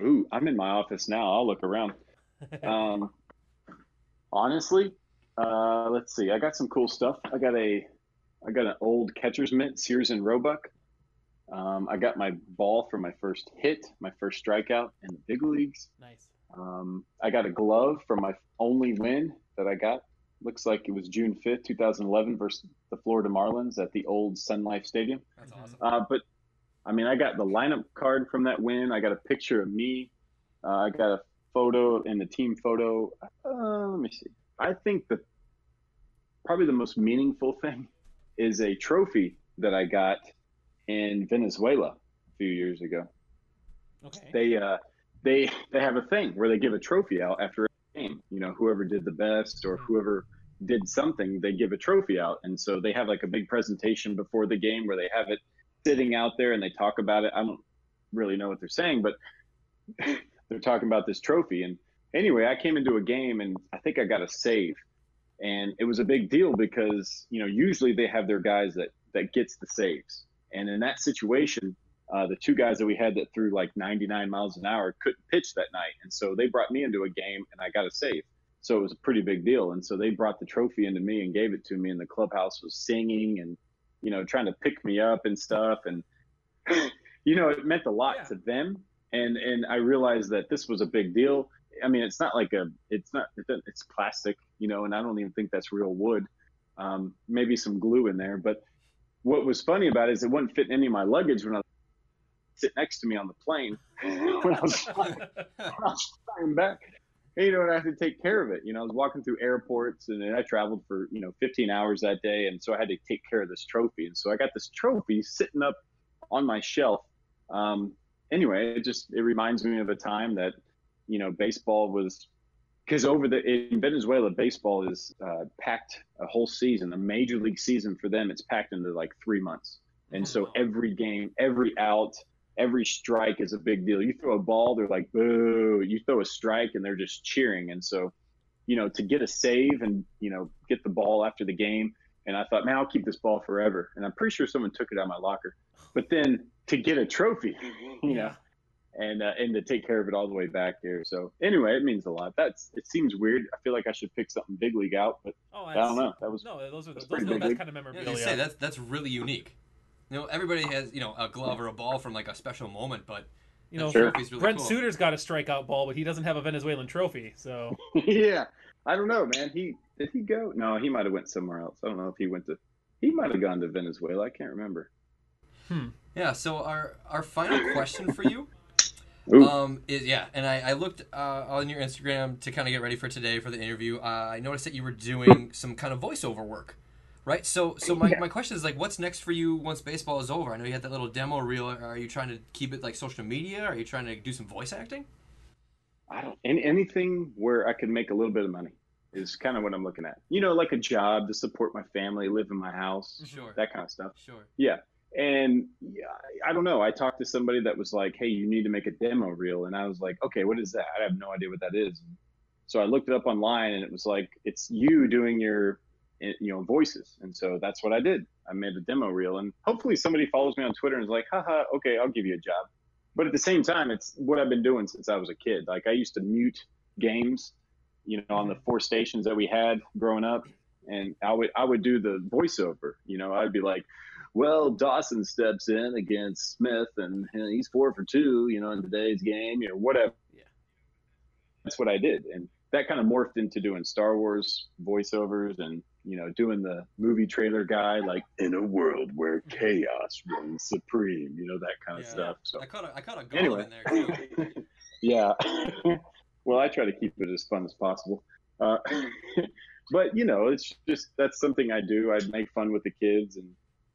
[0.00, 1.32] Ooh, I'm in my office now.
[1.32, 1.92] I'll look around.
[2.62, 3.14] Um,
[4.30, 4.92] honestly,
[5.38, 6.30] uh, let's see.
[6.30, 7.18] I got some cool stuff.
[7.32, 7.86] I got a,
[8.46, 10.68] I got an old catcher's mitt, Sears and Roebuck.
[11.50, 15.42] Um, I got my ball for my first hit, my first strikeout in the big
[15.42, 15.88] leagues.
[15.98, 16.26] Nice.
[16.58, 20.02] Um, I got a glove for my only win that I got.
[20.42, 24.64] Looks like it was June 5th, 2011 versus the Florida Marlins at the old Sun
[24.64, 25.20] Life Stadium.
[25.38, 25.76] That's awesome.
[25.80, 26.20] Uh, but
[26.84, 28.92] I mean, I got the lineup card from that win.
[28.92, 30.10] I got a picture of me.
[30.62, 31.20] Uh, I got a
[31.52, 33.10] photo in the team photo.
[33.44, 34.30] Uh, let me see.
[34.58, 35.20] I think the
[36.44, 37.88] probably the most meaningful thing
[38.38, 40.18] is a trophy that I got
[40.86, 43.08] in Venezuela a few years ago.
[44.04, 44.30] Okay.
[44.32, 44.76] They uh,
[45.22, 47.68] they they have a thing where they give a trophy out after a
[48.08, 48.22] game.
[48.30, 49.84] You know, whoever did the best or mm-hmm.
[49.86, 50.26] whoever
[50.64, 52.38] did something, they give a trophy out.
[52.44, 55.38] And so they have like a big presentation before the game where they have it
[55.86, 57.32] sitting out there and they talk about it.
[57.34, 57.60] I don't
[58.12, 59.14] really know what they're saying, but
[60.48, 61.62] they're talking about this trophy.
[61.62, 61.78] And
[62.14, 64.74] anyway, I came into a game and I think I got a save.
[65.40, 68.88] And it was a big deal because, you know, usually they have their guys that
[69.12, 70.24] that gets the saves.
[70.52, 71.76] And in that situation,
[72.12, 75.22] uh, the two guys that we had that threw like 99 miles an hour couldn't
[75.30, 75.92] pitch that night.
[76.02, 78.22] And so they brought me into a game and I got a save.
[78.60, 79.72] So it was a pretty big deal.
[79.72, 81.90] And so they brought the trophy into me and gave it to me.
[81.90, 83.56] And the clubhouse was singing and,
[84.02, 85.80] you know, trying to pick me up and stuff.
[85.84, 86.04] And,
[87.24, 88.78] you know, it meant a lot to them.
[89.12, 91.48] And, and I realized that this was a big deal.
[91.82, 95.18] I mean, it's not like a, it's not, it's plastic, you know, and I don't
[95.18, 96.24] even think that's real wood.
[96.78, 98.36] Um, maybe some glue in there.
[98.36, 98.62] But
[99.22, 101.56] what was funny about it is it wouldn't fit in any of my luggage when
[101.56, 101.60] I
[102.56, 105.16] sit next to me on the plane when I was flying,
[105.56, 106.80] when I was flying back.
[107.36, 108.62] And, you know, and I had to take care of it.
[108.64, 112.00] You know, I was walking through airports and I traveled for, you know, 15 hours
[112.00, 112.46] that day.
[112.46, 114.06] And so I had to take care of this trophy.
[114.06, 115.76] And so I got this trophy sitting up
[116.30, 117.02] on my shelf.
[117.50, 117.92] Um,
[118.32, 120.54] anyway, it just, it reminds me of a time that,
[121.08, 122.26] you know, baseball was,
[122.84, 127.58] because over the, in Venezuela, baseball is uh, packed a whole season, a major league
[127.58, 129.78] season for them, it's packed into like three months.
[130.12, 132.14] And so every game, every out,
[132.58, 134.02] every strike is a big deal.
[134.02, 135.82] You throw a ball, they're like, boo.
[135.86, 137.70] You throw a strike, and they're just cheering.
[137.70, 138.12] And so,
[138.66, 141.94] you know, to get a save and, you know, get the ball after the game.
[142.26, 143.90] And I thought, man, I'll keep this ball forever.
[143.96, 145.54] And I'm pretty sure someone took it out of my locker.
[145.94, 147.56] But then to get a trophy,
[148.02, 148.32] you know,
[148.98, 151.02] and uh, and to take care of it all the way back here.
[151.06, 152.32] So anyway, it means a lot.
[152.36, 153.42] That's it seems weird.
[153.54, 156.14] I feel like I should pick something big league out, but Oh, I don't know.
[156.20, 157.58] That was no, those are that's those, pretty those, big that's league.
[157.58, 158.04] kind of Yeah, I was memorabilia.
[158.24, 159.56] gonna say that's that's really unique.
[160.10, 162.68] You know, everybody has you know a glove or a ball from like a special
[162.68, 163.26] moment, but
[163.70, 164.66] you know, trophy's really Brent cool.
[164.66, 167.32] Suter's got a strikeout ball, but he doesn't have a Venezuelan trophy.
[167.36, 168.44] So yeah,
[168.84, 169.50] I don't know, man.
[169.52, 170.52] He did he go?
[170.54, 171.78] No, he might have went somewhere else.
[171.84, 172.56] I don't know if he went to.
[173.00, 174.24] He might have gone to Venezuela.
[174.24, 174.90] I can't remember.
[176.14, 176.32] Yeah.
[176.32, 178.48] So our our final question for you,
[179.34, 179.44] Ooh.
[179.44, 182.80] um, is yeah, and I, I looked uh, on your Instagram to kind of get
[182.80, 183.98] ready for today for the interview.
[183.98, 186.76] Uh, I noticed that you were doing some kind of voiceover work,
[187.26, 187.44] right?
[187.44, 188.18] So so my, Yeah.
[188.20, 190.54] my question is like, what's next for you once baseball is over?
[190.54, 191.66] I know you had that little demo reel.
[191.66, 193.64] Are you trying to keep it like social media?
[193.64, 195.04] Are you trying to do some voice acting?
[196.10, 196.38] I don't.
[196.44, 198.70] Any, anything where I could make a little bit of money
[199.12, 200.20] is kind of what I'm looking at.
[200.28, 203.52] You know, like a job to support my family, live in my house, Sure.
[203.56, 204.12] that kind of stuff.
[204.16, 204.46] Sure.
[204.56, 204.76] Yeah.
[205.18, 206.04] And yeah,
[206.46, 206.80] I don't know.
[206.82, 209.64] I talked to somebody that was like, "Hey, you need to make a demo reel,"
[209.64, 212.02] and I was like, "Okay, what is that?" I have no idea what that is.
[212.66, 215.80] So I looked it up online, and it was like it's you doing your,
[216.22, 217.16] Eh, you know, voices.
[217.20, 218.26] And so that's what I did.
[218.48, 221.26] I made a demo reel, and hopefully somebody follows me on Twitter and is like,
[221.30, 222.66] "Haha, okay, I'll give you a job."
[223.14, 225.66] But at the same time, it's what I've been doing since I was a kid.
[225.68, 226.64] Like I used to mute
[226.98, 227.52] games,
[228.06, 230.44] you know, on the four stations that we had growing up,
[230.86, 232.94] and I would I would do the voiceover.
[233.04, 233.84] You know, I'd be like,
[234.32, 238.80] "Well, Dawson steps in against Smith, and know, he's four for two, you know, in
[238.80, 240.44] today's game, you know, whatever." Yeah.
[241.64, 245.82] That's what I did, and that kind of morphed into doing Star Wars voiceovers and
[246.06, 251.34] you know doing the movie trailer guy, like in a world where chaos reigns supreme,
[251.36, 252.12] you know, that kind of Yeah.
[252.12, 252.36] stuff.
[252.44, 254.64] So I caught a I caught a Gollum anyway, in there too.
[255.02, 255.32] yeah.
[256.44, 258.22] well, I try to keep it as fun as possible.
[258.60, 258.78] Uh,
[259.90, 262.12] but you know, it's just that's something I do.
[262.12, 263.48] I make fun with the kids, and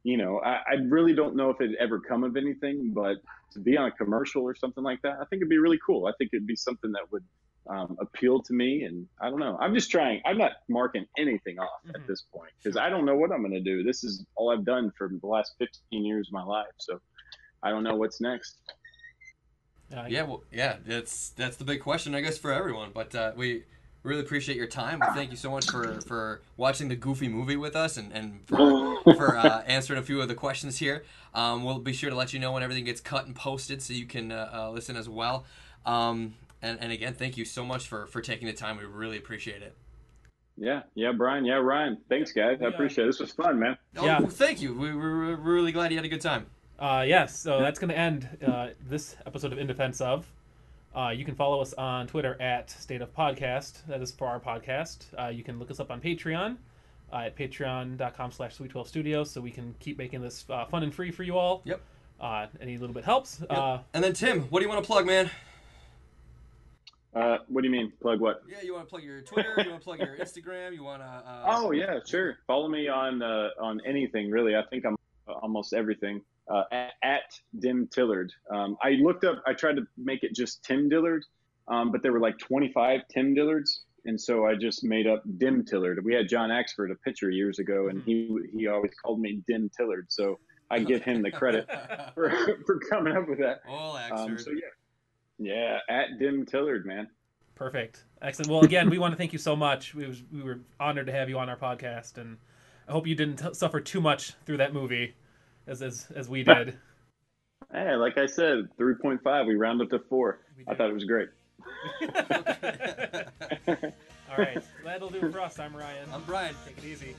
[0.04, 3.16] you know, I, I really don't know if it'd ever come of anything, but
[3.52, 6.06] to be on a commercial or something like that, I think it'd be really cool.
[6.06, 7.24] I think it'd be something that would
[7.68, 9.56] um, appeal to me, and I don't know.
[9.60, 10.20] I'm just trying.
[10.24, 13.52] I'm not marking anything off at this point because I don't know what I'm going
[13.52, 13.82] to do.
[13.82, 17.00] This is all I've done for the last 15 years of my life, so
[17.62, 18.56] I don't know what's next.
[19.96, 22.90] uh, Yeah, well, yeah, that's that's the big question, I guess, for everyone.
[22.92, 23.62] But uh, we
[24.02, 25.00] really appreciate your time.
[25.00, 28.40] We thank you so much for, for watching the Goofy movie with us and, and
[28.46, 31.04] for, for uh, answering a few of the questions here.
[31.34, 33.92] Um, we'll be sure to let you know when everything gets cut and posted so
[33.92, 35.44] you can uh, uh, listen as well.
[35.86, 38.76] Um, and, and again, thank you so much for for taking the time.
[38.78, 39.74] We really appreciate it.
[40.56, 41.96] Yeah, yeah, Brian, yeah, Ryan.
[42.08, 42.58] Thanks, guys.
[42.62, 43.08] I appreciate it.
[43.08, 43.76] This was fun, man.
[43.96, 44.20] Oh, Yeah.
[44.20, 44.74] thank you.
[44.74, 46.46] We were really glad you had a good time.
[46.78, 50.30] Uh, yes, so that's going to end uh, this episode of In Defense of.
[50.94, 53.86] Uh, you can follow us on Twitter at State of Podcast.
[53.86, 55.04] That is for our podcast.
[55.18, 56.56] Uh, you can look us up on Patreon
[57.12, 60.82] uh, at patreon.com slash sweet 12 studios so we can keep making this uh, fun
[60.82, 61.62] and free for you all.
[61.64, 61.80] Yep.
[62.20, 63.40] Uh, any little bit helps.
[63.48, 65.30] Uh, And then Tim, what do you want to plug, man?
[67.14, 67.92] Uh, what do you mean?
[68.00, 68.42] Plug what?
[68.48, 69.54] Yeah, you want to plug your Twitter?
[69.58, 70.72] you want to plug your Instagram?
[70.74, 71.06] You want to?
[71.06, 72.38] Uh, Oh yeah, sure.
[72.46, 74.56] Follow me on uh, on anything really.
[74.56, 74.96] I think I'm
[75.28, 78.32] uh, almost everything uh, at, at Dim Tillard.
[78.50, 79.42] Um, I looked up.
[79.46, 81.24] I tried to make it just Tim Dillard,
[81.68, 85.64] um, but there were like 25 Tim Dillards, and so I just made up Dim
[85.66, 86.02] Tillard.
[86.04, 89.70] We had John Axford, a pitcher, years ago, and he he always called me Dim
[89.76, 90.06] Tillard.
[90.10, 90.38] So
[90.70, 91.68] I give him the credit
[92.14, 92.30] for,
[92.64, 93.60] for coming up with that.
[93.68, 94.60] All Um, so yeah,
[95.44, 97.08] yeah, at Dim Tillard, man.
[97.54, 98.04] Perfect.
[98.20, 98.50] Excellent.
[98.50, 99.94] Well, again, we want to thank you so much.
[99.94, 102.38] We, was, we were honored to have you on our podcast, and
[102.88, 105.14] I hope you didn't t- suffer too much through that movie
[105.66, 106.78] as, as, as we did.
[107.72, 109.46] Hey, like I said, 3.5.
[109.46, 110.40] We round up to four.
[110.68, 111.30] I thought it was great.
[114.30, 114.62] All right.
[114.84, 115.58] That'll do it for us.
[115.58, 116.06] I'm Ryan.
[116.12, 116.54] I'm Brian.
[116.66, 117.16] Take it easy.